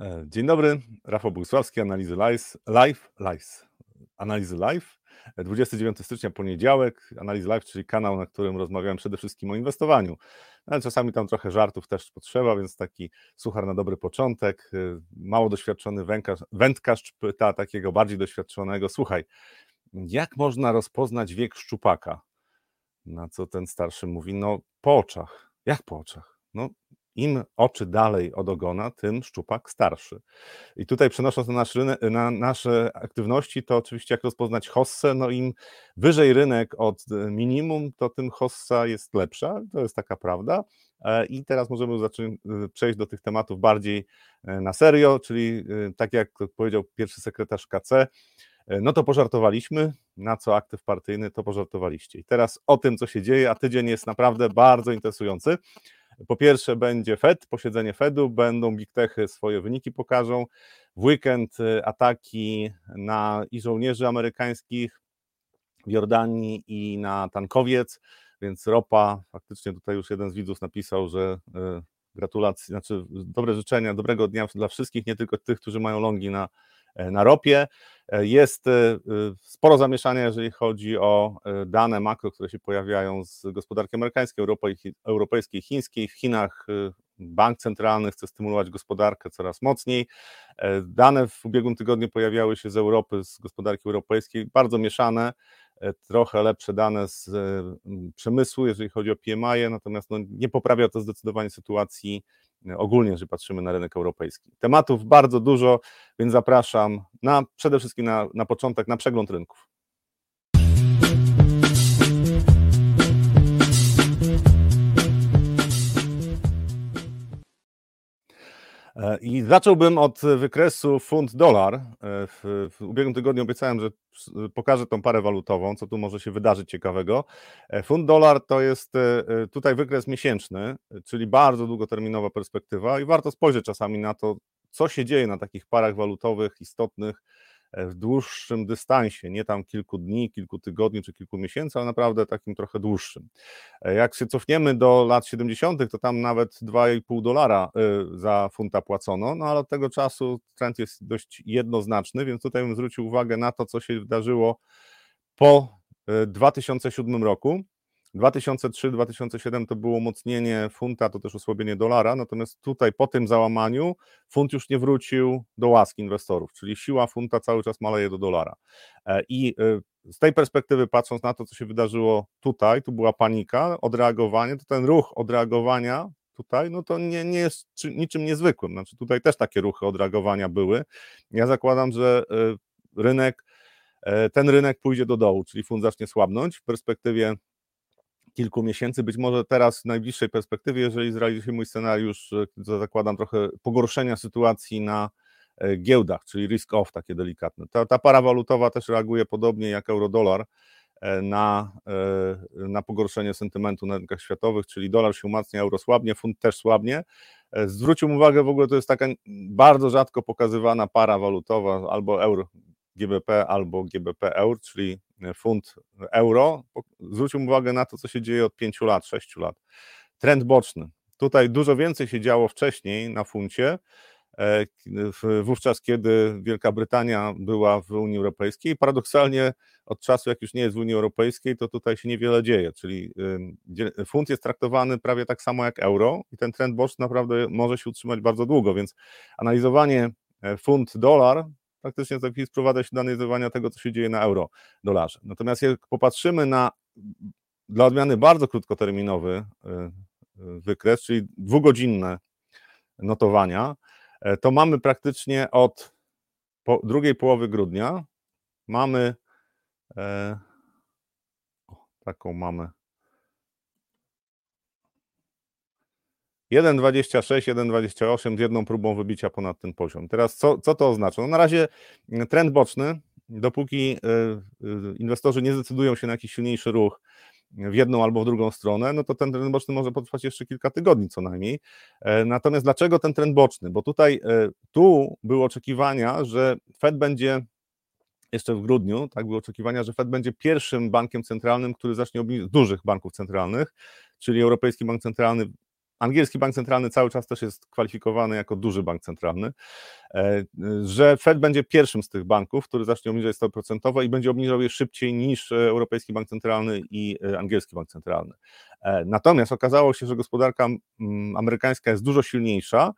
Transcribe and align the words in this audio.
E, 0.00 0.24
dzień 0.26 0.46
dobry, 0.46 0.80
Rafał 1.04 1.32
Bogusławski, 1.32 1.80
Analizy 1.80 2.16
Live, 2.16 2.56
live, 2.66 3.10
live, 3.18 3.66
Analizy 4.16 4.56
Live, 4.56 4.98
29 5.38 5.98
stycznia, 6.04 6.30
poniedziałek, 6.30 7.14
Analizy 7.20 7.48
Live, 7.48 7.64
czyli 7.64 7.84
kanał, 7.84 8.16
na 8.16 8.26
którym 8.26 8.56
rozmawiałem 8.56 8.96
przede 8.96 9.16
wszystkim 9.16 9.50
o 9.50 9.56
inwestowaniu, 9.56 10.16
no, 10.66 10.72
ale 10.72 10.80
czasami 10.80 11.12
tam 11.12 11.26
trochę 11.26 11.50
żartów 11.50 11.88
też 11.88 12.10
potrzeba, 12.10 12.56
więc 12.56 12.76
taki 12.76 13.10
suchar 13.36 13.66
na 13.66 13.74
dobry 13.74 13.96
początek, 13.96 14.70
e, 14.74 15.00
mało 15.16 15.48
doświadczony 15.48 16.04
wędkarz, 16.04 16.44
wędkarz 16.52 17.12
pyta 17.18 17.52
takiego 17.52 17.92
bardziej 17.92 18.18
doświadczonego, 18.18 18.88
słuchaj, 18.88 19.24
jak 19.92 20.36
można 20.36 20.72
rozpoznać 20.72 21.34
wiek 21.34 21.54
szczupaka? 21.54 22.20
Na 23.06 23.28
co 23.28 23.46
ten 23.46 23.66
starszy 23.66 24.06
mówi, 24.06 24.34
no 24.34 24.58
po 24.80 24.96
oczach, 24.98 25.52
jak 25.66 25.82
po 25.82 25.98
oczach? 25.98 26.38
No 26.54 26.68
im 27.18 27.44
oczy 27.56 27.86
dalej 27.86 28.34
od 28.34 28.48
ogona, 28.48 28.90
tym 28.90 29.22
szczupak 29.22 29.70
starszy. 29.70 30.20
I 30.76 30.86
tutaj 30.86 31.10
przenosząc 31.10 31.48
na, 31.48 31.54
nasz 31.54 31.74
rynek, 31.74 32.02
na 32.02 32.30
nasze 32.30 32.90
aktywności, 32.94 33.62
to 33.62 33.76
oczywiście 33.76 34.14
jak 34.14 34.24
rozpoznać 34.24 34.68
hossę, 34.68 35.14
no 35.14 35.30
im 35.30 35.52
wyżej 35.96 36.32
rynek 36.32 36.74
od 36.78 37.04
e, 37.10 37.30
minimum, 37.30 37.92
to 37.92 38.08
tym 38.08 38.30
hossa 38.30 38.86
jest 38.86 39.14
lepsza, 39.14 39.60
to 39.72 39.80
jest 39.80 39.96
taka 39.96 40.16
prawda. 40.16 40.64
E, 41.04 41.26
I 41.26 41.44
teraz 41.44 41.70
możemy 41.70 41.98
zacząć, 41.98 42.40
e, 42.64 42.68
przejść 42.68 42.98
do 42.98 43.06
tych 43.06 43.20
tematów 43.20 43.60
bardziej 43.60 44.06
na 44.44 44.72
serio, 44.72 45.18
czyli 45.18 45.64
tak 45.96 46.12
jak 46.12 46.30
powiedział 46.56 46.84
pierwszy 46.94 47.20
sekretarz 47.20 47.66
KC, 47.66 48.06
no 48.68 48.92
to 48.92 49.04
pożartowaliśmy, 49.04 49.92
na 50.16 50.36
co 50.36 50.56
aktyw 50.56 50.84
partyjny 50.84 51.30
to 51.30 51.44
pożartowaliście. 51.44 52.18
I 52.18 52.24
teraz 52.24 52.60
o 52.66 52.76
tym, 52.76 52.96
co 52.96 53.06
się 53.06 53.22
dzieje, 53.22 53.50
a 53.50 53.54
tydzień 53.54 53.88
jest 53.88 54.06
naprawdę 54.06 54.48
bardzo 54.48 54.92
interesujący. 54.92 55.58
Po 56.26 56.36
pierwsze 56.36 56.76
będzie 56.76 57.16
Fed, 57.16 57.46
posiedzenie 57.46 57.92
Fedu, 57.92 58.30
będą 58.30 58.76
big 58.76 58.90
techy 58.92 59.28
swoje 59.28 59.60
wyniki 59.60 59.92
pokażą. 59.92 60.44
W 60.96 61.04
weekend 61.04 61.60
y, 61.60 61.84
ataki 61.84 62.70
na 62.96 63.44
i 63.50 63.60
żołnierzy 63.60 64.06
amerykańskich 64.06 65.00
w 65.86 65.90
Jordanii 65.90 66.64
i 66.66 66.98
na 66.98 67.28
tankowiec, 67.32 68.00
więc 68.42 68.66
ropa, 68.66 69.22
faktycznie 69.32 69.72
tutaj 69.72 69.96
już 69.96 70.10
jeden 70.10 70.30
z 70.30 70.34
widzów 70.34 70.60
napisał, 70.60 71.08
że 71.08 71.38
y, 71.48 71.82
gratulacje, 72.14 72.66
znaczy 72.66 73.04
dobre 73.10 73.54
życzenia, 73.54 73.94
dobrego 73.94 74.28
dnia 74.28 74.46
dla 74.54 74.68
wszystkich, 74.68 75.06
nie 75.06 75.16
tylko 75.16 75.38
tych, 75.38 75.60
którzy 75.60 75.80
mają 75.80 76.00
longi 76.00 76.30
na 76.30 76.48
na 76.96 77.24
ropie. 77.24 77.66
E, 78.08 78.26
jest 78.26 78.66
e, 78.66 78.98
sporo 79.42 79.78
zamieszania, 79.78 80.24
jeżeli 80.24 80.50
chodzi 80.50 80.98
o 80.98 81.36
dane 81.66 82.00
makro, 82.00 82.30
które 82.30 82.48
się 82.48 82.58
pojawiają 82.58 83.24
z 83.24 83.42
gospodarki 83.52 83.96
amerykańskiej, 83.96 84.46
europejskiej, 85.06 85.62
chińskiej. 85.62 86.08
W 86.08 86.12
Chinach 86.12 86.66
bank 87.18 87.58
centralny 87.58 88.10
chce 88.10 88.26
stymulować 88.26 88.70
gospodarkę 88.70 89.30
coraz 89.30 89.62
mocniej. 89.62 90.06
Dane 90.82 91.28
w 91.28 91.44
ubiegłym 91.44 91.76
tygodniu 91.76 92.08
pojawiały 92.08 92.56
się 92.56 92.70
z 92.70 92.76
Europy, 92.76 93.24
z 93.24 93.38
gospodarki 93.38 93.82
europejskiej, 93.86 94.46
bardzo 94.46 94.78
mieszane, 94.78 95.32
trochę 96.08 96.42
lepsze 96.42 96.72
dane 96.72 97.08
z 97.08 97.30
przemysłu, 98.16 98.66
jeżeli 98.66 98.88
chodzi 98.88 99.10
o 99.10 99.16
PMI, 99.16 99.70
natomiast 99.70 100.10
no, 100.10 100.18
nie 100.30 100.48
poprawia 100.48 100.88
to 100.88 101.00
zdecydowanie 101.00 101.50
sytuacji 101.50 102.22
ogólnie, 102.76 103.16
że 103.16 103.26
patrzymy 103.26 103.62
na 103.62 103.72
rynek 103.72 103.96
europejski. 103.96 104.50
Tematów 104.58 105.04
bardzo 105.04 105.40
dużo, 105.40 105.80
więc 106.18 106.32
zapraszam 106.32 107.00
na 107.22 107.42
przede 107.56 107.78
wszystkim 107.78 108.04
na, 108.04 108.26
na 108.34 108.46
początek 108.46 108.88
na 108.88 108.96
przegląd 108.96 109.30
rynków. 109.30 109.67
I 119.20 119.42
zacząłbym 119.42 119.98
od 119.98 120.20
wykresu 120.36 120.98
funt-dolar. 120.98 121.74
E, 121.74 121.80
w, 122.02 122.68
w, 122.70 122.80
ubiegłym 122.80 123.14
tygodniu 123.14 123.42
obiecałem, 123.42 123.80
że 123.80 123.90
pokażę 124.54 124.86
tą 124.86 125.02
parę 125.02 125.22
walutową, 125.22 125.76
co 125.76 125.86
tu 125.86 125.98
może 125.98 126.20
się 126.20 126.30
wydarzyć 126.30 126.70
ciekawego. 126.70 127.24
E, 127.68 127.82
funt-dolar 127.82 128.40
to 128.46 128.60
jest 128.60 128.92
tutaj 129.50 129.74
wykres 129.74 130.06
miesięczny, 130.06 130.76
czyli 131.04 131.26
bardzo 131.26 131.66
długoterminowa 131.66 132.30
perspektywa 132.30 133.00
i 133.00 133.04
warto 133.04 133.30
spojrzeć 133.30 133.64
czasami 133.64 133.98
na 133.98 134.14
to, 134.14 134.36
co 134.70 134.88
się 134.88 135.04
dzieje 135.04 135.26
na 135.26 135.38
takich 135.38 135.66
parach 135.66 135.94
walutowych 135.94 136.52
istotnych 136.60 137.22
E, 137.22 137.37
w 137.72 137.94
dłuższym 137.94 138.66
dystansie, 138.66 139.30
nie 139.30 139.44
tam 139.44 139.64
kilku 139.64 139.98
dni, 139.98 140.30
kilku 140.30 140.58
tygodni 140.58 141.02
czy 141.02 141.12
kilku 141.12 141.38
miesięcy, 141.38 141.78
ale 141.78 141.86
naprawdę 141.86 142.26
takim 142.26 142.54
trochę 142.54 142.80
dłuższym. 142.80 143.28
E, 143.82 143.94
jak 143.94 144.14
się 144.14 144.26
cofniemy 144.26 144.74
do 144.74 145.04
lat 145.08 145.26
70., 145.26 145.90
to 145.90 145.98
tam 145.98 146.20
nawet 146.20 146.54
2,5 146.62 147.22
dolara 147.22 147.70
e, 147.76 147.80
za 148.18 148.48
funta 148.52 148.82
płacono, 148.82 149.34
no 149.34 149.44
ale 149.44 149.60
od 149.60 149.68
tego 149.68 149.90
czasu 149.90 150.40
trend 150.54 150.78
jest 150.78 151.06
dość 151.06 151.42
jednoznaczny, 151.46 152.24
więc 152.24 152.42
tutaj 152.42 152.62
bym 152.62 152.74
zwrócił 152.74 153.06
uwagę 153.06 153.36
na 153.36 153.52
to, 153.52 153.66
co 153.66 153.80
się 153.80 154.00
wydarzyło 154.00 154.60
po 155.36 155.78
2007 156.26 157.24
roku. 157.24 157.62
2003-2007 158.14 159.66
to 159.66 159.76
było 159.76 159.96
umocnienie 159.96 160.68
funta, 160.72 161.08
to 161.08 161.18
też 161.18 161.34
osłabienie 161.34 161.76
dolara, 161.76 162.16
natomiast 162.16 162.60
tutaj 162.60 162.92
po 162.92 163.06
tym 163.06 163.28
załamaniu 163.28 163.96
funt 164.28 164.52
już 164.52 164.68
nie 164.70 164.78
wrócił 164.78 165.44
do 165.58 165.68
łask 165.68 165.98
inwestorów, 165.98 166.52
czyli 166.52 166.76
siła 166.76 167.06
funta 167.06 167.40
cały 167.40 167.62
czas 167.62 167.80
maleje 167.80 168.10
do 168.10 168.18
dolara. 168.18 168.54
E, 169.06 169.22
I 169.28 169.54
e, 169.58 169.80
z 170.12 170.18
tej 170.18 170.32
perspektywy, 170.32 170.86
patrząc 170.86 171.22
na 171.22 171.34
to, 171.34 171.44
co 171.44 171.54
się 171.54 171.66
wydarzyło 171.66 172.26
tutaj, 172.40 172.82
tu 172.82 172.92
była 172.92 173.12
panika, 173.12 173.80
odreagowanie, 173.80 174.56
to 174.56 174.64
ten 174.68 174.84
ruch 174.84 175.12
odreagowania 175.16 176.08
tutaj, 176.34 176.70
no 176.70 176.82
to 176.82 176.98
nie, 176.98 177.24
nie 177.24 177.38
jest 177.38 177.68
niczym 177.84 178.24
niezwykłym. 178.24 178.72
Znaczy 178.72 178.96
tutaj 178.96 179.20
też 179.20 179.36
takie 179.36 179.60
ruchy 179.60 179.86
odreagowania 179.86 180.48
były. 180.48 180.82
Ja 181.30 181.46
zakładam, 181.46 181.92
że 181.92 182.22
e, 182.30 182.56
rynek, 183.02 183.44
ten 184.32 184.50
rynek 184.50 184.80
pójdzie 184.80 185.06
do 185.06 185.16
dołu, 185.16 185.44
czyli 185.44 185.64
fund 185.64 185.82
zacznie 185.82 186.06
słabnąć 186.06 186.56
w 186.56 186.62
perspektywie 186.62 187.34
kilku 188.38 188.62
miesięcy, 188.62 189.02
być 189.02 189.16
może 189.16 189.44
teraz 189.44 189.82
w 189.82 189.84
najbliższej 189.84 190.28
perspektywie, 190.28 190.82
jeżeli 190.82 191.12
zrealizuje 191.12 191.56
mój 191.56 191.66
scenariusz, 191.66 192.34
zakładam 192.56 193.16
trochę 193.16 193.48
pogorszenia 193.62 194.16
sytuacji 194.16 194.80
na 194.80 195.10
e, 195.56 195.76
giełdach, 195.76 196.24
czyli 196.24 196.46
risk 196.46 196.74
off 196.74 196.92
takie 196.92 197.14
delikatne. 197.14 197.66
Ta, 197.70 197.86
ta 197.86 197.98
para 197.98 198.22
walutowa 198.22 198.70
też 198.70 198.88
reaguje 198.88 199.24
podobnie 199.26 199.68
jak 199.68 199.90
euro-dolar 199.90 200.44
e, 201.00 201.22
na, 201.22 201.72
e, 201.86 202.68
na 202.68 202.82
pogorszenie 202.82 203.34
sentymentu 203.34 203.86
na 203.86 203.98
rynkach 203.98 204.20
światowych, 204.20 204.66
czyli 204.66 204.90
dolar 204.90 205.14
się 205.14 205.28
umacnia, 205.28 205.60
euro 205.60 205.78
słabnie, 205.78 206.14
funt 206.14 206.38
też 206.38 206.56
słabnie. 206.56 207.04
Zwrócił 207.66 208.10
uwagę, 208.10 208.42
w 208.42 208.48
ogóle 208.48 208.68
to 208.68 208.74
jest 208.74 208.88
taka 208.88 209.06
bardzo 209.50 209.90
rzadko 209.90 210.22
pokazywana 210.22 210.86
para 210.86 211.18
walutowa, 211.18 211.90
albo 211.90 212.22
euro 212.22 212.48
GBP, 212.98 213.46
albo 213.46 213.84
GBP 213.84 214.34
euro, 214.34 214.60
czyli 214.60 214.98
funt 215.34 215.74
euro, 216.12 216.64
zwrócił 217.00 217.42
uwagę 217.42 217.72
na 217.72 217.84
to, 217.84 217.98
co 217.98 218.08
się 218.08 218.22
dzieje 218.22 218.44
od 218.44 218.56
5 218.56 218.80
lat, 218.80 219.06
6 219.06 219.36
lat. 219.36 219.56
Trend 220.18 220.44
boczny. 220.44 220.88
Tutaj 221.16 221.50
dużo 221.50 221.76
więcej 221.76 222.08
się 222.08 222.20
działo 222.20 222.48
wcześniej 222.48 223.10
na 223.10 223.24
funcie, 223.24 223.78
e, 224.38 224.66
wówczas, 225.42 225.82
kiedy 225.82 226.38
Wielka 226.42 226.72
Brytania 226.72 227.34
była 227.38 227.80
w 227.80 227.90
Unii 227.90 228.16
Europejskiej. 228.16 228.76
Paradoksalnie 228.76 229.52
od 229.86 230.00
czasu, 230.00 230.30
jak 230.30 230.42
już 230.42 230.54
nie 230.54 230.62
jest 230.62 230.76
w 230.76 230.78
Unii 230.78 230.94
Europejskiej, 230.94 231.56
to 231.56 231.68
tutaj 231.68 231.96
się 231.96 232.08
niewiele 232.08 232.42
dzieje, 232.42 232.72
czyli 232.72 233.12
funt 234.06 234.28
jest 234.28 234.42
traktowany 234.42 234.98
prawie 234.98 235.26
tak 235.26 235.42
samo 235.42 235.64
jak 235.64 235.78
euro 235.78 236.22
i 236.32 236.36
ten 236.36 236.52
trend 236.52 236.74
boczny 236.74 237.02
naprawdę 237.02 237.46
może 237.50 237.78
się 237.78 237.90
utrzymać 237.90 238.20
bardzo 238.20 238.46
długo, 238.46 238.74
więc 238.74 238.94
analizowanie 239.38 240.10
e, 240.42 240.56
funt-dolar 240.56 241.44
faktycznie 241.82 242.20
za 242.20 242.30
chwilę 242.30 242.46
sprowadza 242.46 242.82
się 242.82 242.88
do 242.92 243.00
analizowania 243.00 243.50
tego, 243.50 243.70
co 243.70 243.80
się 243.80 243.92
dzieje 243.92 244.08
na 244.08 244.22
euro 244.22 244.50
dolarze. 244.84 245.18
Natomiast 245.22 245.62
jak 245.62 245.86
popatrzymy 245.86 246.46
na 246.46 246.70
dla 247.68 247.86
odmiany 247.86 248.16
bardzo 248.16 248.48
krótkoterminowy 248.48 249.44
y, 249.64 249.68
y, 250.42 250.60
wykres, 250.60 251.02
czyli 251.02 251.28
dwugodzinne 251.38 252.18
notowania, 252.98 253.76
e, 254.20 254.36
to 254.36 254.50
mamy 254.50 254.80
praktycznie 254.80 255.50
od 255.50 255.94
drugiej 256.82 257.14
połowy 257.14 257.48
grudnia 257.48 258.04
mamy 258.68 259.14
e, 259.96 260.38
taką 262.04 262.32
mamy 262.32 262.68
1,26, 266.52 267.54
1,28 267.54 268.36
z 268.36 268.40
jedną 268.40 268.64
próbą 268.64 268.94
wybicia 268.94 269.30
ponad 269.30 269.60
ten 269.60 269.74
poziom. 269.74 270.08
Teraz 270.08 270.36
co, 270.36 270.58
co 270.58 270.74
to 270.74 270.88
oznacza? 270.90 271.22
No 271.22 271.28
na 271.28 271.38
razie 271.38 271.68
mm, 272.12 272.26
trend 272.26 272.52
boczny, 272.52 273.00
dopóki 273.28 273.96
y, 274.62 274.66
y, 274.66 274.96
inwestorzy 274.96 275.42
nie 275.42 275.52
zdecydują 275.52 275.96
się 275.96 276.06
na 276.06 276.12
jakiś 276.12 276.32
silniejszy 276.32 276.72
ruch 276.72 277.00
w 277.50 277.74
jedną 277.74 278.04
albo 278.04 278.22
w 278.22 278.24
drugą 278.24 278.50
stronę, 278.50 278.92
no 278.92 279.04
to 279.04 279.14
ten 279.14 279.32
trend 279.32 279.52
boczny 279.52 279.74
może 279.74 279.92
potrwać 279.92 280.24
jeszcze 280.24 280.46
kilka 280.46 280.70
tygodni 280.70 281.08
co 281.08 281.20
najmniej. 281.20 281.60
E, 282.00 282.24
natomiast 282.24 282.64
dlaczego 282.64 282.98
ten 282.98 283.14
trend 283.14 283.34
boczny? 283.34 283.70
Bo 283.70 283.82
tutaj 283.82 284.20
e, 284.24 284.48
tu 284.72 285.16
były 285.22 285.44
oczekiwania, 285.44 286.24
że 286.24 286.56
Fed 286.78 286.98
będzie 286.98 287.46
jeszcze 288.32 288.54
w 288.54 288.62
grudniu, 288.62 289.08
tak 289.08 289.26
były 289.26 289.38
oczekiwania, 289.38 289.82
że 289.82 289.92
Fed 289.92 290.08
będzie 290.08 290.32
pierwszym 290.32 290.90
bankiem 290.90 291.22
centralnym, 291.22 291.74
który 291.74 291.94
zacznie 291.94 292.20
obniżać 292.20 292.50
dużych 292.50 292.80
banków 292.84 293.12
centralnych, 293.12 293.74
czyli 294.18 294.42
Europejski 294.42 294.84
Bank 294.84 295.02
Centralny 295.02 295.46
angielski 295.98 296.38
bank 296.38 296.54
centralny 296.54 296.90
cały 296.90 297.10
czas 297.10 297.26
też 297.26 297.42
jest 297.42 297.66
kwalifikowany 297.66 298.36
jako 298.36 298.56
duży 298.56 298.82
bank 298.82 299.02
centralny, 299.02 299.52
e, 300.14 300.44
że 300.84 301.16
Fed 301.16 301.40
będzie 301.40 301.64
pierwszym 301.64 302.02
z 302.02 302.08
tych 302.08 302.24
banków, 302.24 302.68
który 302.68 302.84
zacznie 302.84 303.10
obniżać 303.10 303.36
stopy 303.36 303.52
procentowe 303.52 304.04
i 304.04 304.08
będzie 304.08 304.30
obniżał 304.30 304.62
je 304.62 304.68
szybciej 304.68 305.14
niż 305.14 305.52
Europejski 305.52 306.12
Bank 306.12 306.28
Centralny 306.28 306.80
i 306.90 307.18
angielski 307.38 307.76
bank 307.76 307.88
centralny. 307.88 308.34
Natomiast 309.06 309.52
okazało 309.52 309.94
się, 309.94 310.06
że 310.06 310.16
gospodarka 310.16 310.68
amerykańska 311.36 311.90
jest 311.90 312.02
dużo 312.02 312.22
silniejsza 312.22 312.92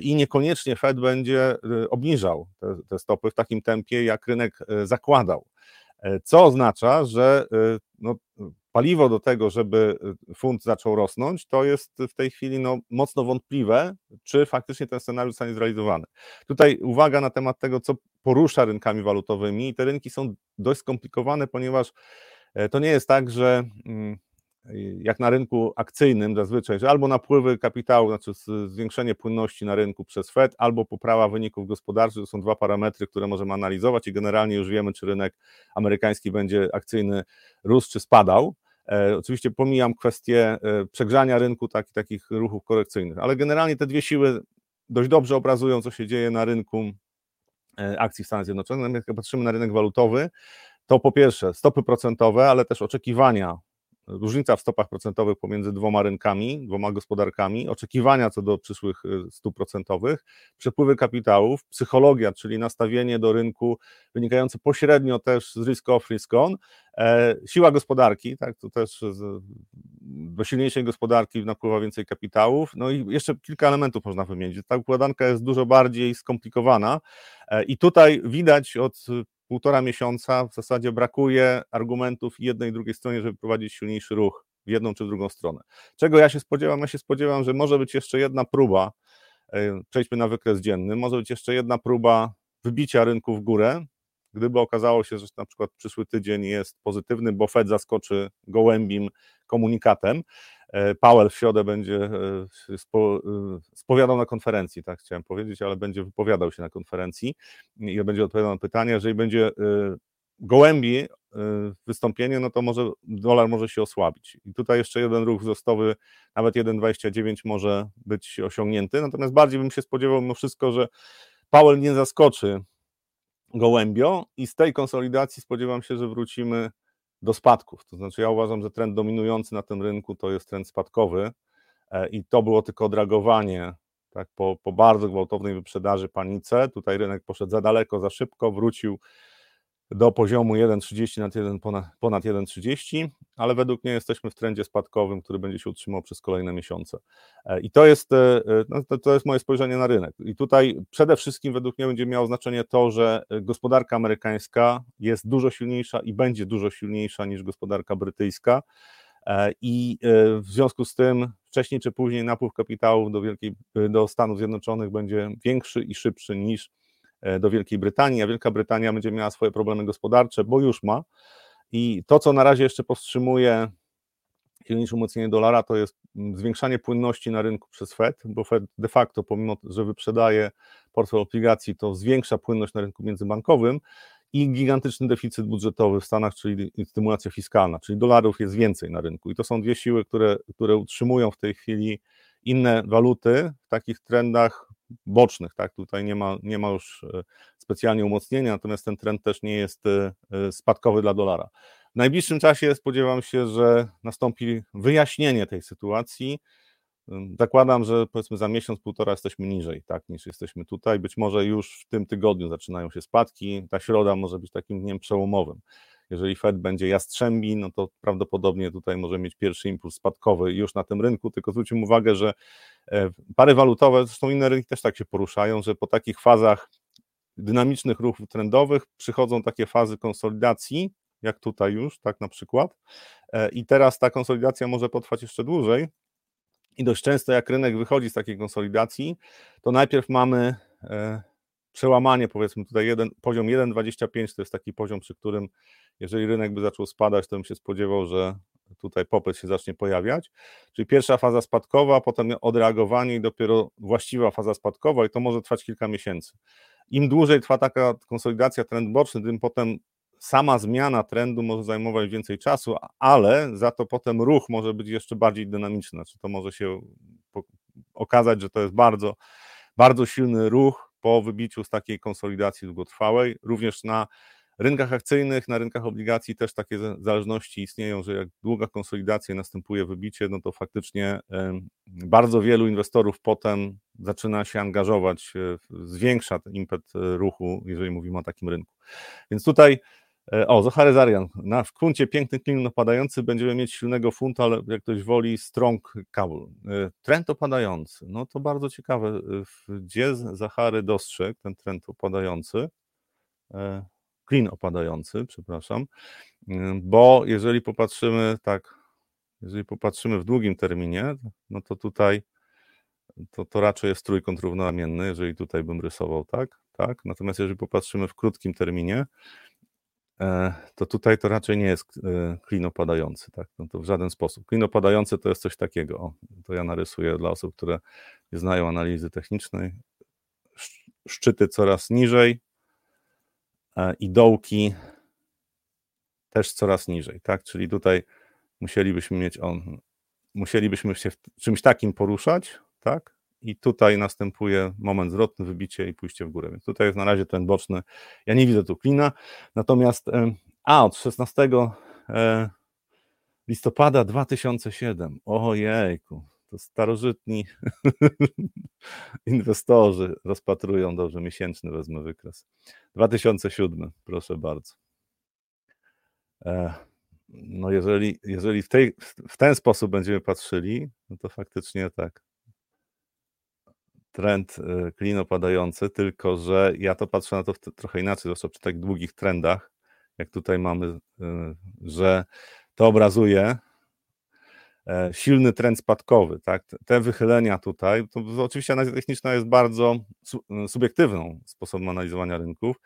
i 0.00 0.14
niekoniecznie 0.14 0.76
Fed 0.76 1.00
będzie 1.00 1.56
obniżał 1.90 2.46
te, 2.60 2.76
te 2.88 2.98
stopy 2.98 3.30
w 3.30 3.34
takim 3.34 3.62
tempie, 3.62 4.04
jak 4.04 4.26
rynek 4.26 4.58
zakładał. 4.84 5.46
Co 6.24 6.44
oznacza, 6.44 7.04
że 7.04 7.46
no, 7.98 8.14
paliwo 8.74 9.08
do 9.08 9.20
tego, 9.20 9.50
żeby 9.50 9.98
y, 10.30 10.34
funt 10.34 10.62
zaczął 10.62 10.96
rosnąć, 10.96 11.46
to 11.46 11.64
jest 11.64 11.92
w 12.08 12.14
tej 12.14 12.30
chwili 12.30 12.58
no, 12.58 12.78
mocno 12.90 13.24
wątpliwe, 13.24 13.94
czy 14.22 14.46
faktycznie 14.46 14.86
ten 14.86 15.00
scenariusz 15.00 15.32
zostanie 15.34 15.54
zrealizowany. 15.54 16.04
Tutaj 16.46 16.78
uwaga 16.82 17.20
na 17.20 17.30
temat 17.30 17.58
tego, 17.58 17.80
co 17.80 17.94
porusza 18.22 18.64
rynkami 18.64 19.02
walutowymi. 19.02 19.68
I 19.68 19.74
te 19.74 19.84
rynki 19.84 20.10
są 20.10 20.34
dość 20.58 20.80
skomplikowane, 20.80 21.46
ponieważ 21.46 21.92
e, 22.54 22.68
to 22.68 22.78
nie 22.78 22.88
jest 22.88 23.08
tak, 23.08 23.30
że 23.30 23.64
mm, 23.86 24.18
jak 24.98 25.20
na 25.20 25.30
rynku 25.30 25.72
akcyjnym 25.76 26.36
zazwyczaj, 26.36 26.78
że 26.78 26.90
albo 26.90 27.08
napływy 27.08 27.58
kapitału, 27.58 28.08
znaczy 28.08 28.32
zwiększenie 28.66 29.14
płynności 29.14 29.64
na 29.64 29.74
rynku 29.74 30.04
przez 30.04 30.30
Fed, 30.30 30.54
albo 30.58 30.84
poprawa 30.84 31.28
wyników 31.28 31.66
gospodarczych, 31.66 32.22
to 32.22 32.26
są 32.26 32.40
dwa 32.40 32.56
parametry, 32.56 33.06
które 33.06 33.26
możemy 33.26 33.54
analizować 33.54 34.06
i 34.06 34.12
generalnie 34.12 34.56
już 34.56 34.68
wiemy, 34.68 34.92
czy 34.92 35.06
rynek 35.06 35.34
amerykański 35.74 36.30
będzie 36.30 36.68
akcyjny 36.72 37.22
rósł 37.64 37.90
czy 37.90 38.00
spadał. 38.00 38.54
E, 38.88 39.16
oczywiście 39.16 39.50
pomijam 39.50 39.94
kwestię 39.94 40.58
e, 40.62 40.86
przegrzania 40.92 41.38
rynku, 41.38 41.68
tak, 41.68 41.90
takich 41.90 42.30
ruchów 42.30 42.64
korekcyjnych, 42.64 43.18
ale 43.18 43.36
generalnie 43.36 43.76
te 43.76 43.86
dwie 43.86 44.02
siły 44.02 44.40
dość 44.88 45.08
dobrze 45.08 45.36
obrazują, 45.36 45.82
co 45.82 45.90
się 45.90 46.06
dzieje 46.06 46.30
na 46.30 46.44
rynku 46.44 46.90
e, 47.78 48.00
akcji 48.00 48.24
w 48.24 48.26
Stanach 48.26 48.44
Zjednoczonych. 48.44 49.02
Jak 49.08 49.16
patrzymy 49.16 49.44
na 49.44 49.52
rynek 49.52 49.72
walutowy, 49.72 50.30
to 50.86 51.00
po 51.00 51.12
pierwsze 51.12 51.54
stopy 51.54 51.82
procentowe, 51.82 52.50
ale 52.50 52.64
też 52.64 52.82
oczekiwania 52.82 53.58
różnica 54.06 54.56
w 54.56 54.60
stopach 54.60 54.88
procentowych 54.88 55.38
pomiędzy 55.38 55.72
dwoma 55.72 56.02
rynkami, 56.02 56.66
dwoma 56.66 56.92
gospodarkami, 56.92 57.68
oczekiwania 57.68 58.30
co 58.30 58.42
do 58.42 58.58
przyszłych 58.58 59.04
y, 59.04 59.30
stóp 59.30 59.56
procentowych, 59.56 60.24
przepływy 60.56 60.96
kapitałów, 60.96 61.64
psychologia, 61.64 62.32
czyli 62.32 62.58
nastawienie 62.58 63.18
do 63.18 63.32
rynku 63.32 63.78
wynikające 64.14 64.58
pośrednio 64.58 65.18
też 65.18 65.52
z 65.52 65.68
risk 65.68 65.88
off, 65.88 66.10
risk 66.10 66.34
on, 66.34 66.56
e, 66.98 67.36
siła 67.46 67.70
gospodarki, 67.70 68.36
tak, 68.36 68.56
to 68.58 68.70
też 68.70 69.04
do 70.06 70.44
silniejszej 70.44 70.84
gospodarki 70.84 71.44
napływa 71.44 71.80
więcej 71.80 72.06
kapitałów, 72.06 72.72
no 72.76 72.90
i 72.90 73.06
jeszcze 73.08 73.34
kilka 73.36 73.68
elementów 73.68 74.04
można 74.04 74.24
wymienić. 74.24 74.58
Ta 74.66 74.76
układanka 74.76 75.26
jest 75.26 75.42
dużo 75.42 75.66
bardziej 75.66 76.14
skomplikowana. 76.14 77.00
E, 77.48 77.64
i 77.64 77.78
tutaj 77.78 78.22
widać 78.24 78.76
od 78.76 79.06
półtora 79.48 79.82
miesiąca 79.82 80.48
w 80.48 80.54
zasadzie 80.54 80.92
brakuje 80.92 81.62
argumentów 81.70 82.36
jednej 82.38 82.70
i 82.70 82.72
drugiej 82.72 82.94
stronie, 82.94 83.22
żeby 83.22 83.38
prowadzić 83.38 83.72
silniejszy 83.72 84.14
ruch 84.14 84.46
w 84.66 84.70
jedną 84.70 84.94
czy 84.94 85.06
drugą 85.06 85.28
stronę. 85.28 85.60
Czego 85.96 86.18
ja 86.18 86.28
się 86.28 86.40
spodziewam? 86.40 86.80
Ja 86.80 86.86
się 86.86 86.98
spodziewam, 86.98 87.44
że 87.44 87.52
może 87.52 87.78
być 87.78 87.94
jeszcze 87.94 88.18
jedna 88.18 88.44
próba, 88.44 88.92
e, 89.52 89.80
przejdźmy 89.90 90.16
na 90.16 90.28
wykres 90.28 90.60
dzienny, 90.60 90.96
może 90.96 91.16
być 91.16 91.30
jeszcze 91.30 91.54
jedna 91.54 91.78
próba 91.78 92.34
wybicia 92.64 93.04
rynku 93.04 93.36
w 93.36 93.40
górę, 93.40 93.86
gdyby 94.34 94.60
okazało 94.60 95.04
się, 95.04 95.18
że 95.18 95.26
na 95.36 95.46
przykład 95.46 95.70
przyszły 95.76 96.06
tydzień 96.06 96.44
jest 96.44 96.76
pozytywny, 96.82 97.32
bo 97.32 97.46
Fed 97.46 97.68
zaskoczy 97.68 98.30
gołębim 98.46 99.08
komunikatem, 99.46 100.22
Powell 101.00 101.30
w 101.30 101.34
środę 101.34 101.64
będzie 101.64 102.10
e, 102.68 102.78
spo, 102.78 103.20
e, 103.26 103.58
spowiadał 103.74 104.16
na 104.16 104.26
konferencji, 104.26 104.84
tak 104.84 105.00
chciałem 105.00 105.24
powiedzieć, 105.24 105.62
ale 105.62 105.76
będzie 105.76 106.04
wypowiadał 106.04 106.52
się 106.52 106.62
na 106.62 106.70
konferencji 106.70 107.34
i 107.80 108.04
będzie 108.04 108.24
odpowiadał 108.24 108.52
na 108.52 108.58
pytania. 108.58 108.92
Jeżeli 108.92 109.14
będzie 109.14 109.50
gołębi 110.38 111.06
wystąpienie, 111.86 112.40
no 112.40 112.50
to 112.50 112.62
może 112.62 112.90
dolar 113.02 113.48
może 113.48 113.68
się 113.68 113.82
osłabić. 113.82 114.38
I 114.44 114.54
tutaj 114.54 114.78
jeszcze 114.78 115.00
jeden 115.00 115.22
ruch 115.22 115.40
wzrostowy, 115.40 115.96
nawet 116.36 116.54
1,29 116.54 117.36
może 117.44 117.88
być 118.06 118.40
osiągnięty, 118.40 119.02
natomiast 119.02 119.32
bardziej 119.32 119.60
bym 119.60 119.70
się 119.70 119.82
spodziewał 119.82 120.22
mimo 120.22 120.34
wszystko, 120.34 120.72
że 120.72 120.88
Powell 121.50 121.80
nie 121.80 121.94
zaskoczy 121.94 122.60
gołębio 123.54 124.24
i 124.36 124.46
z 124.46 124.54
tej 124.54 124.72
konsolidacji 124.72 125.42
spodziewam 125.42 125.82
się, 125.82 125.96
że 125.96 126.08
wrócimy 126.08 126.70
do 127.24 127.34
spadków. 127.34 127.84
To 127.84 127.96
znaczy, 127.96 128.22
ja 128.22 128.30
uważam, 128.30 128.62
że 128.62 128.70
trend 128.70 128.94
dominujący 128.94 129.54
na 129.54 129.62
tym 129.62 129.82
rynku 129.82 130.14
to 130.14 130.30
jest 130.30 130.48
trend 130.48 130.68
spadkowy 130.68 131.30
e, 131.90 132.08
i 132.08 132.24
to 132.24 132.42
było 132.42 132.62
tylko 132.62 132.88
dragowanie 132.88 133.72
tak, 134.10 134.28
po, 134.34 134.56
po 134.62 134.72
bardzo 134.72 135.08
gwałtownej 135.08 135.54
wyprzedaży, 135.54 136.08
panice. 136.08 136.68
Tutaj 136.68 136.98
rynek 136.98 137.24
poszedł 137.24 137.50
za 137.50 137.60
daleko, 137.60 138.00
za 138.00 138.10
szybko, 138.10 138.52
wrócił 138.52 138.98
do 139.90 140.12
poziomu 140.12 140.54
1,30 140.54 141.20
nad 141.20 141.34
1, 141.34 141.60
ponad, 141.60 141.84
ponad 142.00 142.24
1,30, 142.24 143.08
ale 143.36 143.54
według 143.54 143.84
mnie 143.84 143.92
jesteśmy 143.92 144.30
w 144.30 144.34
trendzie 144.34 144.64
spadkowym, 144.64 145.22
który 145.22 145.38
będzie 145.38 145.58
się 145.58 145.70
utrzymał 145.70 146.02
przez 146.02 146.20
kolejne 146.20 146.52
miesiące. 146.52 146.98
E, 147.44 147.60
I 147.60 147.70
to 147.70 147.86
jest, 147.86 148.12
e, 148.12 148.42
no, 148.68 148.98
to, 148.98 149.14
jest 149.14 149.26
moje 149.26 149.40
spojrzenie 149.40 149.76
na 149.76 149.86
rynek. 149.86 150.14
I 150.24 150.36
tutaj 150.36 150.80
przede 150.90 151.16
wszystkim 151.16 151.52
według 151.52 151.78
mnie 151.78 151.86
będzie 151.86 152.06
miało 152.06 152.26
znaczenie 152.26 152.64
to, 152.64 152.90
że 152.90 153.22
gospodarka 153.42 153.96
amerykańska 153.96 154.80
jest 155.00 155.28
dużo 155.28 155.50
silniejsza 155.50 156.00
i 156.00 156.12
będzie 156.12 156.46
dużo 156.46 156.70
silniejsza 156.70 157.24
niż 157.24 157.42
gospodarka 157.42 157.96
brytyjska. 157.96 158.62
E, 159.26 159.52
I 159.60 159.98
w 160.40 160.46
związku 160.46 160.84
z 160.84 160.94
tym 160.94 161.28
wcześniej 161.44 161.80
czy 161.80 161.92
później 161.92 162.24
napływ 162.24 162.52
kapitałów 162.52 163.12
do, 163.12 163.20
Wielkiej, 163.20 163.54
do 163.88 164.08
Stanów 164.08 164.38
Zjednoczonych 164.38 164.90
będzie 164.90 165.30
większy 165.44 165.82
i 165.82 165.94
szybszy 165.94 166.36
niż 166.36 166.70
E, 166.70 166.83
do 167.40 167.50
Wielkiej 167.50 167.78
Brytanii, 167.78 168.22
a 168.22 168.26
Wielka 168.26 168.50
Brytania 168.50 168.92
będzie 168.92 169.12
miała 169.12 169.30
swoje 169.30 169.52
problemy 169.52 169.84
gospodarcze, 169.84 170.44
bo 170.44 170.60
już 170.60 170.82
ma. 170.82 171.04
I 171.72 172.02
to, 172.06 172.18
co 172.18 172.32
na 172.32 172.44
razie 172.44 172.62
jeszcze 172.64 172.84
powstrzymuje 172.84 173.68
silniejsze 174.66 174.96
umocnienie 174.96 175.28
dolara, 175.28 175.62
to 175.62 175.76
jest 175.76 175.96
mm, 176.16 176.36
zwiększanie 176.36 176.78
płynności 176.78 177.30
na 177.30 177.42
rynku 177.42 177.68
przez 177.70 177.94
Fed, 177.94 178.22
bo 178.24 178.44
Fed 178.44 178.64
de 178.78 178.88
facto, 178.88 179.22
pomimo 179.22 179.56
że 179.64 179.84
wyprzedaje 179.84 180.50
portfel 180.92 181.20
obligacji, 181.20 181.76
to 181.76 181.94
zwiększa 181.94 182.38
płynność 182.38 182.74
na 182.74 182.80
rynku 182.80 183.02
międzybankowym 183.02 183.80
i 184.32 184.52
gigantyczny 184.52 185.08
deficyt 185.08 185.46
budżetowy 185.46 186.00
w 186.00 186.04
Stanach, 186.04 186.34
czyli 186.34 186.72
stymulacja 186.84 187.30
fiskalna, 187.30 187.80
czyli 187.80 187.98
dolarów 187.98 188.40
jest 188.40 188.54
więcej 188.54 188.90
na 188.90 189.00
rynku. 189.00 189.30
I 189.30 189.34
to 189.34 189.44
są 189.44 189.62
dwie 189.62 189.74
siły, 189.74 190.04
które, 190.04 190.36
które 190.54 190.76
utrzymują 190.76 191.30
w 191.30 191.36
tej 191.36 191.54
chwili 191.54 192.00
inne 192.42 192.82
waluty 192.86 193.52
w 193.66 193.68
takich 193.68 194.00
trendach 194.00 194.68
bocznych, 195.06 195.54
tak? 195.54 195.74
Tutaj 195.74 196.04
nie 196.04 196.14
ma, 196.14 196.36
nie 196.42 196.58
ma 196.58 196.68
już 196.68 197.04
e, 197.14 197.22
specjalnie 197.58 198.04
umocnienia, 198.04 198.52
natomiast 198.52 198.84
ten 198.84 198.96
trend 198.96 199.22
też 199.22 199.42
nie 199.42 199.54
jest 199.54 199.86
e, 199.86 200.12
e, 200.30 200.52
spadkowy 200.52 201.02
dla 201.02 201.14
dolara. 201.14 201.48
W 201.94 201.96
najbliższym 201.96 202.40
czasie 202.40 202.74
spodziewam 202.74 203.22
się, 203.22 203.48
że 203.48 203.88
nastąpi 204.04 204.62
wyjaśnienie 204.74 205.46
tej 205.46 205.62
sytuacji. 205.62 206.38
Zakładam, 207.38 207.84
że 207.84 208.06
powiedzmy 208.06 208.36
za 208.36 208.48
miesiąc, 208.48 208.80
półtora 208.80 209.12
jesteśmy 209.12 209.46
niżej, 209.46 209.82
tak, 209.86 210.02
niż 210.08 210.26
jesteśmy 210.26 210.64
tutaj. 210.64 210.98
Być 210.98 211.16
może 211.16 211.44
już 211.44 211.80
w 211.80 211.88
tym 211.88 212.06
tygodniu 212.06 212.48
zaczynają 212.48 212.90
się 212.90 213.02
spadki. 213.02 213.66
Ta 213.70 213.80
środa 213.80 214.16
może 214.16 214.38
być 214.38 214.50
takim 214.50 214.80
dniem 214.80 214.98
przełomowym. 214.98 215.60
Jeżeli 216.14 216.36
Fed 216.36 216.58
będzie 216.58 216.88
jastrzębi, 216.88 217.56
no 217.56 217.70
to 217.70 217.88
prawdopodobnie 218.00 218.70
tutaj 218.70 218.96
może 218.96 219.18
mieć 219.18 219.34
pierwszy 219.34 219.68
impuls 219.68 219.94
spadkowy 219.94 220.52
już 220.52 220.74
na 220.74 220.84
tym 220.84 221.00
rynku, 221.00 221.30
tylko 221.30 221.52
zwróćmy 221.52 221.82
uwagę, 221.82 222.16
że 222.16 222.32
e, 222.92 223.10
pary 223.36 223.54
walutowe, 223.54 224.06
zresztą 224.06 224.30
inne 224.30 224.48
rynki 224.48 224.68
też 224.68 224.82
tak 224.82 224.96
się 224.96 225.04
poruszają, 225.04 225.62
że 225.62 225.74
po 225.74 225.86
takich 225.86 226.20
fazach 226.20 226.70
dynamicznych 227.36 228.00
ruchów 228.00 228.28
trendowych 228.28 228.82
przychodzą 228.96 229.42
takie 229.42 229.66
fazy 229.66 229.98
konsolidacji, 229.98 230.92
jak 231.22 231.38
tutaj 231.40 231.72
już, 231.72 231.98
tak 231.98 232.20
na 232.20 232.28
przykład. 232.28 232.76
E, 233.32 233.48
I 233.48 233.66
teraz 233.66 233.98
ta 233.98 234.10
konsolidacja 234.10 234.68
może 234.68 234.88
potrwać 234.88 235.22
jeszcze 235.22 235.44
dłużej. 235.44 235.88
I 236.76 236.84
dość 236.84 237.02
często, 237.02 237.32
jak 237.32 237.50
rynek 237.50 237.78
wychodzi 237.78 238.10
z 238.10 238.12
takiej 238.12 238.38
konsolidacji, 238.38 239.16
to 239.62 239.72
najpierw 239.72 240.08
mamy 240.08 240.54
e, 240.82 241.22
przełamanie, 241.74 242.28
powiedzmy 242.28 242.64
tutaj 242.64 242.86
jeden, 242.86 243.10
poziom 243.20 243.46
1,25 243.46 244.34
to 244.36 244.42
jest 244.42 244.52
taki 244.52 244.72
poziom, 244.72 245.00
przy 245.00 245.14
którym 245.14 245.48
jeżeli 246.00 246.26
rynek 246.26 246.54
by 246.54 246.60
zaczął 246.60 246.86
spadać, 246.86 247.28
to 247.28 247.36
bym 247.36 247.44
się 247.44 247.54
spodziewał, 247.54 248.06
że 248.06 248.36
tutaj 248.78 249.06
popyt 249.06 249.36
się 249.36 249.48
zacznie 249.48 249.74
pojawiać. 249.74 250.30
Czyli 250.72 250.86
pierwsza 250.86 251.16
faza 251.16 251.40
spadkowa, 251.40 252.00
potem 252.00 252.34
odreagowanie 252.40 253.14
i 253.14 253.20
dopiero 253.20 253.70
właściwa 253.78 254.30
faza 254.30 254.54
spadkowa 254.54 255.06
i 255.06 255.10
to 255.10 255.20
może 255.20 255.42
trwać 255.42 255.64
kilka 255.64 255.88
miesięcy. 255.88 256.32
Im 256.90 257.08
dłużej 257.08 257.40
trwa 257.40 257.58
taka 257.58 257.94
konsolidacja, 258.08 258.64
trend 258.64 258.92
boczny, 258.92 259.22
tym 259.22 259.40
potem 259.40 259.76
sama 260.18 260.58
zmiana 260.58 261.02
trendu 261.02 261.42
może 261.42 261.64
zajmować 261.64 262.10
więcej 262.10 262.38
czasu, 262.38 262.76
ale 262.98 263.56
za 263.56 263.70
to 263.70 263.86
potem 263.86 264.22
ruch 264.22 264.48
może 264.48 264.74
być 264.74 264.88
jeszcze 264.88 265.16
bardziej 265.16 265.46
dynamiczny. 265.46 265.96
Znaczy 265.96 266.18
to 266.18 266.28
może 266.28 266.52
się 266.52 266.80
okazać, 267.94 268.40
że 268.40 268.50
to 268.50 268.60
jest 268.60 268.74
bardzo, 268.74 269.14
bardzo 269.76 270.06
silny 270.06 270.48
ruch 270.48 270.93
po 271.04 271.22
wybiciu 271.22 271.64
z 271.64 271.68
takiej 271.68 272.00
konsolidacji 272.00 272.66
długotrwałej, 272.66 273.36
również 273.42 273.84
na 273.84 274.06
rynkach 274.58 274.92
akcyjnych, 274.92 275.48
na 275.48 275.58
rynkach 275.58 275.86
obligacji 275.86 276.36
też 276.36 276.54
takie 276.54 276.78
zależności 276.98 277.62
istnieją, 277.62 278.02
że 278.02 278.14
jak 278.14 278.28
długa 278.42 278.66
konsolidacja 278.66 279.34
następuje 279.34 279.84
wybicie, 279.86 280.28
no 280.28 280.40
to 280.40 280.52
faktycznie 280.52 281.20
bardzo 281.86 282.42
wielu 282.42 282.68
inwestorów 282.68 283.20
potem 283.20 283.78
zaczyna 283.98 284.44
się 284.44 284.60
angażować, 284.60 285.32
zwiększa 285.70 286.38
ten 286.38 286.52
impet 286.54 286.82
ruchu, 286.94 287.62
jeżeli 287.66 287.90
mówimy 287.90 288.18
o 288.18 288.22
takim 288.22 288.48
rynku. 288.48 288.72
Więc 289.30 289.44
tutaj 289.44 289.78
E, 289.78 290.03
o, 290.32 290.62
Zachary 290.62 290.92
Zarian. 290.92 291.28
Na, 291.36 291.64
w 291.64 291.72
kuncie 291.72 292.06
piękny 292.06 292.40
klin 292.40 292.66
opadający 292.66 293.22
będziemy 293.22 293.54
mieć 293.54 293.74
silnego 293.74 294.10
funta, 294.10 294.44
ale 294.44 294.60
jak 294.66 294.82
ktoś 294.82 295.02
woli, 295.02 295.38
strong 295.38 295.92
cable. 296.10 296.46
E, 296.68 296.90
trend 297.02 297.30
opadający. 297.30 298.06
No 298.08 298.26
to 298.26 298.40
bardzo 298.40 298.70
ciekawe. 298.70 299.08
E, 299.08 299.80
gdzie 299.80 300.16
Zachary 300.16 300.82
dostrzegł 300.82 301.40
ten 301.42 301.56
trend 301.56 301.88
opadający? 301.88 302.68
Klin 304.24 304.48
opadający, 304.48 305.26
przepraszam. 305.26 305.86
Bo 306.82 307.22
jeżeli 307.26 307.62
popatrzymy 307.62 308.36
tak, 308.42 308.74
jeżeli 309.42 309.64
popatrzymy 309.64 310.18
w 310.18 310.24
długim 310.24 310.56
terminie, 310.56 311.14
no 311.50 311.62
to 311.62 311.76
tutaj 311.76 312.22
to, 313.30 313.44
to 313.44 313.60
raczej 313.60 313.88
jest 313.88 314.06
trójkąt 314.06 314.40
równonamienny, 314.40 315.06
jeżeli 315.06 315.34
tutaj 315.34 315.64
bym 315.64 315.80
rysował 315.80 316.24
tak, 316.24 316.60
tak. 316.72 316.98
Natomiast 317.04 317.38
jeżeli 317.38 317.56
popatrzymy 317.56 318.08
w 318.08 318.14
krótkim 318.14 318.54
terminie, 318.54 318.96
E, 318.96 319.06
to 320.74 320.86
tutaj 320.86 321.18
to 321.18 321.28
raczej 321.28 321.56
nie 321.56 321.64
jest 321.64 322.00
e, 322.04 322.38
klin 322.42 322.64
opadający, 322.64 323.30
tak? 323.30 323.48
No 323.58 323.66
to 323.68 323.80
w 323.80 323.84
żaden 323.84 324.10
sposób. 324.10 324.46
Klin 324.46 324.62
opadający 324.62 325.18
to 325.18 325.28
jest 325.28 325.42
coś 325.42 325.56
takiego, 325.56 325.98
o, 325.98 326.12
to 326.44 326.54
ja 326.54 326.64
narysuję 326.64 327.18
dla 327.18 327.30
osób, 327.30 327.56
które 327.56 327.80
nie 328.32 328.38
znają 328.38 328.68
analizy 328.68 329.10
technicznej. 329.10 329.74
Szczyty 331.08 331.48
coraz 331.48 331.90
niżej 331.90 332.40
e, 333.76 333.94
i 334.00 334.10
dołki 334.10 334.74
też 336.30 336.52
coraz 336.52 336.88
niżej, 336.88 337.20
tak? 337.20 337.42
Czyli 337.42 337.68
tutaj 337.68 338.02
musielibyśmy 338.60 339.18
mieć 339.18 339.38
on, 339.38 339.78
musielibyśmy 340.34 340.94
się 340.94 341.10
czymś 341.40 341.62
takim 341.62 341.92
poruszać, 341.92 342.58
tak? 342.80 343.14
I 343.44 343.56
tutaj 343.56 343.98
następuje 343.98 344.72
moment 344.78 345.12
zwrotny, 345.12 345.44
wybicie 345.44 345.88
i 345.88 345.94
pójście 345.94 346.26
w 346.26 346.30
górę. 346.30 346.50
Więc 346.50 346.64
tutaj 346.64 346.86
jest 346.86 346.96
na 346.96 347.04
razie 347.04 347.26
ten 347.26 347.46
boczny. 347.46 347.82
Ja 348.26 348.34
nie 348.34 348.46
widzę 348.46 348.64
tu 348.64 348.76
klina. 348.76 349.12
Natomiast 349.54 350.10
a 350.64 350.84
od 350.84 350.96
16 350.96 351.48
e, 352.08 352.50
listopada 353.48 354.04
2007. 354.04 355.20
Ojejku, 355.24 356.24
to 356.50 356.58
starożytni 356.58 357.44
inwestorzy 359.26 360.14
rozpatrują 360.24 360.96
dobrze 360.96 361.20
miesięczny, 361.20 361.70
wezmę 361.70 362.02
wykres. 362.02 362.46
2007, 362.94 363.90
proszę 364.04 364.36
bardzo. 364.36 364.74
E, 366.44 366.74
no 367.28 367.70
jeżeli, 367.70 368.18
jeżeli 368.24 368.62
w, 368.62 368.68
tej, 368.68 368.94
w 369.28 369.36
ten 369.36 369.54
sposób 369.54 369.90
będziemy 369.90 370.20
patrzyli, 370.20 370.88
no 371.10 371.16
to 371.16 371.28
faktycznie 371.28 371.90
tak 371.90 372.22
trend 374.14 374.56
y, 374.58 374.92
klin 374.92 375.18
opadający, 375.18 375.90
tylko 375.90 376.36
że 376.36 376.72
ja 376.78 376.94
to 376.94 377.06
patrzę 377.06 377.36
na 377.36 377.42
to 377.42 377.52
trochę 377.76 378.00
inaczej, 378.00 378.22
zwłaszcza 378.22 378.48
przy 378.48 378.60
tak 378.60 378.80
długich 378.80 379.12
trendach, 379.12 379.70
jak 380.18 380.30
tutaj 380.30 380.58
mamy, 380.58 380.86
y, 380.86 381.00
że 381.80 382.24
to 382.74 382.86
obrazuje 382.86 383.56
e, 384.86 385.10
silny 385.12 385.52
trend 385.52 385.78
spadkowy, 385.78 386.40
tak? 386.40 386.64
Te 386.86 387.00
wychylenia 387.00 387.58
tutaj, 387.58 388.08
to 388.08 388.20
oczywiście 388.44 388.72
analiza 388.72 388.94
techniczna 388.94 389.34
jest 389.34 389.46
bardzo 389.46 389.96
y, 390.64 390.68
subiektywną 390.68 391.40
sposobem 391.46 391.88
analizowania 391.88 392.38
rynków, 392.38 392.76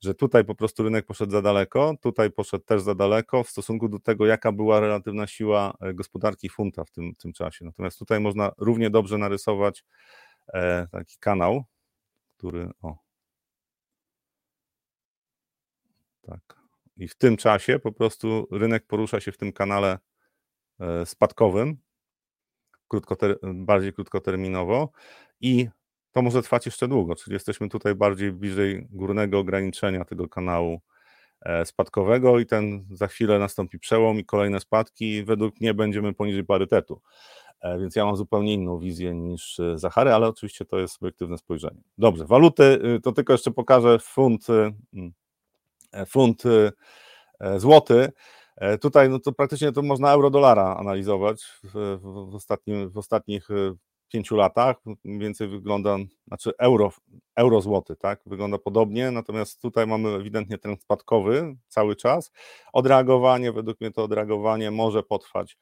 że 0.00 0.14
tutaj 0.14 0.44
po 0.44 0.54
prostu 0.54 0.82
rynek 0.82 1.06
poszedł 1.06 1.32
za 1.32 1.42
daleko, 1.42 1.94
tutaj 2.02 2.30
poszedł 2.30 2.64
też 2.64 2.82
za 2.82 2.94
daleko 2.94 3.44
w 3.44 3.50
stosunku 3.50 3.88
do 3.88 3.98
tego, 3.98 4.26
jaka 4.26 4.52
była 4.52 4.80
relatywna 4.80 5.26
siła 5.26 5.74
e, 5.80 5.94
gospodarki 5.94 6.48
funta 6.48 6.84
w 6.84 6.90
tym, 6.90 7.14
w 7.18 7.22
tym 7.22 7.32
czasie. 7.32 7.64
Natomiast 7.64 7.98
tutaj 7.98 8.20
można 8.20 8.52
równie 8.58 8.90
dobrze 8.90 9.18
narysować 9.18 9.84
taki 10.92 11.16
kanał, 11.20 11.64
który. 12.36 12.70
O. 12.82 12.96
Tak. 16.22 16.66
I 16.96 17.08
w 17.08 17.14
tym 17.14 17.36
czasie 17.36 17.78
po 17.78 17.92
prostu 17.92 18.48
rynek 18.50 18.86
porusza 18.86 19.20
się 19.20 19.32
w 19.32 19.38
tym 19.38 19.52
kanale 19.52 19.98
e, 20.80 21.06
spadkowym, 21.06 21.76
krótkoter 22.88 23.38
bardziej 23.42 23.92
krótkoterminowo 23.92 24.90
i 25.40 25.68
to 26.12 26.22
może 26.22 26.42
trwać 26.42 26.66
jeszcze 26.66 26.88
długo, 26.88 27.16
czyli 27.16 27.34
jesteśmy 27.34 27.68
tutaj 27.68 27.94
bardziej 27.94 28.32
bliżej 28.32 28.86
górnego 28.90 29.38
ograniczenia 29.38 30.04
tego 30.04 30.28
kanału 30.28 30.80
e, 31.40 31.66
spadkowego 31.66 32.38
i 32.38 32.46
ten 32.46 32.86
za 32.90 33.06
chwilę 33.06 33.38
nastąpi 33.38 33.78
przełom 33.78 34.18
i 34.18 34.24
kolejne 34.24 34.60
spadki. 34.60 35.24
Według 35.24 35.60
mnie 35.60 35.74
będziemy 35.74 36.14
poniżej 36.14 36.44
parytetu. 36.44 37.02
E, 37.60 37.78
więc 37.78 37.96
ja 37.96 38.04
mam 38.04 38.16
zupełnie 38.16 38.54
inną 38.54 38.78
wizję 38.78 39.14
niż 39.14 39.60
e, 39.60 39.78
Zachary, 39.78 40.12
ale 40.12 40.28
oczywiście 40.28 40.64
to 40.64 40.78
jest 40.78 40.94
subiektywne 40.94 41.38
spojrzenie. 41.38 41.80
Dobrze, 41.98 42.24
waluty, 42.24 42.62
y, 42.96 43.00
to 43.00 43.12
tylko 43.12 43.32
jeszcze 43.32 43.50
pokażę 43.50 43.98
funt, 43.98 44.50
y, 44.50 44.74
mm, 44.94 45.12
e, 45.92 46.06
funt 46.06 46.42
złoty. 47.56 48.12
Tutaj 48.80 49.10
no 49.10 49.18
to 49.18 49.32
praktycznie 49.32 49.72
to 49.72 49.82
można 49.82 50.12
euro-dolara 50.12 50.76
analizować 50.76 51.44
w, 51.64 51.98
w, 52.02 52.34
ostatnim, 52.34 52.90
w 52.90 52.98
ostatnich 52.98 53.48
pięciu 54.08 54.36
latach. 54.36 54.76
Mniej 55.04 55.18
więcej 55.18 55.48
wygląda, 55.48 55.96
znaczy 56.28 56.52
euro, 56.58 56.92
euro 57.36 57.60
złoty, 57.60 57.96
tak? 57.96 58.20
Wygląda 58.26 58.58
podobnie, 58.58 59.10
natomiast 59.10 59.62
tutaj 59.62 59.86
mamy 59.86 60.08
ewidentnie 60.08 60.58
trend 60.58 60.82
spadkowy 60.82 61.56
cały 61.68 61.96
czas. 61.96 62.32
Odreagowanie, 62.72 63.52
według 63.52 63.80
mnie 63.80 63.90
to 63.90 64.04
odreagowanie 64.04 64.70
może 64.70 65.02
potrwać 65.02 65.56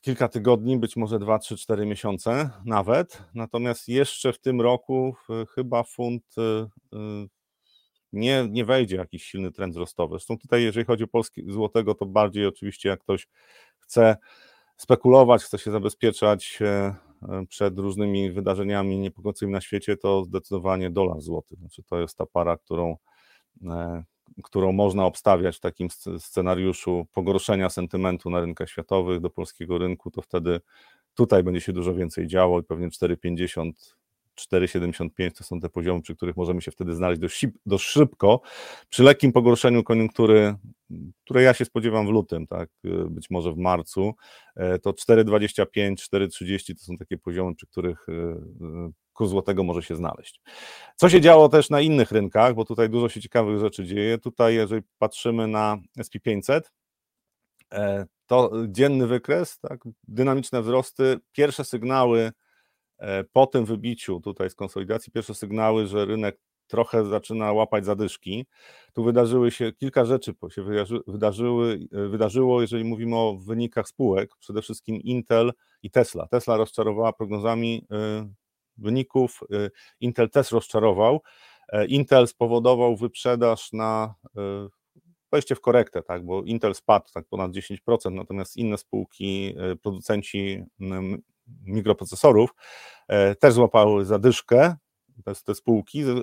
kilka 0.00 0.28
tygodni, 0.28 0.78
być 0.78 0.96
może 0.96 1.18
2, 1.18 1.38
3, 1.38 1.56
4 1.56 1.86
miesiące 1.86 2.50
nawet. 2.64 3.22
Natomiast 3.34 3.88
jeszcze 3.88 4.32
w 4.32 4.38
tym 4.38 4.60
roku 4.60 5.16
chyba 5.54 5.82
funt 5.82 6.24
e, 6.38 6.42
e, 6.96 7.26
nie, 8.12 8.48
nie 8.50 8.64
wejdzie 8.64 8.96
jakiś 8.96 9.24
silny 9.24 9.52
trend 9.52 9.74
wzrostowy. 9.74 10.12
Zresztą 10.12 10.38
tutaj, 10.38 10.62
jeżeli 10.62 10.86
chodzi 10.86 11.04
o 11.04 11.08
polski 11.08 11.52
złotego, 11.52 11.94
to 11.94 12.06
bardziej 12.06 12.46
oczywiście 12.46 12.88
jak 12.88 13.00
ktoś 13.00 13.28
chce 13.78 14.16
spekulować, 14.76 15.44
chce 15.44 15.58
się 15.58 15.70
zabezpieczać 15.70 16.58
przed 17.48 17.78
różnymi 17.78 18.32
wydarzeniami 18.32 18.98
niepokojącymi 18.98 19.52
na 19.52 19.60
świecie, 19.60 19.96
to 19.96 20.24
zdecydowanie 20.24 20.90
dolar 20.90 21.20
złoty. 21.20 21.56
Znaczy 21.56 21.82
to 21.82 22.00
jest 22.00 22.18
ta 22.18 22.26
para, 22.26 22.56
którą 22.56 22.96
którą 24.42 24.72
można 24.72 25.04
obstawiać 25.04 25.56
w 25.56 25.60
takim 25.60 25.88
scenariuszu 26.18 27.06
pogorszenia 27.12 27.70
sentymentu 27.70 28.30
na 28.30 28.40
rynkach 28.40 28.68
światowych 28.68 29.20
do 29.20 29.30
polskiego 29.30 29.78
rynku, 29.78 30.10
to 30.10 30.22
wtedy 30.22 30.60
tutaj 31.14 31.42
będzie 31.42 31.60
się 31.60 31.72
dużo 31.72 31.94
więcej 31.94 32.26
działo 32.26 32.60
i 32.60 32.62
pewnie 32.62 32.88
4,50 32.88 33.72
4,75 34.36 35.32
to 35.32 35.44
są 35.44 35.60
te 35.60 35.68
poziomy, 35.68 36.02
przy 36.02 36.16
których 36.16 36.36
możemy 36.36 36.62
się 36.62 36.70
wtedy 36.70 36.94
znaleźć 36.94 37.20
dość, 37.66 37.86
szybko. 37.86 38.40
Przy 38.88 39.02
lekkim 39.02 39.32
pogorszeniu 39.32 39.82
koniunktury, 39.84 40.54
które 41.24 41.42
ja 41.42 41.54
się 41.54 41.64
spodziewam 41.64 42.06
w 42.06 42.10
lutym, 42.10 42.46
tak, 42.46 42.68
być 43.10 43.30
może 43.30 43.52
w 43.52 43.56
marcu, 43.56 44.14
e, 44.56 44.78
to 44.78 44.92
4,25, 44.92 45.94
4,30 45.94 46.74
to 46.78 46.84
są 46.84 46.96
takie 46.96 47.18
poziomy, 47.18 47.54
przy 47.54 47.66
których 47.66 48.06
e, 48.08 48.12
e, 48.12 48.90
kurs 49.14 49.30
złotego 49.30 49.64
może 49.64 49.82
się 49.82 49.96
znaleźć. 49.96 50.40
Co 50.96 51.08
się 51.08 51.20
działo 51.20 51.48
też 51.48 51.70
na 51.70 51.80
innych 51.80 52.12
rynkach, 52.12 52.54
bo 52.54 52.64
tutaj 52.64 52.90
dużo 52.90 53.08
się 53.08 53.20
ciekawych 53.20 53.60
rzeczy 53.60 53.84
dzieje. 53.84 54.18
Tutaj, 54.18 54.54
jeżeli 54.54 54.82
patrzymy 54.98 55.48
na 55.48 55.78
SP500, 55.98 56.60
to 58.26 58.50
dzienny 58.68 59.06
wykres, 59.06 59.58
tak, 59.58 59.80
dynamiczne 60.08 60.62
wzrosty, 60.62 61.20
pierwsze 61.32 61.64
sygnały 61.64 62.32
E, 62.98 63.24
po 63.24 63.46
tym 63.46 63.64
wybiciu 63.64 64.20
tutaj 64.20 64.50
z 64.50 64.54
konsolidacji 64.54 65.12
pierwsze 65.12 65.34
sygnały, 65.34 65.86
że 65.86 66.04
rynek 66.04 66.40
trochę 66.66 67.04
zaczyna 67.04 67.52
łapać 67.52 67.84
zadyszki. 67.84 68.46
Tu 68.92 69.04
wydarzyły 69.04 69.50
się 69.50 69.72
kilka 69.72 70.04
rzeczy, 70.04 70.34
się 70.50 70.62
wydarzyły, 71.06 71.88
e, 71.92 72.08
wydarzyło, 72.08 72.60
jeżeli 72.60 72.84
mówimy 72.84 73.16
o 73.16 73.36
wynikach 73.36 73.88
spółek, 73.88 74.36
przede 74.36 74.62
wszystkim 74.62 74.96
Intel 74.96 75.52
i 75.82 75.90
Tesla. 75.90 76.26
Tesla 76.26 76.56
rozczarowała 76.56 77.12
prognozami 77.12 77.86
e, 77.90 78.28
wyników, 78.76 79.40
Intel 80.00 80.30
też 80.30 80.50
rozczarował. 80.52 81.20
Intel 81.88 82.28
spowodował 82.28 82.96
wyprzedaż 82.96 83.72
na 83.72 84.14
wejście 85.32 85.54
w 85.54 85.60
korektę, 85.60 86.02
tak, 86.02 86.24
bo 86.24 86.42
Intel 86.42 86.74
spadł 86.74 87.06
tak 87.14 87.24
ponad 87.28 87.52
10%, 87.52 88.12
natomiast 88.12 88.56
inne 88.56 88.78
spółki, 88.78 89.54
producenci 89.82 90.64
mikroprocesorów 91.46 92.50
e, 93.08 93.34
też 93.34 93.54
złapały 93.54 94.04
zadyszkę, 94.04 94.76
te, 95.44 95.54
spółki, 95.54 96.02
e, 96.02 96.14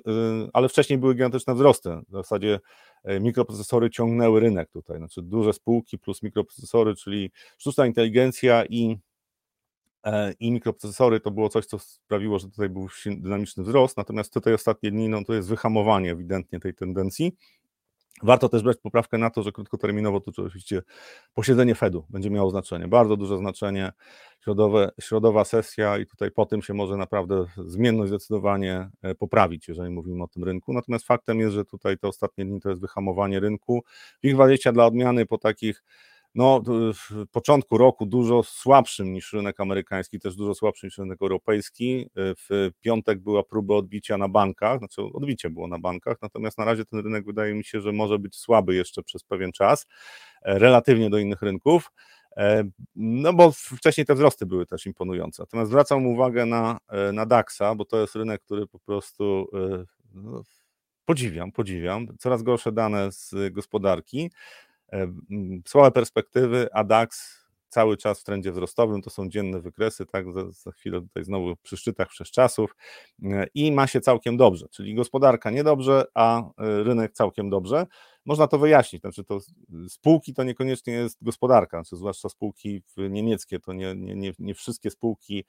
ale 0.54 0.70
wcześniej 0.70 1.00
były 1.00 1.14
gigantyczne 1.14 1.56
wzrosty. 1.56 1.90
W 2.10 2.12
zasadzie 2.12 2.60
e, 3.04 3.20
mikroprocesory 3.20 3.90
ciągnęły 3.90 4.40
rynek 4.40 4.70
tutaj, 4.72 4.98
znaczy 4.98 5.22
duże 5.22 5.54
spółki 5.54 6.00
plus 6.00 6.24
mikroprocesory, 6.24 6.96
czyli 6.96 7.32
sztuczna 7.58 7.86
inteligencja 7.86 8.66
i, 8.66 8.98
i 10.40 10.52
mikroprocesory 10.52 11.20
to 11.20 11.32
było 11.32 11.50
coś, 11.50 11.66
co 11.66 11.80
sprawiło, 11.80 12.40
że 12.40 12.50
tutaj 12.50 12.70
był 12.70 12.88
dynamiczny 13.06 13.64
wzrost, 13.64 13.98
natomiast 13.98 14.34
tutaj 14.34 14.54
ostatnie 14.54 14.92
dni 14.92 15.10
no, 15.10 15.24
to 15.24 15.34
jest 15.34 15.50
wyhamowanie 15.50 16.12
ewidentnie 16.12 16.60
tej 16.60 16.74
tendencji. 16.74 17.36
Warto 18.24 18.50
też 18.50 18.64
brać 18.64 18.78
poprawkę 18.78 19.18
na 19.18 19.30
to, 19.30 19.44
że 19.44 19.52
krótkoterminowo 19.52 20.20
to 20.20 20.44
oczywiście 20.44 20.82
posiedzenie 21.34 21.76
Fedu 21.76 22.06
będzie 22.10 22.30
miało 22.30 22.50
znaczenie, 22.50 22.88
bardzo 22.88 23.18
duże 23.18 23.38
znaczenie, 23.38 23.92
środowe, 24.44 24.92
środowa 25.02 25.46
sesja 25.46 25.98
i 25.98 26.06
tutaj 26.06 26.32
po 26.32 26.46
tym 26.46 26.62
się 26.62 26.74
może 26.74 26.98
naprawdę 26.98 27.46
zmienność 27.58 28.10
zdecydowanie 28.10 28.90
e, 29.02 29.16
poprawić, 29.16 29.68
jeżeli 29.68 29.90
mówimy 29.90 30.24
o 30.24 30.28
tym 30.28 30.44
rynku. 30.44 30.74
Natomiast 30.74 31.06
faktem 31.06 31.40
jest, 31.40 31.54
że 31.54 31.66
tutaj 31.66 31.98
te 31.98 32.08
ostatnie 32.08 32.46
dni 32.46 32.62
to 32.62 32.70
jest 32.70 32.82
wyhamowanie 32.82 33.40
rynku. 33.40 33.84
WIG20 34.24 34.74
dla 34.74 34.86
odmiany 34.86 35.26
po 35.26 35.38
takich 35.38 35.84
no, 36.36 36.62
w 36.94 37.28
początku 37.32 37.78
roku 37.78 38.06
dużo 38.06 38.44
słabszym 38.44 39.14
niż 39.14 39.34
rynek 39.34 39.60
amerykański, 39.60 40.20
też 40.20 40.36
dużo 40.36 40.56
słabszy 40.56 40.88
niż 40.88 40.98
rynek 40.98 41.22
europejski. 41.22 42.10
W 42.16 42.70
piątek 42.82 43.20
była 43.20 43.44
próba 43.44 43.76
odbicia 43.76 44.18
na 44.18 44.30
bankach, 44.30 44.80
znaczy 44.80 45.02
odbicie 45.14 45.50
było 45.50 45.68
na 45.68 45.80
bankach, 45.80 46.18
natomiast 46.22 46.58
na 46.58 46.66
razie 46.66 46.86
ten 46.86 47.00
rynek 47.00 47.26
wydaje 47.26 47.54
mi 47.54 47.64
się, 47.64 47.82
że 47.82 47.92
może 47.92 48.20
być 48.20 48.36
słaby 48.36 48.76
jeszcze 48.76 49.04
przez 49.04 49.24
pewien 49.24 49.52
czas, 49.52 49.88
e, 50.42 50.60
relatywnie 50.60 51.10
do 51.10 51.18
innych 51.18 51.42
rynków. 51.42 51.92
E, 52.38 52.64
no 52.96 53.34
bo 53.34 53.52
wcześniej 53.52 54.06
te 54.06 54.16
wzrosty 54.16 54.46
były 54.46 54.66
też 54.66 54.86
imponujące. 54.86 55.44
Natomiast 55.44 55.70
zwracam 55.72 56.08
uwagę 56.08 56.46
na, 56.46 56.78
e, 56.90 57.12
na 57.12 57.26
DAX-a, 57.26 57.76
bo 57.76 57.86
to 57.86 58.02
jest 58.02 58.16
rynek, 58.16 58.42
który 58.42 58.68
po 58.68 58.80
prostu 58.80 59.48
no, 60.14 60.44
podziwiam, 61.06 61.52
podziwiam. 61.52 62.08
Coraz 62.20 62.44
gorsze 62.44 62.72
dane 62.72 63.12
z 63.12 63.54
gospodarki. 63.54 64.32
E, 64.94 65.14
słabe 65.68 65.92
perspektywy, 65.92 66.68
a 66.74 66.84
DAX 66.84 67.42
cały 67.72 67.98
czas 67.98 68.22
w 68.22 68.24
trendzie 68.24 68.52
wzrostowym, 68.52 69.02
to 69.02 69.10
są 69.10 69.30
dzienne 69.30 69.62
wykresy, 69.62 70.06
tak, 70.06 70.34
za, 70.34 70.52
za 70.52 70.72
chwilę 70.72 71.02
tutaj 71.02 71.24
znowu 71.24 71.56
przy 71.56 71.78
szczytach 71.78 72.10
czasów. 72.10 72.76
E, 73.24 73.48
i 73.54 73.72
ma 73.72 73.88
się 73.88 74.02
całkiem 74.02 74.38
dobrze, 74.38 74.68
czyli 74.72 74.96
gospodarka 74.96 75.52
niedobrze, 75.52 76.06
a 76.14 76.40
e, 76.40 76.44
rynek 76.84 77.12
całkiem 77.14 77.50
dobrze. 77.50 77.86
Można 78.26 78.48
to 78.48 78.60
wyjaśnić, 78.60 79.02
znaczy 79.02 79.24
to 79.24 79.40
spółki 79.90 80.34
to 80.34 80.44
niekoniecznie 80.44 80.94
jest 80.94 81.24
gospodarka, 81.24 81.78
znaczy 81.78 81.96
zwłaszcza 81.96 82.30
spółki 82.30 82.84
niemieckie, 82.98 83.60
to 83.60 83.74
nie, 83.74 83.96
nie, 83.96 84.16
nie, 84.16 84.34
nie 84.40 84.56
wszystkie 84.56 84.92
spółki 84.92 85.46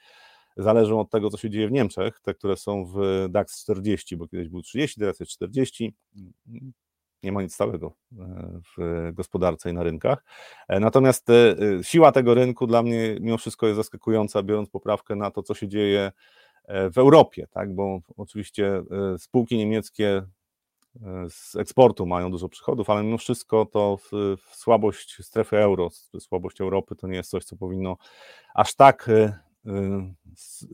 zależą 0.57 1.01
od 1.01 1.11
tego, 1.11 1.31
co 1.31 1.37
się 1.37 1.51
dzieje 1.51 1.69
w 1.69 1.73
Niemczech, 1.73 2.21
te, 2.21 2.35
które 2.35 2.57
są 2.57 2.85
w 2.85 3.27
DAX 3.31 3.63
40, 3.63 4.17
bo 4.17 4.29
kiedyś 4.29 4.49
był 4.49 4.63
30, 4.63 5.01
teraz 5.01 5.21
jest 5.21 5.33
40, 5.33 5.95
nie 7.23 7.33
ma 7.33 7.43
nic 7.43 7.55
stałego 7.55 7.93
e, 8.19 8.61
w 8.77 9.11
gospodarce 9.13 9.71
i 9.71 9.73
na 9.73 9.83
rynkach. 9.83 10.25
E, 10.69 10.81
natomiast 10.81 11.31
e, 11.31 11.57
siła 11.83 12.13
tego 12.13 12.35
rynku 12.35 12.67
dla 12.67 12.83
mnie 12.83 13.17
mimo 13.21 13.39
wszystko 13.39 13.67
jest 13.67 13.77
zaskakująca, 13.77 14.43
biorąc 14.43 14.71
poprawkę 14.71 15.17
na 15.17 15.31
to, 15.31 15.43
co 15.43 15.55
się 15.55 15.69
dzieje 15.69 16.13
w 16.69 16.99
Europie, 16.99 17.47
tak? 17.51 17.75
bo 17.75 18.01
oczywiście 18.17 18.83
spółki 19.19 19.57
niemieckie 19.57 20.23
z 21.29 21.57
eksportu 21.57 22.07
mają 22.07 22.31
dużo 22.31 22.49
przychodów, 22.49 22.91
ale 22.91 23.03
mimo 23.03 23.19
wszystko 23.19 23.67
to 23.67 23.99
słabość 24.53 25.25
strefy 25.25 25.59
euro, 25.59 25.89
słabość 26.19 26.61
Europy 26.61 26.97
to 26.97 27.09
nie 27.09 27.17
jest 27.17 27.31
coś, 27.31 27.45
co 27.45 27.57
powinno 27.57 27.97
aż 28.55 28.75
tak 28.75 29.11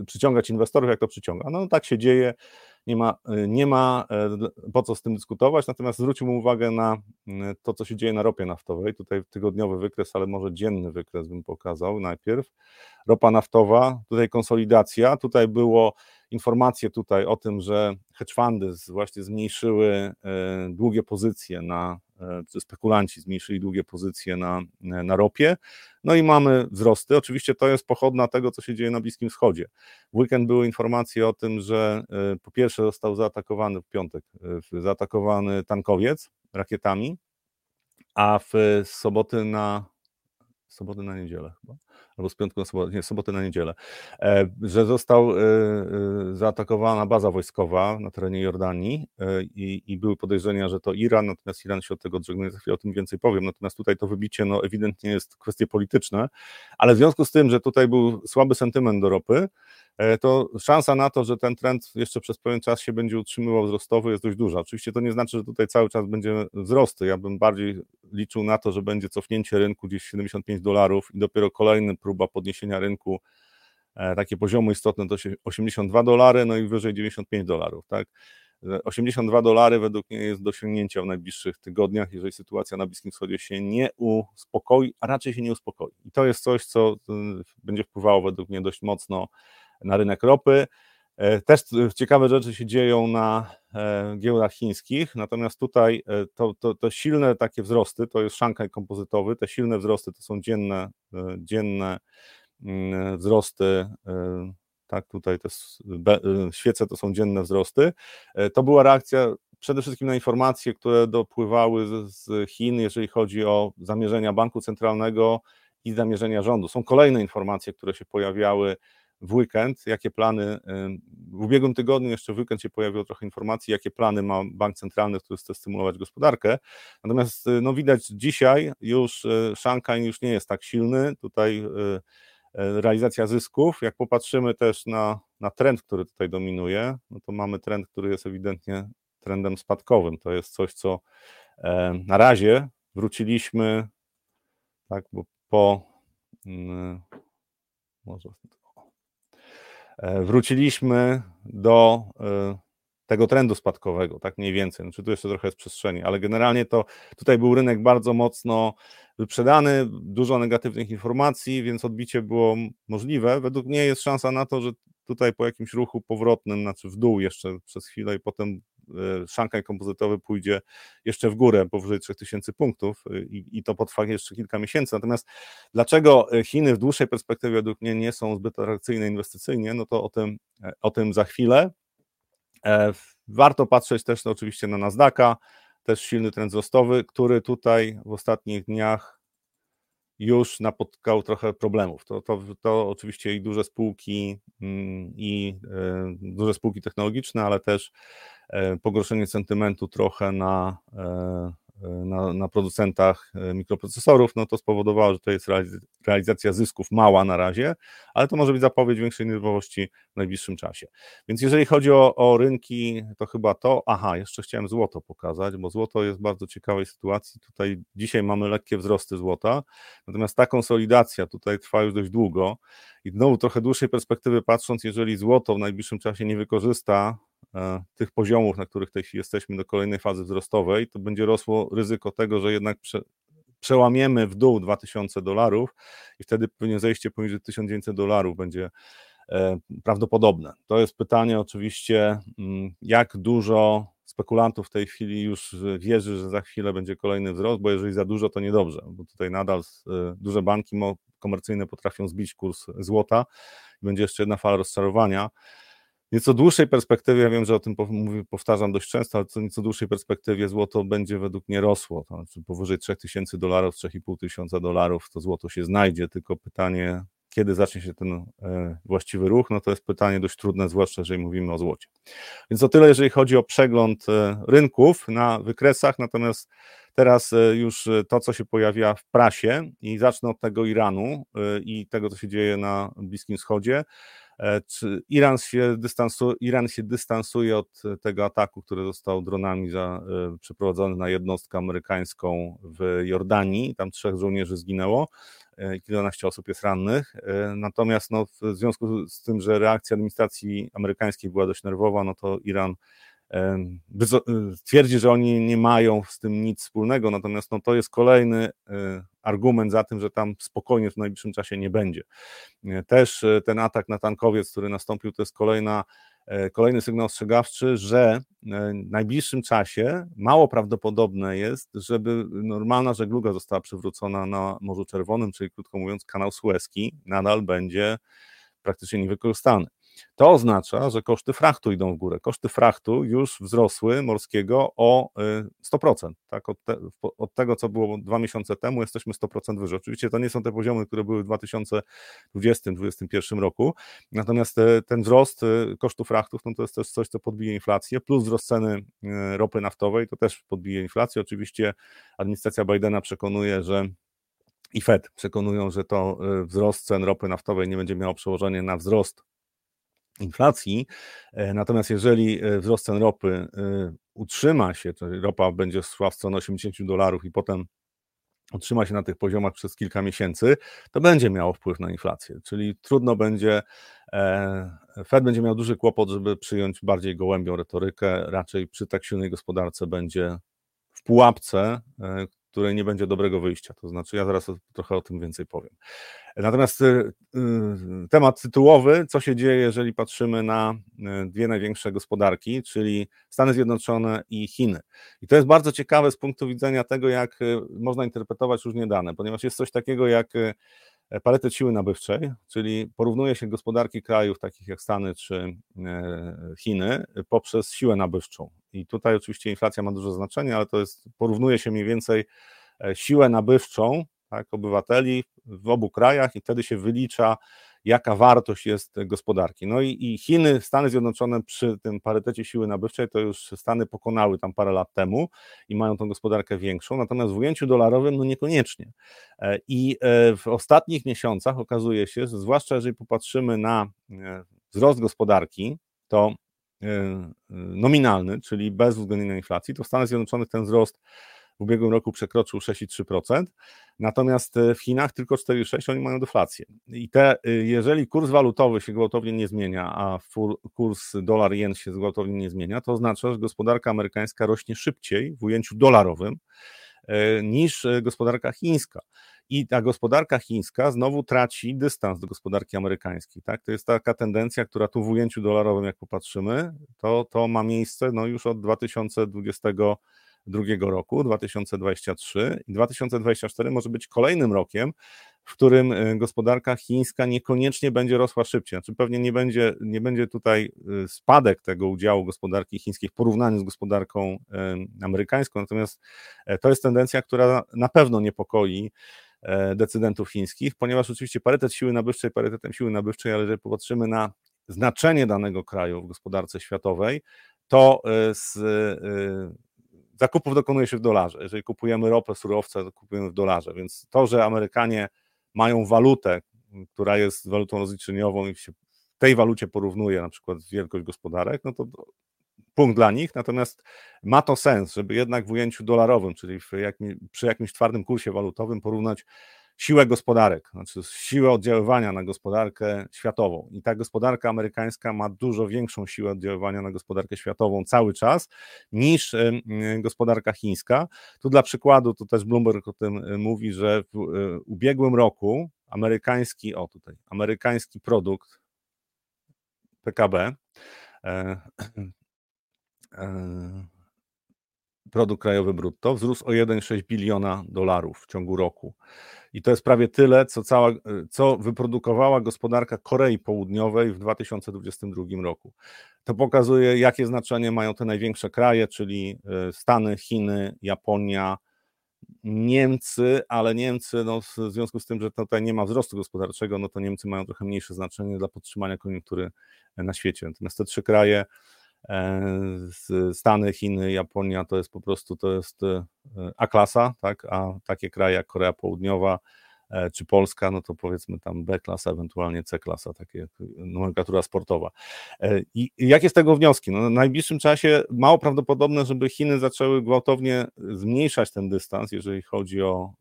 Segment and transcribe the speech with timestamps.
[0.06, 1.50] przyciągać inwestorów, jak to przyciąga.
[1.50, 2.34] No tak się dzieje
[2.88, 4.30] nie ma, y, nie ma e,
[4.72, 6.96] po co z tym dyskutować, natomiast zwróćmy uwagę na
[7.28, 8.94] y, to, co się dzieje na ropie naftowej.
[8.94, 12.52] Tutaj tygodniowy wykres, ale może dzienny wykres bym pokazał najpierw.
[13.06, 15.94] Ropa naftowa, tutaj konsolidacja, tutaj było
[16.30, 20.14] informacje tutaj o tym, że hedge fundy właśnie zmniejszyły e,
[20.70, 22.07] długie pozycje na, e,
[22.60, 25.56] spekulanci zmniejszyli długie pozycje na, na ropie,
[26.04, 27.16] no i mamy wzrosty.
[27.16, 29.66] Oczywiście to jest pochodna tego, co się dzieje na Bliskim Wschodzie.
[30.12, 34.24] W weekend były informacje o tym, że e, po pierwsze został zaatakowany w piątek,
[34.72, 37.18] zaatakowany tankowiec rakietami,
[38.14, 38.52] a w
[38.84, 39.84] soboty na
[40.68, 43.74] soboty na niedzielę chyba albo z piątku na sobotę, nie, soboty na niedzielę,
[44.20, 49.08] e, że został e, e, zaatakowana baza wojskowa na terenie Jordanii
[49.40, 52.74] i, i były podejrzenia, że to Iran, natomiast Iran się od tego odżegnuje, za chwilę
[52.74, 56.28] o tym więcej powiem, natomiast tutaj to wybicie no, ewidentnie jest kwestie polityczne,
[56.78, 59.48] ale w związku z tym, że tutaj był słaby sentyment do ropy,
[60.20, 64.10] to szansa na to, że ten trend jeszcze przez pewien czas się będzie utrzymywał wzrostowy
[64.10, 64.60] jest dość duża.
[64.60, 67.06] Oczywiście to nie znaczy, że tutaj cały czas będzie wzrosty.
[67.06, 67.82] Ja bym bardziej
[68.12, 72.78] liczył na to, że będzie cofnięcie rynku gdzieś 75 dolarów i dopiero kolejny próba podniesienia
[72.78, 73.20] rynku,
[73.96, 78.08] e, takie poziomy istotne to 82 dolary, no i wyżej 95 dolarów, tak?
[78.84, 83.38] 82 dolary według mnie jest do osiągnięcia w najbliższych tygodniach, jeżeli sytuacja na Bliskim Wschodzie
[83.38, 85.92] się nie uspokoi, a raczej się nie uspokoi.
[86.04, 87.12] I to jest coś, co e,
[87.64, 89.28] będzie wpływało według mnie dość mocno
[89.84, 90.66] na rynek ropy.
[91.18, 91.60] E, też
[91.94, 93.50] ciekawe rzeczy się dzieją na
[94.18, 96.02] giełdach chińskich, natomiast tutaj
[96.34, 100.40] to, to, to silne takie wzrosty, to jest Shanghai kompozytowy, te silne wzrosty to są
[100.40, 100.90] dzienne,
[101.38, 101.98] dzienne
[102.62, 103.86] mm, wzrosty,
[104.88, 105.48] tak, tutaj te
[106.52, 107.92] świece to są dzienne wzrosty.
[108.34, 113.72] E, to była reakcja przede wszystkim na informacje, które dopływały z Chin, jeżeli chodzi o
[113.80, 115.40] zamierzenia banku centralnego
[115.84, 116.68] i zamierzenia rządu.
[116.68, 118.76] Są kolejne informacje, które się pojawiały
[119.20, 120.58] w weekend, jakie plany,
[121.30, 125.18] w ubiegłym tygodniu jeszcze w weekend się pojawiło trochę informacji, jakie plany ma bank centralny,
[125.20, 126.58] który chce stymulować gospodarkę,
[127.04, 132.00] natomiast y, no widać dzisiaj już y, Shanghai już nie jest tak silny, tutaj y,
[132.54, 137.88] realizacja zysków, jak popatrzymy też na, na trend, który tutaj dominuje, no to mamy trend,
[137.88, 138.88] który jest ewidentnie
[139.20, 141.00] trendem spadkowym, to jest coś, co
[142.06, 143.88] na razie wróciliśmy,
[144.88, 145.82] tak, bo po
[146.46, 147.00] mm,
[148.04, 148.57] może E,
[150.02, 152.58] wróciliśmy do e,
[153.06, 154.86] tego trendu spadkowego, tak mniej więcej.
[154.86, 156.84] Znaczy tu jeszcze trochę jest przestrzeni, ale generalnie to
[157.16, 158.74] tutaj był rynek bardzo mocno
[159.18, 162.56] wyprzedany, dużo negatywnych informacji, więc odbicie było
[162.88, 163.40] możliwe.
[163.40, 164.70] Według mnie jest szansa na to, że
[165.04, 168.77] tutaj po jakimś ruchu powrotnym, znaczy w dół jeszcze przez chwilę i potem E,
[169.26, 170.60] Shanghai kompozytowy pójdzie
[171.04, 174.94] jeszcze w górę powyżej 3000 punktów e, i, i to potrwa jeszcze kilka miesięcy.
[174.94, 175.26] Natomiast
[175.74, 180.02] dlaczego e, Chiny w dłuższej perspektywie według mnie nie są zbyt atrakcyjne inwestycyjnie, no to
[180.02, 180.38] o tym,
[180.80, 181.70] o tym za chwilę.
[183.28, 185.36] Warto patrzeć też no, oczywiście na Nasdaqa,
[185.82, 189.17] też silny trend wzrostowy, który tutaj w ostatnich dniach
[190.18, 192.04] już napotkał trochę problemów.
[192.04, 197.92] To, to, to oczywiście i duże spółki, mm, i e, duże spółki technologiczne, ale też
[198.48, 201.52] e, pogorszenie sentymentu trochę na, e,
[201.82, 205.46] na, na, producentach mikroprocesorów, no to spowodowało, że to jest
[206.06, 207.74] realizacja zysków mała na razie,
[208.14, 210.86] ale to może być zapowiedź większej nerwowości w najbliższym czasie.
[211.28, 215.70] Więc jeżeli chodzi o, o rynki, to chyba to, aha, jeszcze chciałem złoto pokazać, bo
[215.70, 217.40] złoto jest w bardzo ciekawej sytuacji.
[217.40, 219.62] Tutaj dzisiaj mamy lekkie wzrosty złota,
[220.06, 222.56] natomiast ta konsolidacja tutaj trwa już dość długo
[223.04, 227.27] i znowu trochę dłuższej perspektywy patrząc, jeżeli złoto w najbliższym czasie nie wykorzysta e,
[227.94, 232.10] tych poziomów, na których tej chwili jesteśmy do kolejnej fazy wzrostowej, to będzie rosło ryzyko
[232.10, 233.00] tego, że jednak prze,
[233.60, 235.74] przełamiemy w dół 2000 dolarów
[236.18, 238.70] i wtedy pewnie zejście poniżej 1900 dolarów będzie
[239.28, 240.52] e, prawdopodobne.
[240.66, 246.40] To jest pytanie oczywiście, mm, jak dużo spekulantów w tej chwili już wierzy, że za
[246.40, 249.62] chwilę będzie kolejny wzrost, bo jeżeli za dużo, to niedobrze, bo tutaj nadal e,
[250.20, 250.76] duże banki
[251.18, 253.24] komercyjne potrafią zbić kurs złota
[253.82, 255.30] i będzie jeszcze jedna fala rozczarowania.
[256.12, 257.76] Nieco dłuższej perspektywie, ja wiem, że o tym
[258.30, 262.42] powtarzam dość często, ale co nieco dłuższej perspektywie złoto będzie według mnie rosło, to znaczy
[262.46, 267.94] powyżej 3000 dolarów, 3500 tysiąca dolarów to złoto się znajdzie, tylko pytanie, kiedy zacznie się
[267.94, 271.88] ten e, właściwy ruch, no to jest pytanie dość trudne, zwłaszcza jeżeli mówimy o złocie.
[272.50, 276.48] Więc o tyle, jeżeli chodzi o przegląd e, rynków na wykresach, natomiast
[276.94, 281.24] teraz e, już to, co się pojawia w prasie i zacznę od tego Iranu
[281.64, 283.84] i tego, co się dzieje na Bliskim Wschodzie,
[285.08, 290.02] Iran się, dystansu, Iran się dystansuje od tego ataku, który został dronami za,
[290.40, 293.74] przeprowadzony na jednostkę amerykańską w Jordanii.
[293.74, 295.08] Tam trzech żołnierzy zginęło.
[295.58, 297.16] E, kilkanaście osób jest rannych.
[297.16, 302.14] E, natomiast no, w związku z tym, że reakcja administracji amerykańskiej była dość nerwowa, no
[302.14, 302.74] to Iran
[303.30, 303.58] e,
[304.64, 308.50] twierdzi, że oni nie mają z tym nic wspólnego, natomiast no, to jest kolejny
[309.28, 312.02] argument za tym, że tam spokojnie w najbliższym czasie nie będzie.
[312.86, 315.84] Też ten atak na tankowiec, który nastąpił, to jest kolejna
[316.28, 318.20] E, kolejny sygnał ostrzegawczy, że e,
[318.86, 325.50] w najbliższym czasie mało prawdopodobne jest, żeby normalna żegluga została przywrócona na Morzu Czerwonym, czyli
[325.50, 327.98] krótko mówiąc, kanał Suezki nadal będzie
[328.62, 329.66] praktycznie niewykorzystany.
[330.16, 332.20] To oznacza, że koszty frachtu idą w górę.
[332.20, 335.10] Koszty frachtu już wzrosły morskiego o
[335.72, 336.10] 100%.
[336.10, 336.48] Y, tak?
[336.48, 336.76] Od, te,
[337.18, 339.76] od tego, co było dwa miesiące temu, jesteśmy 100% wyżej.
[339.76, 341.26] Oczywiście to nie są te poziomy, które były w
[342.34, 343.74] 2020-2021 roku,
[344.12, 344.56] natomiast
[344.86, 348.46] ten wzrost y, kosztów frachtów no to jest też coś, co podbije inflację, plus wzrost
[348.46, 351.22] ceny y, ropy naftowej to też podbije inflację.
[351.22, 351.74] Oczywiście
[352.18, 353.88] administracja Bidena przekonuje, że
[354.74, 359.27] i Fed przekonują, że to wzrost cen ropy naftowej nie będzie miało przełożenia na wzrost
[360.20, 360.86] inflacji.
[361.32, 366.14] E, natomiast jeżeli e, wzrost cen ropy e, utrzyma się, czyli ropa będzie szła w
[366.14, 367.64] stronę 80 dolarów i potem
[368.52, 370.56] utrzyma się na tych poziomach przez kilka miesięcy,
[370.90, 372.40] to będzie miało wpływ na inflację.
[372.44, 373.62] Czyli trudno będzie,
[375.06, 379.86] Fed będzie miał duży kłopot, żeby przyjąć bardziej gołębią retorykę, raczej przy tak silnej gospodarce
[379.86, 380.38] będzie
[380.92, 381.80] w pułapce,
[382.50, 383.74] której nie będzie dobrego wyjścia.
[383.74, 385.70] To znaczy, ja zaraz trochę o tym więcej powiem.
[386.36, 387.38] Natomiast y, y,
[388.10, 394.22] temat tytułowy, co się dzieje, jeżeli patrzymy na y, dwie największe gospodarki, czyli Stany Zjednoczone
[394.30, 394.80] i Chiny.
[395.22, 397.38] I to jest bardzo ciekawe z punktu widzenia tego, jak
[397.70, 400.32] można interpretować różnie dane, ponieważ jest coś takiego jak
[401.22, 405.56] parytet siły nabywczej, czyli porównuje się gospodarki krajów takich jak Stany czy
[406.58, 408.50] Chiny poprzez siłę nabywczą.
[408.72, 412.24] I tutaj oczywiście inflacja ma duże znaczenie, ale to jest, porównuje się mniej więcej
[412.84, 417.36] e, siłę nabywczą tak, obywateli w obu krajach i wtedy się wylicza,
[417.84, 419.66] jaka wartość jest gospodarki.
[419.66, 424.38] No i, i Chiny, Stany Zjednoczone przy tym parytecie siły nabywczej to już Stany pokonały
[424.38, 425.28] tam parę lat temu
[425.68, 428.92] i mają tą gospodarkę większą, natomiast w ujęciu dolarowym no niekoniecznie.
[429.38, 433.86] E, I e, w ostatnich miesiącach okazuje się, że zwłaszcza jeżeli popatrzymy na
[434.72, 436.34] wzrost gospodarki, to
[437.50, 441.00] nominalny, czyli bez uwzględnienia inflacji, to w Stanach Zjednoczonych ten wzrost
[441.58, 443.44] w ubiegłym roku przekroczył 6,3%,
[443.98, 446.66] natomiast e, w Chinach tylko 4,6% oni mają deflację.
[446.86, 450.18] I te, e, jeżeli kurs walutowy się gwałtownie nie zmienia, a
[450.74, 455.76] kurs dolar-jen się gwałtownie nie zmienia, to oznacza, że gospodarka amerykańska rośnie szybciej w ujęciu
[455.76, 456.36] dolarowym
[457.08, 459.00] e, niż gospodarka chińska.
[459.50, 463.42] I ta gospodarka chińska znowu traci dystans do gospodarki amerykańskiej.
[463.42, 463.62] Tak?
[463.62, 468.10] To jest taka tendencja, która tu w ujęciu dolarowym, jak popatrzymy, to, to ma miejsce
[468.12, 469.96] no, już od 2020 2022
[470.80, 474.92] roku, 2023 i 2024 może być kolejnym rokiem,
[475.48, 478.76] w którym y, gospodarka chińska niekoniecznie będzie rosła szybciej.
[478.76, 480.72] Znaczy pewnie nie będzie, nie będzie tutaj
[481.04, 486.00] y, spadek tego udziału gospodarki chińskiej w porównaniu z gospodarką y, amerykańską, natomiast
[486.46, 488.90] e, to jest tendencja, która na pewno niepokoi
[489.42, 494.32] e, decydentów chińskich, ponieważ oczywiście parytet siły nabywczej parytetem siły nabywczej, ale jeżeli popatrzymy na
[494.68, 497.22] znaczenie danego kraju w gospodarce światowej,
[497.68, 498.58] to z
[500.18, 501.38] zakupów dokonuje się w dolarze.
[501.42, 503.74] Jeżeli kupujemy ropę, surowce, to kupujemy w dolarze.
[503.74, 505.08] Więc to, że Amerykanie
[505.54, 506.40] mają walutę,
[506.92, 511.72] która jest walutą rozliczeniową i się w tej walucie porównuje na przykład wielkość gospodarek, no
[511.72, 511.86] to
[512.74, 513.82] punkt dla nich, natomiast
[514.22, 518.80] ma to sens, żeby jednak w ujęciu dolarowym, czyli jakim, przy jakimś twardym kursie walutowym
[518.80, 519.24] porównać
[519.78, 523.68] siłę gospodarek, znaczy siłę oddziaływania na gospodarkę światową.
[523.72, 528.48] I ta gospodarka amerykańska ma dużo większą siłę oddziaływania na gospodarkę światową cały czas
[528.92, 529.36] niż
[529.98, 531.08] gospodarka chińska.
[531.40, 534.18] Tu dla przykładu, to też Bloomberg o tym mówi, że w
[534.66, 538.58] ubiegłym roku amerykański, o tutaj, amerykański produkt
[540.02, 540.54] PKB
[541.24, 541.60] e,
[543.12, 543.97] e,
[545.10, 548.94] produkt krajowy brutto wzrósł o 1,6 biliona dolarów w ciągu roku.
[549.52, 550.90] I to jest prawie tyle, co, cała,
[551.30, 555.72] co wyprodukowała gospodarka Korei Południowej w 2022 roku.
[556.24, 561.58] To pokazuje, jakie znaczenie mają te największe kraje, czyli e, Stany, Chiny, Japonia,
[562.44, 566.88] Niemcy, ale Niemcy, no, w związku z tym, że tutaj nie ma wzrostu gospodarczego, no
[566.88, 569.50] to Niemcy mają trochę mniejsze znaczenie dla podtrzymania koniunktury
[569.96, 570.46] na świecie.
[570.46, 571.44] Natomiast te trzy kraje E,
[573.32, 576.04] Stany, Chiny, Japonia to jest po prostu to jest e,
[576.56, 577.44] A-klasa, tak?
[577.44, 579.38] a takie kraje jak Korea Południowa
[579.90, 584.90] e, czy Polska, no to powiedzmy tam B-klasa, ewentualnie C-klasa, takie nomenklatura sportowa.
[585.74, 586.90] I jakie z tego wnioski?
[586.90, 592.82] No, w najbliższym czasie mało prawdopodobne, żeby Chiny zaczęły gwałtownie zmniejszać ten dystans, jeżeli chodzi
[592.82, 593.12] o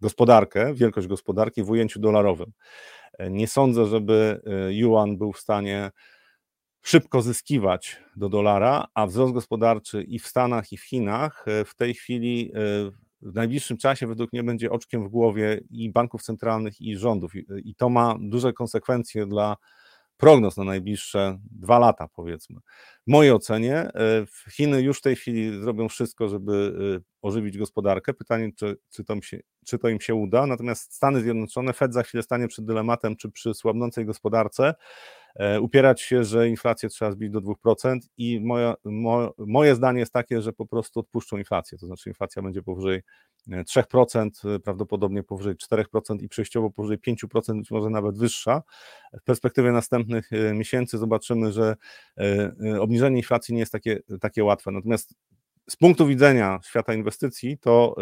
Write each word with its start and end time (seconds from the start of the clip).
gospodarkę, 0.00 0.74
wielkość 0.74 1.06
gospodarki 1.06 1.62
w 1.62 1.70
ujęciu 1.70 2.00
dolarowym. 2.00 2.52
Nie 3.30 3.46
sądzę, 3.46 3.86
żeby 3.86 4.40
yuan 4.70 5.16
był 5.16 5.32
w 5.32 5.38
stanie 5.38 5.90
szybko 6.82 7.22
zyskiwać 7.22 7.96
do 8.16 8.28
dolara, 8.28 8.86
a 8.94 9.06
wzrost 9.06 9.32
gospodarczy 9.32 10.02
i 10.02 10.18
w 10.18 10.26
Stanach, 10.26 10.72
i 10.72 10.76
w 10.76 10.84
Chinach 10.84 11.44
e, 11.48 11.64
w 11.64 11.74
tej 11.74 11.94
chwili 11.94 12.52
e, 12.54 12.58
w 13.22 13.34
najbliższym 13.34 13.76
czasie 13.76 14.06
według 14.06 14.32
mnie 14.32 14.42
będzie 14.42 14.70
oczkiem 14.70 15.04
w 15.04 15.08
głowie 15.08 15.60
i 15.70 15.90
banków 15.90 16.22
centralnych, 16.22 16.80
i 16.80 16.96
rządów. 16.96 17.32
I 17.64 17.74
to 17.74 17.88
ma 17.88 18.16
duże 18.20 18.52
konsekwencje 18.52 19.26
dla 19.26 19.56
prognoz 20.16 20.56
na 20.56 20.64
najbliższe 20.64 21.38
dwa 21.50 21.78
lata, 21.78 22.08
powiedzmy. 22.14 22.60
W 23.06 23.10
mojej 23.10 23.32
ocenie 23.32 23.76
e, 23.76 23.90
Chiny 24.52 24.82
już 24.82 24.98
w 24.98 25.02
tej 25.02 25.16
chwili 25.16 25.60
zrobią 25.60 25.88
wszystko, 25.88 26.28
żeby 26.28 26.72
ożywić 27.22 27.58
gospodarkę. 27.58 28.14
Pytanie, 28.14 28.50
czy, 28.56 28.76
czy, 28.90 29.04
to, 29.04 29.20
się, 29.20 29.40
czy 29.66 29.78
to 29.78 29.88
im 29.88 30.00
się 30.00 30.14
uda. 30.14 30.46
Natomiast 30.46 30.94
Stany 30.94 31.20
Zjednoczone, 31.20 31.72
Fed 31.72 31.94
za 31.94 32.02
chwilę 32.02 32.22
stanie 32.22 32.48
przed 32.48 32.64
dylematem, 32.64 33.16
czy 33.16 33.30
przy 33.30 33.54
słabnącej 33.54 34.06
gospodarce 34.06 34.74
upierać 35.60 36.02
się, 36.02 36.24
że 36.24 36.48
inflację 36.48 36.88
trzeba 36.88 37.12
zbić 37.12 37.30
do 37.30 37.40
2% 37.40 37.98
i 38.16 38.40
moje, 38.40 38.74
mo, 38.84 39.34
moje 39.38 39.74
zdanie 39.74 40.00
jest 40.00 40.12
takie, 40.12 40.42
że 40.42 40.52
po 40.52 40.66
prostu 40.66 41.00
odpuszczą 41.00 41.36
inflację, 41.36 41.78
to 41.78 41.86
znaczy 41.86 42.08
inflacja 42.08 42.42
będzie 42.42 42.62
powyżej 42.62 43.02
3%, 43.64 44.44
e, 44.54 44.58
prawdopodobnie 44.58 45.22
powyżej 45.22 45.56
4% 45.56 46.22
i 46.22 46.28
przejściowo 46.28 46.70
powyżej 46.70 46.98
5%, 46.98 47.58
być 47.58 47.70
może 47.70 47.90
nawet 47.90 48.18
wyższa. 48.18 48.62
W 49.20 49.22
perspektywie 49.22 49.72
następnych 49.72 50.32
e, 50.32 50.54
miesięcy 50.54 50.98
zobaczymy, 50.98 51.52
że 51.52 51.76
obniżenie 52.80 53.16
inflacji 53.16 53.54
nie 53.54 53.60
jest 53.60 53.72
takie, 53.72 53.98
takie 54.20 54.44
łatwe. 54.44 54.70
Natomiast 54.70 55.14
z 55.70 55.76
punktu 55.76 56.06
widzenia 56.06 56.60
świata 56.64 56.94
inwestycji, 56.94 57.58
to 57.58 57.96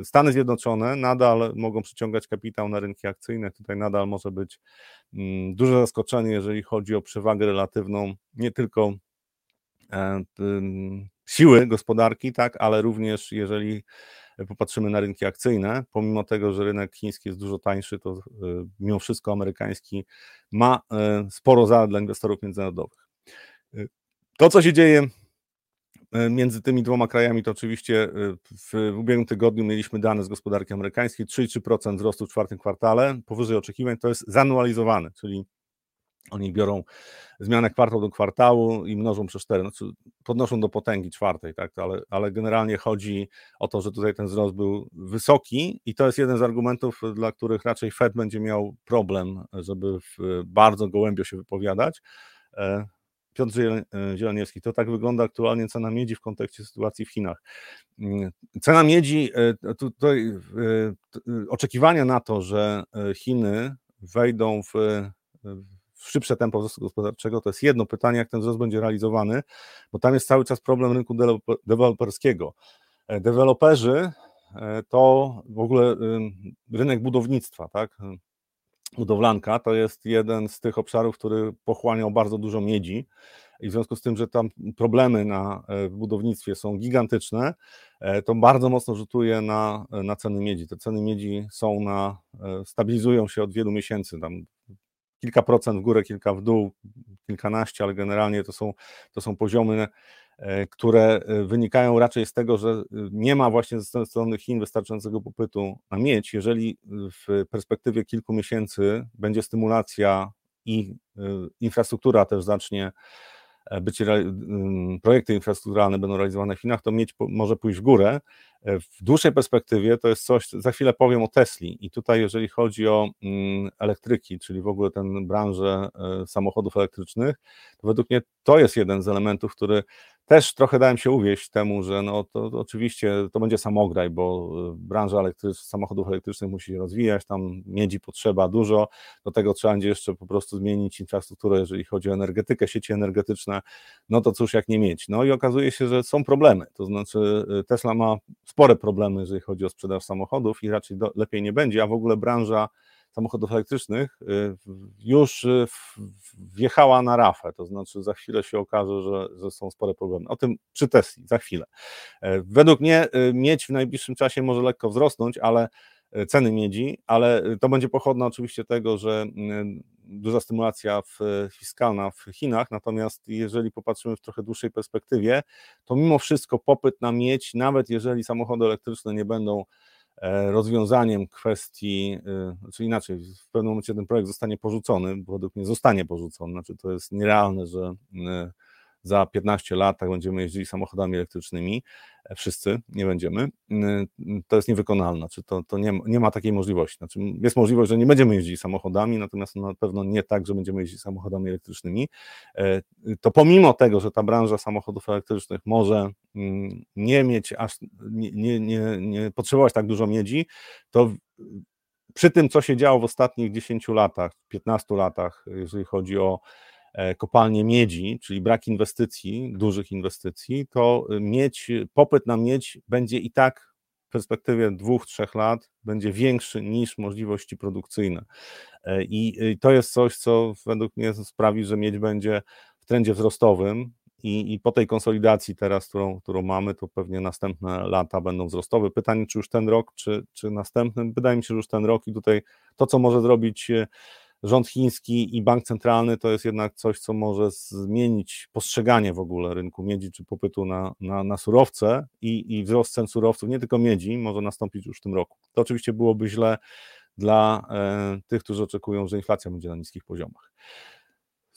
y, 0.00 0.04
Stany 0.04 0.32
Zjednoczone 0.32 0.96
nadal 0.96 1.52
mogą 1.56 1.82
przyciągać 1.82 2.28
kapitał 2.28 2.68
na 2.68 2.80
rynki 2.80 3.06
akcyjne. 3.06 3.50
Tutaj 3.50 3.76
nadal 3.76 4.08
może 4.08 4.30
być 4.30 4.60
mm, 5.14 5.54
duże 5.54 5.72
zaskoczenie, 5.72 6.30
jeżeli 6.30 6.62
chodzi 6.62 6.94
o 6.94 7.02
przewagę 7.02 7.46
relatywną 7.46 8.14
nie 8.34 8.50
tylko 8.50 8.92
e, 9.92 10.22
siły 11.26 11.66
gospodarki, 11.66 12.32
tak, 12.32 12.56
ale 12.60 12.82
również 12.82 13.32
jeżeli 13.32 13.82
popatrzymy 14.48 14.90
na 14.90 15.00
rynki 15.00 15.24
akcyjne, 15.24 15.84
pomimo 15.92 16.24
tego, 16.24 16.52
że 16.52 16.64
rynek 16.64 16.94
chiński 16.96 17.28
jest 17.28 17.40
dużo 17.40 17.58
tańszy, 17.58 17.98
to 17.98 18.12
y, 18.14 18.20
mimo 18.80 18.98
wszystko 18.98 19.32
amerykański 19.32 20.04
ma 20.52 20.80
e, 20.92 21.26
sporo 21.30 21.66
zalet 21.66 21.90
dla 21.90 22.00
inwestorów 22.00 22.42
międzynarodowych. 22.42 23.08
Y, 23.74 23.88
to, 24.38 24.50
co 24.50 24.62
się 24.62 24.72
dzieje 24.72 25.08
między 26.30 26.62
tymi 26.62 26.82
dwoma 26.82 27.08
krajami 27.08 27.42
to 27.42 27.50
oczywiście 27.50 28.04
e, 28.04 28.10
w 28.72 28.98
ubiegłym 28.98 29.26
tygodniu 29.26 29.64
mieliśmy 29.64 29.98
dane 29.98 30.24
z 30.24 30.28
gospodarki 30.28 30.72
amerykańskiej, 30.72 31.26
3,3% 31.26 31.96
wzrostu 31.96 32.26
w 32.26 32.30
czwartym 32.30 32.58
kwartale, 32.58 33.20
powyżej 33.26 33.56
oczekiwań, 33.56 33.96
to 33.98 34.08
jest 34.08 34.24
zanualizowane, 34.26 35.10
czyli 35.10 35.44
oni 36.30 36.52
biorą 36.52 36.82
zmianę 37.40 37.70
kwartał 37.70 38.00
do 38.00 38.10
kwartału 38.10 38.86
i 38.86 38.96
mnożą 38.96 39.26
przez 39.26 39.42
4, 39.42 39.62
znaczy 39.62 39.84
podnoszą 40.24 40.60
do 40.60 40.68
potęgi 40.68 41.10
czwartej, 41.10 41.54
tak, 41.54 41.72
ale, 41.76 42.02
ale 42.10 42.32
generalnie 42.32 42.76
chodzi 42.76 43.28
o 43.60 43.68
to, 43.68 43.80
że 43.80 43.92
tutaj 43.92 44.14
ten 44.14 44.26
wzrost 44.26 44.54
był 44.54 44.88
wysoki 44.92 45.80
i 45.86 45.94
to 45.94 46.06
jest 46.06 46.18
jeden 46.18 46.38
z 46.38 46.42
argumentów, 46.42 47.00
dla 47.14 47.32
których 47.32 47.64
raczej 47.64 47.90
Fed 47.90 48.12
będzie 48.14 48.40
miał 48.40 48.76
problem, 48.84 49.44
żeby 49.52 49.98
bardzo 50.46 50.88
gołębio 50.88 51.24
się 51.24 51.36
wypowiadać. 51.36 52.02
E, 53.32 53.36
Piotr 53.36 53.60
e, 53.60 54.16
Zieleniewski. 54.16 54.60
To 54.60 54.72
tak 54.72 54.90
wygląda 54.90 55.24
aktualnie 55.24 55.68
cena 55.68 55.90
miedzi 55.90 56.14
w 56.14 56.20
kontekście 56.20 56.64
sytuacji 56.64 57.04
w 57.04 57.10
Chinach. 57.10 57.42
Mm, 57.98 58.30
cena 58.60 58.82
miedzi, 58.82 59.30
e, 59.64 59.74
tutaj 59.74 60.28
e, 60.28 61.48
oczekiwania 61.48 62.04
na 62.04 62.20
to, 62.20 62.42
że 62.42 62.84
Chiny 63.14 63.76
wejdą 64.02 64.62
w, 64.62 64.72
w 65.94 66.10
szybsze 66.10 66.36
tempo 66.36 66.58
wzrostu 66.58 66.80
gospodarczego, 66.80 67.40
to 67.40 67.48
jest 67.48 67.62
jedno 67.62 67.86
pytanie, 67.86 68.18
jak 68.18 68.28
ten 68.28 68.40
wzrost 68.40 68.58
będzie 68.58 68.80
realizowany, 68.80 69.42
bo 69.92 69.98
tam 69.98 70.14
jest 70.14 70.26
cały 70.26 70.44
czas 70.44 70.60
problem 70.60 70.92
rynku 70.92 71.16
deweloperskiego. 71.66 72.54
Deweloperzy 73.08 74.12
to 74.88 75.42
w 75.48 75.58
ogóle 75.58 75.96
rynek 76.72 77.02
budownictwa, 77.02 77.68
tak? 77.68 77.98
Budowlanka 78.96 79.58
to 79.58 79.74
jest 79.74 80.06
jeden 80.06 80.48
z 80.48 80.60
tych 80.60 80.78
obszarów, 80.78 81.18
który 81.18 81.52
pochłaniał 81.64 82.10
bardzo 82.10 82.38
dużo 82.38 82.60
miedzi 82.60 83.06
i 83.60 83.68
w 83.68 83.72
związku 83.72 83.96
z 83.96 84.02
tym, 84.02 84.16
że 84.16 84.28
tam 84.28 84.48
problemy 84.76 85.24
na, 85.24 85.64
e, 85.68 85.88
budownictwie 85.88 86.54
są 86.54 86.78
gigantyczne, 86.78 87.54
e, 88.00 88.22
to 88.22 88.34
bardzo 88.34 88.68
mocno 88.68 88.94
rzutuje 88.94 89.40
na, 89.40 89.86
na 89.90 90.16
ceny 90.16 90.40
miedzi. 90.40 90.66
Te 90.66 90.76
ceny 90.76 91.02
miedzi 91.02 91.46
są 91.50 91.80
na, 91.80 92.18
e, 92.40 92.64
stabilizują 92.64 93.28
się 93.28 93.42
od 93.42 93.52
wielu 93.52 93.70
miesięcy, 93.70 94.20
tam 94.20 94.44
kilka 95.20 95.42
procent 95.42 95.80
w 95.80 95.82
górę, 95.82 96.02
kilka 96.02 96.34
w 96.34 96.42
dół, 96.42 96.70
kilkanaście, 97.26 97.84
ale 97.84 97.94
generalnie 97.94 98.44
to 98.44 98.52
są, 98.52 98.72
to 99.12 99.20
są 99.20 99.36
poziomy 99.36 99.76
E, 99.76 99.88
które 100.70 101.20
e, 101.26 101.42
wynikają 101.44 101.98
raczej 101.98 102.26
z 102.26 102.32
tego, 102.32 102.56
że 102.56 102.70
e, 102.70 102.82
nie 103.12 103.36
ma 103.36 103.50
właśnie 103.50 103.80
ze 103.80 104.06
strony 104.06 104.38
Chin 104.38 104.60
wystarczającego 104.60 105.20
popytu 105.20 105.78
na 105.90 105.98
miedź. 105.98 106.34
Jeżeli 106.34 106.78
w 107.26 107.44
perspektywie 107.50 108.04
kilku 108.04 108.32
miesięcy 108.32 109.06
będzie 109.14 109.42
stymulacja 109.42 110.30
i 110.64 110.94
infrastruktura 111.60 112.24
też 112.24 112.44
zacznie 112.44 112.92
być, 113.82 114.02
projekty 115.02 115.34
infrastrukturalne 115.34 115.98
będą 115.98 116.16
realizowane 116.16 116.56
w 116.56 116.60
Chinach, 116.60 116.82
to 116.82 116.92
miedź 116.92 117.14
może 117.20 117.56
pójść 117.56 117.78
w 117.78 117.82
górę. 117.82 118.20
W 118.66 119.04
dłuższej 119.04 119.32
perspektywie 119.32 119.98
to 119.98 120.08
jest 120.08 120.24
coś, 120.24 120.48
za 120.48 120.72
chwilę 120.72 120.92
powiem 120.92 121.22
o 121.22 121.28
Tesli. 121.28 121.86
I 121.86 121.90
tutaj 121.90 122.20
jeżeli 122.20 122.48
chodzi 122.48 122.88
o 122.88 123.08
mm, 123.22 123.70
elektryki, 123.78 124.38
czyli 124.38 124.62
w 124.62 124.66
ogóle 124.66 124.90
tę 124.90 125.04
branżę 125.22 125.88
samochodów 126.26 126.76
elektrycznych, 126.76 127.36
to 127.78 127.86
według 127.86 128.10
mnie 128.10 128.22
to 128.42 128.58
jest 128.58 128.76
jeden 128.76 129.02
z 129.02 129.08
elementów, 129.08 129.52
który 129.52 129.82
też 130.26 130.54
trochę 130.54 130.78
dałem 130.78 130.98
się 130.98 131.10
uwieść 131.10 131.50
temu, 131.50 131.82
że 131.82 132.02
no 132.02 132.24
to, 132.24 132.50
to 132.50 132.60
oczywiście 132.60 133.12
to 133.32 133.40
będzie 133.40 133.58
samograj, 133.58 134.10
bo 134.10 134.50
e, 134.70 134.74
branża 134.76 135.20
elektrycz, 135.20 135.58
samochodów 135.58 136.08
elektrycznych 136.08 136.50
musi 136.50 136.72
się 136.72 136.78
rozwijać, 136.78 137.24
tam 137.24 137.62
miedzi 137.66 138.00
potrzeba 138.00 138.48
dużo, 138.48 138.88
do 139.24 139.30
tego 139.30 139.54
trzeba 139.54 139.74
będzie 139.74 139.88
jeszcze 139.88 140.14
po 140.14 140.26
prostu 140.26 140.56
zmienić 140.56 141.00
infrastrukturę, 141.00 141.60
jeżeli 141.60 141.84
chodzi 141.84 142.10
o 142.10 142.12
energetykę, 142.12 142.68
sieci 142.68 142.92
energetyczne, 142.92 143.60
no 144.08 144.20
to 144.20 144.32
cóż 144.32 144.54
jak 144.54 144.68
nie 144.68 144.78
mieć. 144.78 145.08
No 145.08 145.24
i 145.24 145.30
okazuje 145.30 145.70
się, 145.70 145.88
że 145.88 146.02
są 146.02 146.24
problemy, 146.24 146.66
to 146.74 146.84
znaczy 146.84 147.44
e, 147.60 147.64
Tesla 147.64 147.94
ma 147.94 148.16
spore 148.52 148.76
problemy, 148.76 149.20
jeżeli 149.20 149.40
chodzi 149.40 149.64
o 149.64 149.68
sprzedaż 149.68 150.04
samochodów 150.04 150.62
i 150.62 150.70
raczej 150.70 150.96
do, 150.96 151.12
lepiej 151.14 151.42
nie 151.42 151.52
będzie, 151.52 151.82
a 151.82 151.86
w 151.86 151.92
ogóle 151.92 152.16
branża 152.16 152.68
samochodów 153.10 153.52
elektrycznych 153.52 154.18
y, 154.22 154.56
już 154.98 155.44
y, 155.44 155.66
wjechała 156.54 157.02
na 157.02 157.16
rafę, 157.16 157.52
to 157.52 157.66
znaczy 157.66 158.02
za 158.02 158.14
chwilę 158.14 158.42
się 158.42 158.58
okaże, 158.58 159.02
że, 159.02 159.28
że 159.40 159.50
są 159.50 159.70
spore 159.70 159.94
problemy. 159.94 160.28
O 160.28 160.36
tym 160.36 160.56
przy 160.72 160.88
Tesli, 160.88 161.26
za 161.26 161.38
chwilę. 161.38 161.64
E, 162.22 162.42
według 162.42 162.80
mnie 162.80 163.06
y, 163.14 163.32
miedź 163.34 163.66
w 163.66 163.70
najbliższym 163.70 164.14
czasie 164.14 164.42
może 164.42 164.62
lekko 164.62 164.90
wzrosnąć, 164.90 165.38
ale 165.38 165.68
ceny 166.28 166.52
miedzi, 166.52 166.98
ale 167.06 167.42
to 167.60 167.68
będzie 167.68 167.88
pochodne 167.88 168.26
oczywiście 168.26 168.64
tego, 168.64 168.98
że 168.98 169.26
duża 170.04 170.40
stymulacja 170.40 171.02
fiskalna 171.52 172.10
w 172.10 172.24
Chinach, 172.32 172.70
natomiast 172.70 173.28
jeżeli 173.28 173.72
popatrzymy 173.72 174.16
w 174.16 174.20
trochę 174.20 174.42
dłuższej 174.42 174.70
perspektywie, 174.70 175.42
to 175.84 175.96
mimo 175.96 176.18
wszystko 176.18 176.58
popyt 176.58 177.00
na 177.00 177.12
miedź, 177.12 177.54
nawet 177.54 177.90
jeżeli 177.90 178.24
samochody 178.24 178.64
elektryczne 178.64 179.14
nie 179.14 179.24
będą 179.24 179.64
E, 180.22 180.50
rozwiązaniem 180.50 181.28
kwestii, 181.28 182.18
e, 182.26 182.56
znaczy 182.62 182.84
inaczej, 182.84 183.18
w 183.18 183.50
pewnym 183.50 183.70
momencie 183.70 183.94
ten 183.94 184.06
projekt 184.06 184.28
zostanie 184.28 184.58
porzucony, 184.58 185.16
według 185.28 185.56
mnie 185.56 185.66
zostanie 185.66 186.04
porzucony, 186.04 186.52
znaczy 186.52 186.76
to 186.76 186.92
jest 186.92 187.12
nierealne, 187.12 187.66
że 187.66 187.94
za 189.02 189.26
15 189.26 189.76
lat 189.76 189.98
tak 189.98 190.10
będziemy 190.10 190.42
jeździli 190.42 190.66
samochodami 190.66 191.16
elektrycznymi, 191.16 191.82
e, 192.24 192.34
wszyscy 192.34 192.78
nie 192.88 193.06
będziemy, 193.06 193.48
to 194.46 194.56
jest 194.56 194.68
niewykonalne, 194.68 195.18
znaczy 195.18 195.42
to, 195.42 195.62
to 195.62 195.78
nie, 195.78 196.00
nie 196.06 196.20
ma 196.20 196.30
takiej 196.30 196.52
możliwości. 196.52 196.98
Znaczy 196.98 197.20
jest 197.42 197.56
możliwość, 197.56 197.88
że 197.88 197.98
nie 197.98 198.06
będziemy 198.06 198.34
jeździli 198.34 198.56
samochodami, 198.56 199.18
natomiast 199.18 199.56
na 199.56 199.74
pewno 199.74 200.04
nie 200.04 200.22
tak, 200.22 200.46
że 200.46 200.54
będziemy 200.54 200.80
jeździć 200.80 201.00
samochodami 201.00 201.48
elektrycznymi. 201.48 202.08
E, 202.58 202.82
to 203.20 203.30
pomimo 203.30 203.72
tego, 203.72 204.00
że 204.00 204.10
ta 204.10 204.22
branża 204.22 204.58
samochodów 204.58 205.08
elektrycznych 205.08 205.60
może 205.64 206.10
nie 206.96 207.24
mieć 207.24 207.52
aż, 207.52 207.78
nie, 208.10 208.30
nie, 208.32 208.60
nie, 208.60 208.80
nie 209.00 209.30
potrzebować 209.30 209.72
tak 209.72 209.86
dużo 209.86 210.06
miedzi, 210.06 210.46
to 210.90 211.12
przy 212.14 212.30
tym, 212.30 212.48
co 212.48 212.60
się 212.60 212.76
działo 212.76 213.00
w 213.00 213.04
ostatnich 213.04 213.52
10 213.52 213.88
latach, 213.88 214.32
15 214.48 214.94
latach, 214.94 215.44
jeżeli 215.46 215.84
chodzi 215.84 216.18
o 216.18 216.40
kopalnie 217.18 217.64
miedzi, 217.64 218.18
czyli 218.22 218.40
brak 218.40 218.68
inwestycji, 218.68 219.52
dużych 219.56 219.92
inwestycji, 219.92 220.66
to 220.66 221.06
y, 221.10 221.20
miedź, 221.20 221.70
popyt 221.94 222.26
na 222.26 222.36
miedź 222.36 222.78
będzie 222.88 223.18
i 223.18 223.30
tak 223.30 223.74
w 224.08 224.12
perspektywie 224.12 224.70
dwóch, 224.70 225.06
trzech 225.06 225.34
lat 225.34 225.70
będzie 225.84 226.12
większy 226.12 226.62
niż 226.62 226.98
możliwości 226.98 227.56
produkcyjne. 227.56 228.24
E, 228.84 229.04
I 229.04 229.58
to 229.60 229.72
jest 229.72 229.92
coś, 229.92 230.16
co 230.16 230.52
według 230.66 230.96
mnie 230.96 231.14
sprawi, 231.14 231.64
że 231.64 231.76
miedź 231.76 231.98
będzie 231.98 232.42
w 232.78 232.86
trendzie 232.86 233.14
wzrostowym, 233.14 233.92
i, 234.22 234.54
I, 234.54 234.60
po 234.60 234.72
tej 234.72 234.86
konsolidacji 234.86 235.56
teraz, 235.56 235.88
którą, 235.88 236.20
którą 236.20 236.42
mamy, 236.42 236.74
to 236.74 236.88
pewnie 236.88 237.20
następne 237.20 237.86
lata 237.86 238.20
będą 238.20 238.46
wzrostowe. 238.46 238.90
Pytanie, 238.90 239.26
czy 239.26 239.38
już 239.38 239.48
ten 239.48 239.68
rok, 239.68 239.92
czy, 239.94 240.24
czy 240.32 240.50
następny? 240.50 241.12
Wydaje 241.14 241.36
mi 241.36 241.42
się, 241.42 241.46
że 241.46 241.54
już 241.54 241.66
ten 241.66 241.84
rok 241.84 242.06
i 242.06 242.12
tutaj 242.12 242.42
to, 242.76 242.86
co 242.86 242.98
może 242.98 243.20
zrobić 243.20 243.70
rząd 244.42 244.68
chiński 244.68 245.36
i 245.36 245.42
bank 245.42 245.64
centralny 245.64 246.18
to 246.18 246.30
jest 246.30 246.44
jednak 246.44 246.74
coś, 246.74 246.98
co 246.98 247.12
może 247.12 247.50
zmienić 247.50 248.48
postrzeganie 248.52 249.12
w 249.12 249.18
ogóle 249.18 249.54
rynku 249.54 249.82
miedzi 249.82 250.12
czy 250.12 250.24
popytu 250.24 250.64
na, 250.64 250.94
na, 251.00 251.24
na 251.24 251.36
surowce 251.36 252.06
i, 252.20 252.58
i 252.58 252.64
wzrost 252.64 252.92
cen 252.92 253.06
surowców, 253.06 253.48
nie 253.48 253.58
tylko 253.58 253.78
miedzi, 253.78 254.18
może 254.18 254.40
nastąpić 254.40 254.86
już 254.86 254.98
w 254.98 255.00
tym 255.00 255.14
roku. 255.14 255.38
To 255.52 255.62
oczywiście 255.62 255.92
byłoby 255.92 256.28
źle 256.28 256.58
dla 257.18 257.66
e, 257.70 258.20
tych, 258.26 258.42
którzy 258.42 258.62
oczekują, 258.62 259.08
że 259.08 259.16
inflacja 259.16 259.50
będzie 259.50 259.68
na 259.68 259.76
niskich 259.76 260.04
poziomach. 260.04 260.52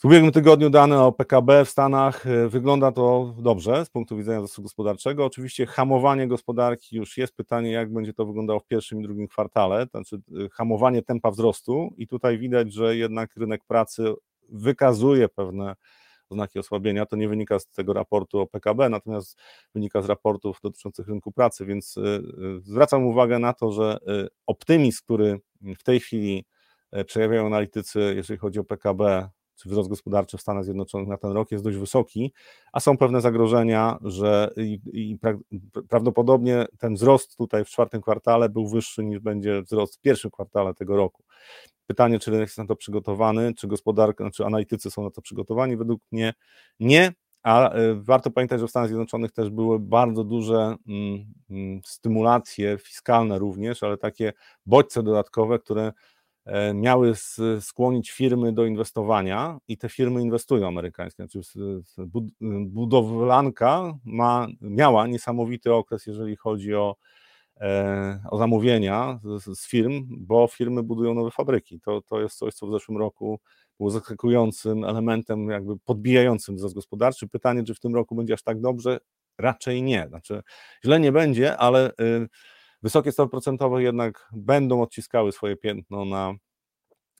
W 0.05 0.07
ubiegłym 0.07 0.31
tygodniu 0.31 0.69
dane 0.69 1.03
o 1.03 1.11
PKB 1.11 1.65
w 1.65 1.69
Stanach 1.69 2.27
e, 2.27 2.49
wygląda 2.49 2.91
to 2.91 3.35
dobrze 3.37 3.85
z 3.85 3.89
punktu 3.89 4.17
widzenia 4.17 4.37
wzrostu 4.37 4.61
gospodarczego. 4.61 5.25
Oczywiście 5.25 5.65
hamowanie 5.65 6.27
gospodarki 6.27 6.95
już 6.95 7.17
jest 7.17 7.35
pytanie, 7.35 7.71
jak 7.71 7.93
będzie 7.93 8.13
to 8.13 8.25
wyglądało 8.25 8.59
w 8.59 8.67
pierwszym 8.67 8.99
i 8.99 9.03
drugim 9.03 9.27
kwartale, 9.27 9.87
to 9.87 9.97
znaczy 9.97 10.15
e, 10.15 10.49
hamowanie 10.49 11.01
tempa 11.01 11.31
wzrostu 11.31 11.93
i 11.97 12.07
tutaj 12.07 12.37
widać, 12.37 12.73
że 12.73 12.97
jednak 12.97 13.35
rynek 13.37 13.61
pracy 13.67 14.13
wykazuje 14.49 15.29
pewne 15.29 15.75
oznaki 16.29 16.59
osłabienia. 16.59 17.05
To 17.05 17.15
nie 17.15 17.29
wynika 17.29 17.59
z 17.59 17.67
tego 17.67 17.93
raportu 17.93 18.39
o 18.39 18.47
PKB, 18.47 18.89
natomiast 18.89 19.39
wynika 19.73 20.01
z 20.01 20.05
raportów 20.05 20.59
dotyczących 20.63 21.07
rynku 21.07 21.31
pracy, 21.31 21.65
więc 21.65 21.97
e, 21.97 22.01
zwracam 22.63 23.05
uwagę 23.05 23.39
na 23.39 23.53
to, 23.53 23.71
że 23.71 23.97
optymizm, 24.47 24.99
który 25.03 25.39
w 25.61 25.83
tej 25.83 25.99
chwili 25.99 26.45
przejawiają 27.05 27.45
analitycy, 27.45 28.13
jeżeli 28.15 28.39
chodzi 28.39 28.59
o 28.59 28.63
PKB 28.63 29.29
czy 29.55 29.69
wzrost 29.69 29.89
gospodarczy 29.89 30.37
w 30.37 30.41
Stanach 30.41 30.63
Zjednoczonych 30.63 31.07
na 31.07 31.17
ten 31.17 31.31
rok 31.31 31.51
jest 31.51 31.63
dość 31.63 31.77
wysoki, 31.77 32.33
a 32.73 32.79
są 32.79 32.97
pewne 32.97 33.21
zagrożenia, 33.21 33.97
że 34.01 34.49
i, 34.57 34.79
i 34.93 35.17
pra, 35.17 35.33
prawdopodobnie 35.89 36.65
ten 36.79 36.93
wzrost 36.93 37.37
tutaj 37.37 37.65
w 37.65 37.69
czwartym 37.69 38.01
kwartale 38.01 38.49
był 38.49 38.67
wyższy 38.67 39.03
niż 39.03 39.19
będzie 39.19 39.61
wzrost 39.61 39.97
w 39.97 40.01
pierwszym 40.01 40.31
kwartale 40.31 40.73
tego 40.73 40.95
roku. 40.97 41.23
Pytanie, 41.87 42.19
czy 42.19 42.31
rynek 42.31 42.47
jest 42.47 42.57
na 42.57 42.65
to 42.65 42.75
przygotowany, 42.75 43.53
czy 43.53 43.67
gospodarka, 43.67 44.31
czy 44.31 44.45
analitycy 44.45 44.91
są 44.91 45.03
na 45.03 45.11
to 45.11 45.21
przygotowani? 45.21 45.77
Według 45.77 46.01
mnie 46.11 46.33
nie, 46.79 47.11
a 47.45 47.69
e, 47.69 47.95
warto 47.95 48.31
pamiętać, 48.31 48.59
że 48.59 48.67
w 48.67 48.69
Stanach 48.69 48.89
Zjednoczonych 48.89 49.31
też 49.31 49.49
były 49.49 49.79
bardzo 49.79 50.23
duże 50.23 50.75
mm, 50.87 51.25
mm, 51.49 51.81
stymulacje 51.85 52.77
fiskalne 52.77 53.39
również, 53.39 53.83
ale 53.83 53.97
takie 53.97 54.33
bodźce 54.65 55.03
dodatkowe, 55.03 55.59
które 55.59 55.91
miały 56.73 57.13
skłonić 57.60 58.12
firmy 58.12 58.53
do 58.53 58.65
inwestowania 58.65 59.58
i 59.67 59.77
te 59.77 59.89
firmy 59.89 60.21
inwestują 60.21 60.67
amerykańskie. 60.67 61.27
Znaczy 61.27 61.41
budowlanka 62.65 63.93
ma, 64.03 64.47
miała 64.62 65.08
niesamowity 65.08 65.73
okres, 65.73 66.05
jeżeli 66.05 66.36
chodzi 66.36 66.75
o, 66.75 66.95
e, 67.62 68.21
o 68.31 68.38
zamówienia 68.38 69.19
z, 69.23 69.60
z, 69.60 69.67
firm, 69.67 70.05
bo 70.10 70.47
firmy 70.47 70.84
budują 70.84 71.13
nowe 71.13 71.31
fabryki. 71.31 71.79
To, 71.79 72.01
to 72.01 72.21
jest 72.21 72.38
coś, 72.38 72.53
co 72.53 72.67
w 72.67 72.71
zeszłym 72.71 72.97
roku 72.97 73.39
było 73.79 73.91
zaskakującym 73.91 74.84
elementem, 74.84 75.49
jakby 75.49 75.77
podbijającym 75.79 76.55
wzrost 76.55 76.75
gospodarczy. 76.75 77.27
Pytanie, 77.27 77.63
czy 77.63 77.75
w 77.75 77.79
tym 77.79 77.95
roku 77.95 78.15
będzie 78.15 78.34
aż 78.34 78.43
tak 78.43 78.62
dobrze? 78.62 78.99
Raczej 79.38 79.84
nie. 79.84 80.08
Znaczy, 80.10 80.41
źle 80.86 80.99
nie 80.99 81.12
będzie, 81.12 81.58
ale 81.58 81.91
y, 81.91 82.27
Wysokie 82.86 83.12
stopy 83.12 83.32
procentowe 83.32 83.84
jednak 83.84 84.30
będą 84.34 84.82
odciskały 84.82 85.32
swoje 85.32 85.56
piętno 85.56 86.06
na, 86.06 86.34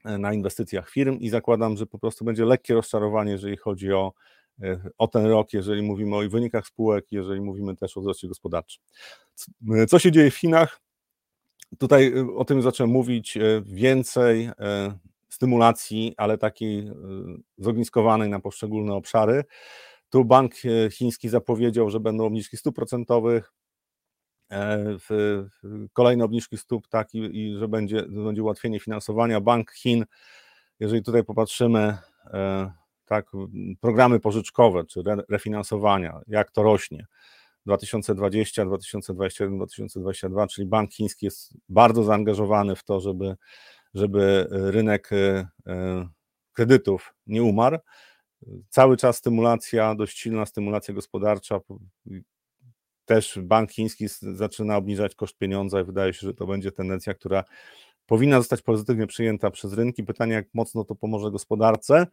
na 0.04 0.34
inwestycjach 0.34 0.90
firm 0.90 1.20
i 1.20 1.30
zakładam, 1.30 1.78
że 1.78 1.86
po 1.86 2.00
prostu 2.00 2.26
będzie 2.26 2.46
lekkie 2.46 2.74
rozczarowanie, 2.74 3.32
jeżeli 3.32 3.58
chodzi 3.58 3.94
o, 3.94 4.14
e, 4.62 4.90
o 4.98 5.08
ten 5.08 5.26
rok, 5.26 5.54
jeżeli 5.54 5.82
mówimy 5.82 6.16
o 6.16 6.30
wynikach 6.30 6.68
spółek, 6.68 7.12
jeżeli 7.12 7.42
mówimy 7.42 7.76
też 7.76 7.98
o 7.98 8.02
wzroście 8.02 8.28
gospodarczym. 8.28 8.84
Co 9.90 10.00
się 10.00 10.12
dzieje 10.12 10.32
w 10.32 10.36
Chinach? 10.36 10.82
Tutaj 11.78 12.14
e, 12.18 12.36
o 12.36 12.46
tym 12.46 12.62
zacząłem 12.62 12.92
mówić. 12.92 13.38
E, 13.38 13.62
więcej 13.66 14.50
stymulacji, 15.30 16.14
ale 16.18 16.38
takiej 16.38 16.92
zogniskowanej 17.58 18.30
na 18.30 18.40
poszczególne 18.40 18.94
obszary. 18.94 19.44
Tu 20.10 20.26
bank 20.26 20.54
chiński 20.92 21.30
zapowiedział, 21.30 21.90
że 21.90 22.00
będą 22.00 22.26
obniżki 22.26 22.58
stóp 22.58 22.76
procentowych, 22.76 23.54
E, 23.54 23.65
kolejne 25.94 26.24
obniżki 26.24 26.58
stóp, 26.58 26.88
tak, 26.88 27.14
i, 27.14 27.18
i 27.18 27.58
że 27.58 27.68
będzie, 27.68 28.02
będzie 28.02 28.44
ułatwienie 28.44 28.80
finansowania. 28.80 29.42
Bank 29.42 29.72
Chin, 29.72 30.06
jeżeli 30.80 31.04
tutaj 31.04 31.24
popatrzymy, 31.24 31.98
e, 32.26 32.72
tak, 33.06 33.32
programy 33.82 34.20
pożyczkowe 34.20 34.86
czy 34.86 35.04
refinansowania, 35.30 36.20
jak 36.28 36.52
to 36.52 36.64
rośnie. 36.64 37.06
2020, 37.66 38.66
2021, 38.66 39.58
2022, 39.58 40.48
czyli 40.48 40.68
bank 40.68 40.94
chiński 40.94 41.26
jest 41.26 41.54
bardzo 41.70 42.04
zaangażowany 42.04 42.76
w 42.76 42.84
to, 42.84 43.00
żeby, 43.00 43.36
żeby 43.94 44.48
rynek 44.50 45.10
e, 45.14 45.48
kredytów 46.54 47.14
nie 47.28 47.44
umarł. 47.44 47.78
Cały 48.70 48.98
czas 48.98 49.18
stymulacja, 49.18 49.96
dość 49.96 50.20
silna 50.20 50.46
stymulacja 50.46 50.94
gospodarcza, 50.94 51.60
też 53.06 53.40
bank 53.42 53.72
chiński 53.72 54.08
zaczyna 54.22 54.78
obniżać 54.78 55.16
koszt 55.16 55.38
pieniądza 55.38 55.82
i 55.82 55.84
wydaje 55.84 56.14
się, 56.14 56.28
że 56.28 56.34
to 56.34 56.48
będzie 56.48 56.72
tendencja, 56.72 57.14
która 57.14 57.44
powinna 58.06 58.38
zostać 58.38 58.62
pozytywnie 58.62 59.08
przyjęta 59.08 59.52
przez 59.52 59.74
rynki. 59.74 60.04
Pytanie, 60.04 60.34
jak 60.34 60.48
mocno 60.54 60.84
to 60.84 60.96
pomoże 60.96 61.32
gospodarce. 61.32 62.08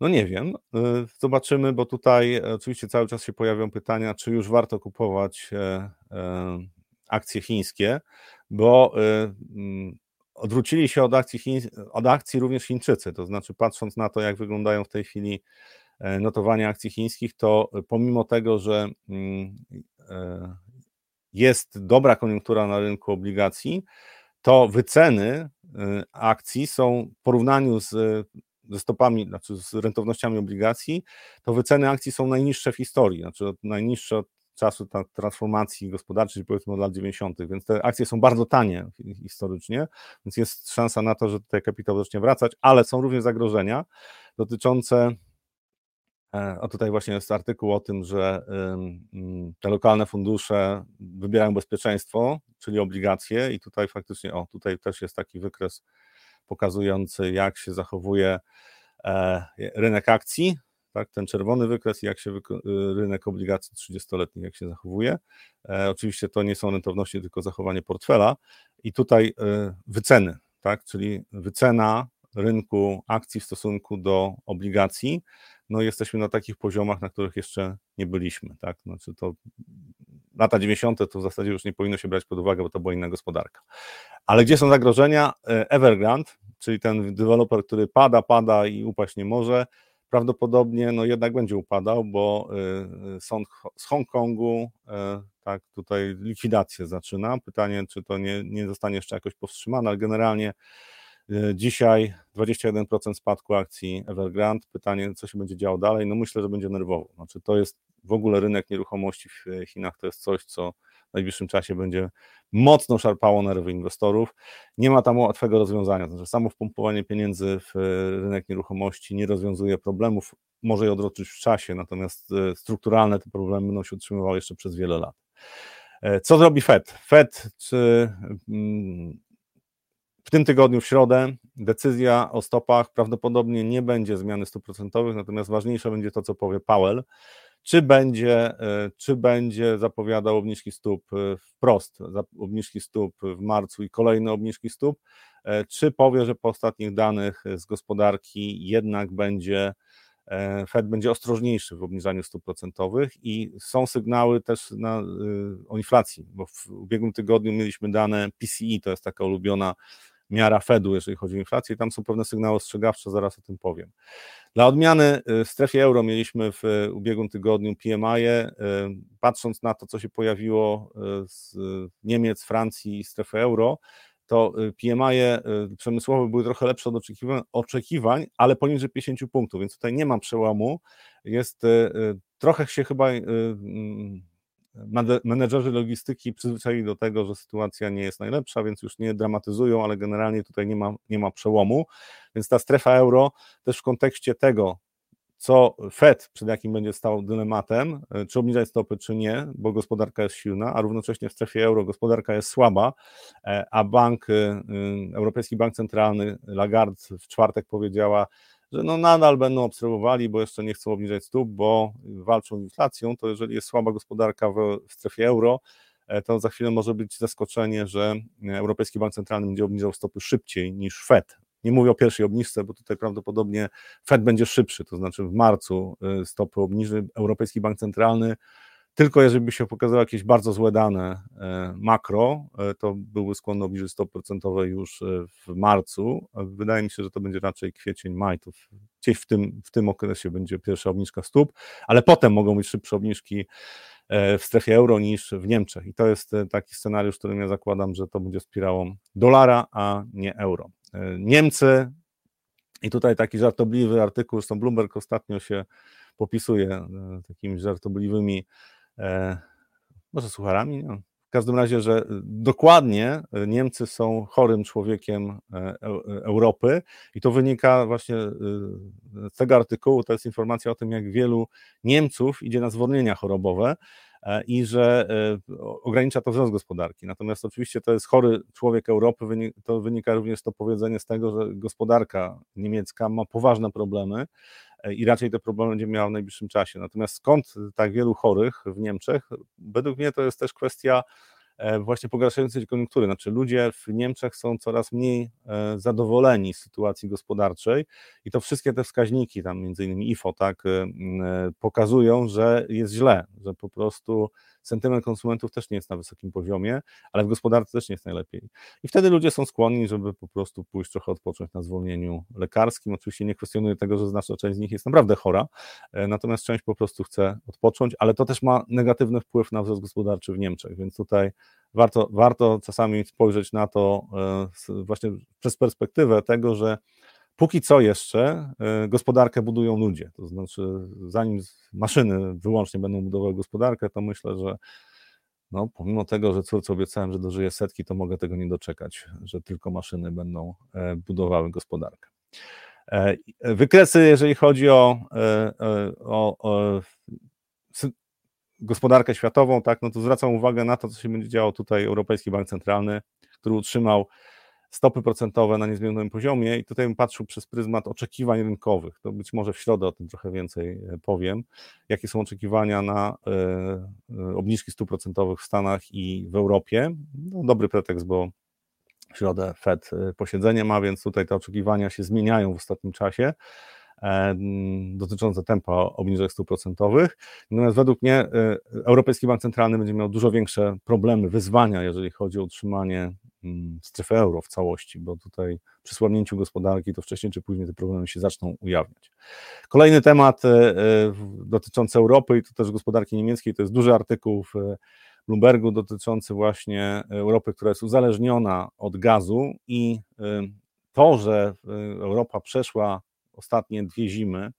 No 0.00 0.08
nie 0.08 0.26
wiem, 0.26 0.48
y, 0.48 0.78
zobaczymy, 1.18 1.72
bo 1.72 1.86
tutaj 1.86 2.42
oczywiście 2.42 2.88
cały 2.88 3.06
czas 3.06 3.24
się 3.24 3.32
pojawią 3.32 3.70
pytania, 3.70 4.14
czy 4.14 4.30
już 4.30 4.48
warto 4.48 4.80
kupować 4.80 5.50
e, 5.52 5.90
e, 6.10 6.58
akcje 7.08 7.42
chińskie, 7.42 8.00
bo 8.50 8.94
mm, 9.54 9.98
odwrócili 10.34 10.88
się 10.88 11.02
od 11.02 11.14
akcji, 11.14 11.38
Chiń, 11.38 11.60
od 11.92 12.06
akcji 12.06 12.40
również 12.40 12.64
Chińczycy, 12.64 13.12
to 13.12 13.26
znaczy 13.26 13.54
patrząc 13.54 13.96
na 13.96 14.08
to, 14.08 14.20
jak 14.20 14.36
wyglądają 14.36 14.84
w 14.84 14.88
tej 14.88 15.04
chwili 15.04 15.42
e, 16.00 16.20
notowania 16.20 16.68
akcji 16.68 16.90
chińskich, 16.90 17.34
to 17.34 17.70
pomimo 17.88 18.24
tego, 18.24 18.58
że 18.58 18.88
mm, 19.08 19.56
e, 19.72 19.76
jest 21.32 21.86
dobra 21.86 22.16
koniunktura 22.16 22.66
na 22.66 22.78
rynku 22.78 23.12
obligacji, 23.12 23.84
to 24.42 24.68
wyceny 24.68 25.28
e, 25.30 25.48
akcji 26.12 26.66
są 26.66 27.08
w 27.20 27.22
porównaniu 27.22 27.80
z, 27.80 27.90
ze 28.70 28.78
stopami, 28.78 29.28
znaczy 29.28 29.56
z 29.56 29.74
rentownościami 29.74 30.38
obligacji, 30.38 31.04
to 31.42 31.54
wyceny 31.54 31.88
akcji 31.88 32.12
są 32.12 32.26
najniższe 32.26 32.72
w 32.72 32.76
historii, 32.76 33.20
znaczy 33.20 33.52
najniższe 33.62 34.18
od 34.18 34.26
czasu 34.54 34.88
transformacji 35.14 35.90
gospodarczej, 35.90 36.44
powiedzmy 36.44 36.72
od 36.72 36.78
lat 36.78 36.92
90., 36.92 37.38
więc 37.48 37.64
te 37.64 37.84
akcje 37.84 38.06
są 38.06 38.20
bardzo 38.20 38.46
tanie 38.46 38.86
historycznie, 39.22 39.86
więc 40.26 40.36
jest 40.36 40.72
szansa 40.72 41.02
na 41.02 41.14
to, 41.14 41.28
że 41.28 41.40
tutaj 41.40 41.62
kapitał 41.62 41.98
zacznie 41.98 42.20
wracać, 42.20 42.52
ale 42.60 42.84
są 42.84 43.00
również 43.00 43.24
zagrożenia 43.24 43.84
dotyczące 44.36 44.96
e, 44.96 45.16
a 46.34 46.68
tutaj 46.68 46.90
właśnie 46.90 47.14
jest 47.14 47.32
artykuł 47.32 47.72
o 47.72 47.80
tym, 47.80 48.04
że 48.04 48.42
te 49.60 49.68
lokalne 49.68 50.06
fundusze 50.06 50.84
wybierają 51.00 51.54
bezpieczeństwo, 51.54 52.40
czyli 52.58 52.78
obligacje, 52.78 53.52
i 53.52 53.60
tutaj 53.60 53.88
faktycznie, 53.88 54.34
o, 54.34 54.46
tutaj 54.52 54.78
też 54.78 55.02
jest 55.02 55.16
taki 55.16 55.40
wykres 55.40 55.82
pokazujący, 56.46 57.32
jak 57.32 57.58
się 57.58 57.74
zachowuje 57.74 58.38
e, 59.04 59.44
rynek 59.58 60.08
akcji 60.08 60.56
tak, 60.92 61.10
ten 61.10 61.26
czerwony 61.26 61.66
wykres 61.66 62.02
i 62.02 62.06
jak 62.06 62.18
się 62.18 62.30
y, 62.30 62.40
rynek 62.94 63.26
obligacji 63.26 63.76
30-letnich, 63.76 64.44
jak 64.44 64.56
się 64.56 64.68
zachowuje. 64.68 65.18
E, 65.68 65.90
oczywiście 65.90 66.28
to 66.28 66.42
nie 66.42 66.56
są 66.56 66.70
rentowności, 66.70 67.20
tylko 67.20 67.42
zachowanie 67.42 67.82
portfela. 67.82 68.36
I 68.84 68.92
tutaj 68.92 69.34
wyceny, 69.86 70.36
tak, 70.60 70.84
czyli 70.84 71.24
wycena 71.32 72.06
rynku 72.36 73.02
akcji 73.06 73.40
w 73.40 73.44
stosunku 73.44 73.96
do 73.96 74.34
obligacji, 74.46 75.22
no 75.70 75.82
jesteśmy 75.82 76.18
na 76.18 76.28
takich 76.28 76.56
poziomach, 76.56 77.00
na 77.00 77.08
których 77.08 77.36
jeszcze 77.36 77.76
nie 77.98 78.06
byliśmy, 78.06 78.56
tak, 78.60 78.80
znaczy 78.80 79.14
to 79.14 79.34
lata 80.36 80.58
90. 80.58 80.98
to 81.12 81.18
w 81.18 81.22
zasadzie 81.22 81.50
już 81.50 81.64
nie 81.64 81.72
powinno 81.72 81.96
się 81.96 82.08
brać 82.08 82.24
pod 82.24 82.38
uwagę, 82.38 82.62
bo 82.62 82.70
to 82.70 82.80
była 82.80 82.94
inna 82.94 83.08
gospodarka. 83.08 83.60
Ale 84.26 84.44
gdzie 84.44 84.56
są 84.56 84.68
zagrożenia? 84.68 85.32
E, 85.48 85.70
Evergrande, 85.70 86.30
czyli 86.58 86.80
ten 86.80 87.14
deweloper, 87.14 87.64
który 87.66 87.86
pada, 87.86 88.22
pada 88.22 88.66
i 88.66 88.84
upaść 88.84 89.16
nie 89.16 89.24
może, 89.24 89.66
prawdopodobnie 90.10 90.92
no 90.92 91.04
jednak 91.04 91.32
będzie 91.32 91.56
upadał, 91.56 92.04
bo 92.04 92.50
y, 92.52 93.16
y, 93.16 93.20
sąd 93.20 93.48
z 93.76 93.84
Hongkongu 93.84 94.70
tak 95.44 95.62
tutaj 95.74 96.16
likwidację 96.20 96.86
zaczyna. 96.86 97.38
Pytanie, 97.44 97.84
czy 97.88 98.02
to 98.02 98.18
nie, 98.18 98.42
nie 98.44 98.66
zostanie 98.66 98.96
jeszcze 98.96 99.16
jakoś 99.16 99.34
powstrzymane, 99.34 99.88
ale 99.88 99.98
generalnie 99.98 100.52
dzisiaj 101.54 102.14
21% 102.36 103.14
spadku 103.14 103.54
akcji 103.54 104.04
Evergrande. 104.06 104.66
Pytanie, 104.72 105.14
co 105.14 105.26
się 105.26 105.38
będzie 105.38 105.56
działo 105.56 105.78
dalej? 105.78 106.06
No 106.06 106.14
myślę, 106.14 106.42
że 106.42 106.48
będzie 106.48 106.68
nerwowo. 106.68 107.08
Znaczy 107.14 107.40
to 107.40 107.56
jest 107.56 107.76
w 108.04 108.12
ogóle 108.12 108.40
rynek 108.40 108.70
nieruchomości 108.70 109.28
w 109.28 109.44
Chinach, 109.68 109.96
to 109.98 110.06
jest 110.06 110.22
coś, 110.22 110.44
co 110.44 110.72
w 111.10 111.14
najbliższym 111.14 111.48
czasie 111.48 111.74
będzie 111.74 112.10
mocno 112.52 112.98
szarpało 112.98 113.42
nerwy 113.42 113.70
inwestorów. 113.70 114.34
Nie 114.78 114.90
ma 114.90 115.02
tam 115.02 115.18
łatwego 115.18 115.58
rozwiązania. 115.58 116.08
Znaczy, 116.08 116.26
samo 116.26 116.50
wpompowanie 116.50 117.04
pieniędzy 117.04 117.60
w 117.60 117.74
rynek 118.22 118.48
nieruchomości 118.48 119.14
nie 119.14 119.26
rozwiązuje 119.26 119.78
problemów, 119.78 120.34
może 120.62 120.84
je 120.84 120.92
odroczyć 120.92 121.28
w 121.28 121.38
czasie, 121.38 121.74
natomiast 121.74 122.30
strukturalne 122.54 123.18
te 123.18 123.30
problemy 123.30 123.66
będą 123.66 123.82
się 123.82 123.96
utrzymywały 123.96 124.36
jeszcze 124.36 124.54
przez 124.54 124.76
wiele 124.76 124.98
lat. 124.98 125.14
E, 126.02 126.20
co 126.20 126.38
zrobi 126.38 126.60
Fed? 126.60 126.90
Fed 126.90 127.48
czy 127.58 128.12
mm, 128.48 129.20
w 130.24 130.30
tym 130.30 130.44
tygodniu, 130.44 130.80
w 130.80 130.86
środę, 130.86 131.32
decyzja 131.56 132.32
o 132.32 132.42
stopach 132.42 132.92
prawdopodobnie 132.92 133.64
nie 133.64 133.82
będzie 133.82 134.16
zmiany 134.16 134.46
stóp 134.46 134.64
procentowych, 134.64 135.16
natomiast 135.16 135.50
ważniejsze 135.50 135.90
będzie 135.90 136.10
to, 136.10 136.22
co 136.22 136.34
powie 136.34 136.60
Powell. 136.60 137.04
Czy 137.62 137.82
będzie, 137.82 138.60
e, 138.60 138.90
czy 138.96 139.16
będzie 139.16 139.78
zapowiadał 139.78 140.36
obniżki 140.36 140.72
stóp 140.72 141.12
e, 141.12 141.36
wprost, 141.36 141.98
obniżki 142.38 142.80
stóp 142.80 143.14
w 143.22 143.40
marcu 143.40 143.82
i 143.82 143.90
kolejne 143.90 144.32
obniżki 144.32 144.70
stóp, 144.70 145.00
e, 145.44 145.64
czy 145.64 145.90
powie, 145.90 146.24
że 146.24 146.34
po 146.34 146.48
ostatnich 146.48 146.94
danych 146.94 147.44
z 147.56 147.64
gospodarki 147.64 148.68
jednak 148.68 149.12
będzie 149.12 149.72
Fed 150.68 150.88
będzie 150.88 151.10
ostrożniejszy 151.10 151.76
w 151.76 151.82
obniżaniu 151.82 152.22
stóp 152.22 152.44
procentowych? 152.44 153.12
I 153.22 153.52
są 153.60 153.86
sygnały 153.86 154.40
też 154.40 154.70
na, 154.70 155.02
o 155.68 155.76
inflacji, 155.76 156.26
bo 156.28 156.46
w 156.46 156.66
ubiegłym 156.68 157.12
tygodniu 157.12 157.52
mieliśmy 157.52 157.90
dane 157.90 158.28
PCE, 158.38 158.80
to 158.82 158.90
jest 158.90 159.04
taka 159.04 159.24
ulubiona 159.24 159.74
miara 160.30 160.60
Fedu, 160.60 160.94
jeżeli 160.94 161.16
chodzi 161.16 161.36
o 161.36 161.38
inflację, 161.38 161.76
tam 161.76 161.92
są 161.92 162.04
pewne 162.04 162.24
sygnały 162.24 162.56
ostrzegawcze, 162.56 163.10
zaraz 163.10 163.38
o 163.38 163.42
tym 163.42 163.58
powiem. 163.58 163.90
Dla 164.54 164.66
odmiany 164.66 165.22
y, 165.40 165.44
w 165.44 165.48
strefie 165.48 165.82
euro 165.82 166.02
mieliśmy 166.02 166.52
w 166.52 166.64
y, 166.64 166.92
ubiegłym 166.92 167.28
tygodniu 167.28 167.76
PMI. 167.76 168.04
-e. 168.04 168.50
Patrząc 169.20 169.62
na 169.62 169.74
to, 169.74 169.86
co 169.86 169.98
się 169.98 170.08
pojawiło 170.08 170.92
y, 171.24 171.28
z 171.28 171.56
Niemiec, 172.04 172.44
Francji 172.44 172.98
i 172.98 173.04
strefy 173.04 173.38
euro, 173.38 173.78
to 174.26 174.52
PMI 174.82 175.16
przemysłowe 175.78 176.30
były 176.30 176.44
trochę 176.44 176.66
lepsze 176.66 176.90
od 176.90 176.96
oczekiwań, 176.96 177.42
oczekiwań, 177.52 178.26
ale 178.36 178.56
poniżej 178.56 178.88
50 178.88 179.30
punktów, 179.30 179.60
więc 179.60 179.74
tutaj 179.74 179.92
nie 179.92 180.06
ma 180.06 180.18
przełomu. 180.18 180.80
Jest 181.24 181.62
trochę 182.38 182.66
się 182.66 182.84
chyba 182.84 183.10
mm, 183.10 184.22
menedżerzy 185.24 185.70
logistyki 185.70 186.32
przyzwyczaili 186.32 186.84
do 186.84 186.96
tego, 186.96 187.24
że 187.24 187.34
sytuacja 187.34 187.88
nie 187.88 188.02
jest 188.02 188.20
najlepsza, 188.20 188.62
więc 188.62 188.82
już 188.82 188.98
nie 188.98 189.14
dramatyzują, 189.14 189.84
ale 189.84 189.96
generalnie 189.96 190.42
tutaj 190.42 190.66
nie 190.66 190.76
ma, 190.76 190.94
nie 191.10 191.18
ma 191.18 191.30
przełomu. 191.30 191.86
Więc 192.34 192.48
ta 192.48 192.58
strefa 192.58 192.94
euro 192.94 193.32
też 193.64 193.78
w 193.78 193.82
kontekście 193.82 194.34
tego, 194.34 194.78
co 195.36 195.76
Fed, 195.92 196.30
przed 196.32 196.48
jakim 196.48 196.72
będzie 196.72 196.92
stał 196.92 197.22
dylematem, 197.22 198.00
e, 198.10 198.26
czy 198.26 198.38
obniżać 198.38 198.68
stopy, 198.68 198.96
czy 198.96 199.14
nie, 199.14 199.46
bo 199.54 199.72
gospodarka 199.72 200.22
jest 200.22 200.36
silna, 200.36 200.74
a 200.74 200.80
równocześnie 200.80 201.28
w 201.28 201.32
strefie 201.32 201.64
euro 201.64 201.84
gospodarka 201.84 202.34
jest 202.34 202.48
słaba, 202.48 202.92
e, 203.44 203.64
a 203.70 203.84
bank, 203.84 204.26
e, 204.30 204.62
Europejski 205.14 205.56
Bank 205.56 205.74
Centralny, 205.74 206.38
Lagarde 206.46 206.96
w 207.20 207.28
czwartek 207.28 207.66
powiedziała, 207.66 208.26
że 208.72 208.82
no 208.82 208.96
nadal 208.98 209.36
będą 209.36 209.64
obserwowali, 209.64 210.28
bo 210.28 210.40
jeszcze 210.40 210.64
nie 210.64 210.74
chcą 210.74 210.92
obniżać 210.92 211.24
stóp, 211.24 211.48
bo 211.48 211.92
walczą 212.04 212.58
z 212.58 212.62
inflacją, 212.62 213.16
to 213.16 213.28
jeżeli 213.28 213.54
jest 213.54 213.68
słaba 213.68 213.92
gospodarka 213.92 214.50
w, 214.50 214.54
w 214.88 214.92
strefie 214.92 215.26
euro, 215.26 215.60
e, 216.06 216.22
to 216.22 216.40
za 216.40 216.48
chwilę 216.48 216.70
może 216.70 216.94
być 216.94 217.18
zaskoczenie, 217.18 217.86
że 217.86 218.14
Europejski 218.48 218.98
Bank 218.98 219.14
Centralny 219.14 219.46
będzie 219.46 219.64
obniżał 219.64 219.92
stopy 219.92 220.20
szybciej 220.20 220.72
niż 220.72 221.04
Fed. 221.06 221.36
Nie 221.64 221.72
mówię 221.72 221.90
o 221.90 221.94
pierwszej 221.94 222.26
obniżce, 222.26 222.64
bo 222.64 222.74
tutaj 222.74 222.96
prawdopodobnie 222.96 223.68
Fed 224.06 224.22
będzie 224.22 224.46
szybszy, 224.46 224.84
to 224.84 224.96
znaczy 224.96 225.24
w 225.24 225.32
marcu 225.32 225.96
e, 226.02 226.26
stopy 226.26 226.60
obniży 226.60 227.06
Europejski 227.14 227.60
Bank 227.60 227.78
Centralny 227.78 228.36
tylko 228.94 229.22
jeżeli 229.22 229.44
by 229.44 229.52
się 229.52 229.66
pokazały 229.66 229.98
jakieś 229.98 230.24
bardzo 230.24 230.52
złe 230.52 230.72
dane 230.72 231.22
e, 231.40 231.74
makro, 231.76 232.46
e, 232.58 232.74
to 232.74 232.94
były 232.96 233.34
skłonne 233.34 233.64
obniżyć 233.64 233.92
stopy 233.92 234.12
procentowe 234.12 234.66
już 234.66 235.02
e, 235.02 235.06
w 235.46 235.56
marcu. 235.56 236.28
Wydaje 236.34 236.82
mi 236.82 236.90
się, 236.90 237.02
że 237.02 237.10
to 237.10 237.20
będzie 237.20 237.40
raczej 237.40 237.72
kwiecień, 237.72 238.14
maj. 238.14 238.38
To 238.38 238.50
gdzieś 239.02 239.18
w 239.18 239.26
tym, 239.26 239.60
w 239.64 239.70
tym 239.70 239.88
okresie 239.88 240.30
będzie 240.30 240.58
pierwsza 240.58 240.90
obniżka 240.90 241.22
stóp, 241.22 241.52
ale 241.86 242.02
potem 242.02 242.32
mogą 242.32 242.56
być 242.56 242.68
szybsze 242.68 242.96
obniżki 242.96 243.46
w 244.38 244.42
strefie 244.42 244.74
euro 244.74 244.98
niż 244.98 245.34
w 245.38 245.46
Niemczech. 245.46 245.86
I 245.86 245.94
to 245.94 246.06
jest 246.06 246.30
taki 246.50 246.74
scenariusz, 246.74 247.18
którym 247.18 247.40
ja 247.40 247.48
zakładam, 247.48 247.94
że 247.94 248.08
to 248.08 248.20
będzie 248.20 248.40
wspierałą 248.40 248.94
dolara, 249.14 249.66
a 249.72 250.04
nie 250.12 250.36
euro. 250.36 250.70
Niemcy, 251.18 251.92
i 252.82 252.90
tutaj 252.90 253.16
taki 253.16 253.38
żartobliwy 253.38 254.02
artykuł, 254.02 254.40
zresztą 254.40 254.60
Bloomberg 254.60 254.96
ostatnio 254.96 255.40
się 255.40 255.64
popisuje 256.16 256.86
takimi 257.28 257.58
żartobliwymi 257.58 258.46
może 260.14 260.28
sucharami, 260.28 260.84
no. 260.84 260.96
w 261.28 261.30
każdym 261.30 261.56
razie, 261.56 261.80
że 261.80 262.04
dokładnie 262.22 263.22
Niemcy 263.46 263.86
są 263.86 264.26
chorym 264.30 264.64
człowiekiem 264.64 265.38
e, 265.52 265.74
Europy 266.24 266.82
i 267.14 267.20
to 267.20 267.30
wynika 267.30 267.86
właśnie 267.86 268.16
e, 268.16 268.30
z 269.32 269.36
tego 269.36 269.56
artykułu, 269.56 270.04
to 270.04 270.12
jest 270.12 270.26
informacja 270.26 270.70
o 270.70 270.74
tym, 270.74 270.90
jak 270.90 271.12
wielu 271.12 271.48
Niemców 271.84 272.42
idzie 272.42 272.60
na 272.60 272.70
zwolnienia 272.70 273.14
chorobowe 273.14 273.76
e, 274.22 274.42
i 274.44 274.64
że 274.64 275.08
ogranicza 275.82 276.20
to 276.20 276.30
wzrost 276.30 276.52
gospodarki. 276.52 277.06
Natomiast 277.06 277.44
oczywiście 277.44 277.80
to 277.80 277.92
jest 277.92 278.06
chory 278.06 278.40
człowiek 278.52 278.88
Europy, 278.88 279.52
to 279.64 279.80
wynika 279.80 280.14
również 280.14 280.42
to 280.42 280.52
powiedzenie 280.52 280.98
z 280.98 281.04
tego, 281.04 281.40
że 281.40 281.54
gospodarka 281.54 282.40
niemiecka 282.56 283.08
ma 283.08 283.24
poważne 283.24 283.72
problemy 283.72 284.26
i 284.92 285.04
raczej 285.04 285.30
te 285.30 285.38
problemy 285.38 285.70
będzie 285.70 285.86
miała 285.86 286.08
w 286.08 286.12
najbliższym 286.12 286.48
czasie. 286.48 286.78
Natomiast 286.78 287.14
skąd 287.16 287.54
tak 287.74 287.92
wielu 287.92 288.14
chorych 288.14 288.62
w 288.66 288.78
Niemczech? 288.78 289.28
Według 289.58 289.98
mnie 289.98 290.12
to 290.12 290.22
jest 290.22 290.38
też 290.38 290.52
kwestia 290.52 291.02
e, 291.02 291.33
właśnie 291.80 292.08
pogarszającej 292.08 292.62
się 292.62 292.66
koniunktury. 292.66 293.06
Znaczy 293.06 293.30
ludzie 293.30 293.70
w 293.72 293.88
Niemczech 293.88 294.36
są 294.36 294.58
coraz 294.58 294.92
mniej 294.92 295.30
e, 295.46 295.80
zadowoleni 295.80 296.54
z 296.54 296.58
sytuacji 296.58 297.08
gospodarczej 297.08 297.84
i 298.24 298.30
to 298.30 298.40
wszystkie 298.40 298.72
te 298.72 298.84
wskaźniki, 298.84 299.42
tam 299.42 299.60
między 299.60 299.84
innymi 299.84 300.10
IFO, 300.10 300.32
tak, 300.32 300.66
e, 300.66 300.86
pokazują, 301.60 302.28
że 302.28 302.66
jest 302.68 302.94
źle, 302.94 303.24
że 303.44 303.54
po 303.54 303.68
prostu 303.68 304.30
sentyment 304.62 305.04
konsumentów 305.04 305.50
też 305.50 305.70
nie 305.70 305.76
jest 305.76 305.90
na 305.90 305.96
wysokim 305.96 306.32
poziomie, 306.32 306.80
ale 307.12 307.24
w 307.24 307.28
gospodarce 307.28 307.78
też 307.78 307.88
nie 307.88 307.92
jest 307.92 308.06
najlepiej. 308.06 308.48
I 308.82 308.88
wtedy 308.88 309.10
ludzie 309.10 309.30
są 309.30 309.46
skłonni, 309.46 309.88
żeby 309.88 310.14
po 310.14 310.28
prostu 310.28 310.64
pójść 310.64 310.90
trochę 310.90 311.12
odpocząć 311.12 311.52
na 311.52 311.62
zwolnieniu 311.62 312.24
lekarskim. 312.34 312.94
Oczywiście 312.94 313.24
nie 313.24 313.34
kwestionuję 313.34 313.76
tego, 313.76 313.98
że 313.98 314.08
znaczna 314.08 314.36
część 314.36 314.56
z 314.56 314.58
nich 314.58 314.70
jest 314.70 314.86
naprawdę 314.86 315.14
chora, 315.16 315.46
e, 315.92 316.06
natomiast 316.06 316.44
część 316.44 316.62
po 316.62 316.74
prostu 316.74 317.04
chce 317.04 317.38
odpocząć, 317.46 317.94
ale 317.98 318.14
to 318.14 318.24
też 318.24 318.42
ma 318.42 318.64
negatywny 318.68 319.20
wpływ 319.20 319.52
na 319.52 319.62
wzrost 319.62 319.82
gospodarczy 319.82 320.32
w 320.32 320.38
Niemczech, 320.38 320.76
więc 320.76 320.96
tutaj 320.96 321.30
warto, 321.74 322.08
warto 322.12 322.60
czasami 322.64 323.04
spojrzeć 323.06 323.52
na 323.52 323.66
to 323.66 324.06
e, 324.68 324.84
właśnie 324.84 325.10
przez 325.40 325.56
perspektywę 325.56 326.22
tego, 326.22 326.54
że 326.54 326.78
póki 327.36 327.60
co 327.60 327.80
jeszcze 327.80 328.52
e, 328.60 328.88
gospodarkę 328.88 329.42
budują 329.42 329.78
ludzie. 329.78 330.10
To 330.14 330.26
znaczy, 330.26 330.62
zanim 331.06 331.40
maszyny 331.72 332.34
wyłącznie 332.34 332.80
będą 332.80 333.02
budowały 333.02 333.34
gospodarkę, 333.34 333.90
to 333.90 334.00
myślę, 334.00 334.38
że 334.38 334.56
no, 335.52 335.68
pomimo 335.74 336.04
tego, 336.04 336.34
że 336.34 336.42
córce 336.42 336.72
obiecałem, 336.72 337.12
że 337.12 337.18
dożyję 337.18 337.50
setki, 337.50 337.84
to 337.84 337.94
mogę 337.94 338.18
tego 338.18 338.36
nie 338.36 338.48
doczekać, 338.48 339.06
że 339.24 339.40
tylko 339.40 339.70
maszyny 339.70 340.10
będą 340.10 340.54
e, 340.74 340.96
budowały 340.96 341.50
gospodarkę. 341.50 342.10
Wykresy, 343.40 344.06
jeżeli 344.06 344.34
chodzi 344.34 344.68
o, 344.68 344.98
o, 345.98 346.36
o 346.38 346.80
gospodarkę 348.64 349.14
światową, 349.14 349.62
tak, 349.62 349.82
no 349.82 349.90
to 349.90 350.00
zwracam 350.00 350.34
uwagę 350.34 350.64
na 350.64 350.76
to, 350.76 350.88
co 350.88 351.00
się 351.00 351.08
będzie 351.08 351.28
działo 351.28 351.52
tutaj 351.52 351.84
Europejski 351.84 352.30
Bank 352.30 352.48
Centralny, 352.48 353.00
który 353.40 353.54
utrzymał 353.54 354.06
stopy 354.74 355.02
procentowe 355.02 355.58
na 355.58 355.66
niezmienionym 355.66 356.10
poziomie 356.10 356.58
i 356.58 356.64
tutaj 356.64 356.86
bym 356.86 356.96
patrzył 356.96 357.26
przez 357.26 357.46
pryzmat 357.46 357.88
oczekiwań 357.88 358.42
rynkowych. 358.42 359.00
To 359.02 359.12
być 359.12 359.32
może 359.32 359.52
w 359.52 359.58
środę 359.58 359.86
o 359.86 359.92
tym 359.92 360.08
trochę 360.08 360.30
więcej 360.30 360.68
e, 360.68 360.98
powiem. 361.02 361.44
Jakie 361.88 362.08
są 362.08 362.20
oczekiwania 362.20 362.82
na 362.82 363.16
e, 363.26 363.30
e, 364.18 364.36
obniżki 364.36 364.70
stóp 364.70 364.88
procentowych 364.88 365.40
w 365.40 365.44
Stanach 365.44 365.82
i 365.90 366.28
w 366.30 366.36
Europie? 366.36 366.90
No, 367.32 367.42
dobry 367.44 367.68
pretekst, 367.68 368.06
bo 368.06 368.28
w 369.14 369.18
środę 369.18 369.54
Fed 369.58 369.90
posiedzenie 370.16 370.64
ma, 370.64 370.80
więc 370.80 371.02
tutaj 371.02 371.26
te 371.26 371.34
oczekiwania 371.34 371.90
się 371.90 372.02
zmieniają 372.02 372.52
w 372.52 372.56
ostatnim 372.56 372.92
czasie. 372.92 373.34
E, 374.04 374.34
dotyczące 374.94 375.42
tempa 375.42 375.72
obniżek 375.72 376.32
stóp 376.32 376.48
procentowych. 376.48 377.16
Natomiast 377.50 377.76
według 377.76 378.02
mnie 378.02 378.14
e, 378.14 378.56
Europejski 378.86 379.26
Bank 379.26 379.40
Centralny 379.40 379.78
będzie 379.78 379.94
miał 379.94 380.08
dużo 380.08 380.30
większe 380.30 380.76
problemy, 380.84 381.28
wyzwania, 381.28 381.82
jeżeli 381.82 382.10
chodzi 382.10 382.38
o 382.38 382.42
utrzymanie 382.42 383.12
strefy 383.82 384.16
euro 384.16 384.42
w 384.42 384.48
całości, 384.48 384.98
bo 384.98 385.16
tutaj 385.16 385.58
przy 385.82 385.94
słabnięciu 385.94 386.36
gospodarki 386.36 386.92
to 386.92 387.02
wcześniej 387.02 387.32
czy 387.32 387.42
później 387.42 387.66
te 387.66 387.72
problemy 387.72 388.08
się 388.08 388.20
zaczną 388.20 388.56
ujawniać. 388.60 389.10
Kolejny 389.68 390.00
temat 390.00 390.44
e, 390.44 390.74
dotyczący 391.46 391.98
Europy 391.98 392.38
i 392.38 392.42
to 392.42 392.54
też 392.54 392.70
gospodarki 392.70 393.16
niemieckiej, 393.16 393.54
to 393.54 393.62
jest 393.62 393.72
duży 393.72 393.94
artykuł 393.94 394.44
w 394.44 394.52
Bloombergu 395.28 395.72
dotyczący 395.72 396.34
właśnie 396.34 397.02
Europy, 397.10 397.54
która 397.54 397.68
jest 397.68 397.82
uzależniona 397.82 398.68
od 398.78 398.96
gazu 398.96 399.52
i 399.66 400.00
to, 400.92 401.18
że 401.18 401.54
Europa 402.00 402.40
przeszła 402.40 403.02
ostatnie 403.36 403.82
dwie 403.82 404.08
zimy, 404.08 404.52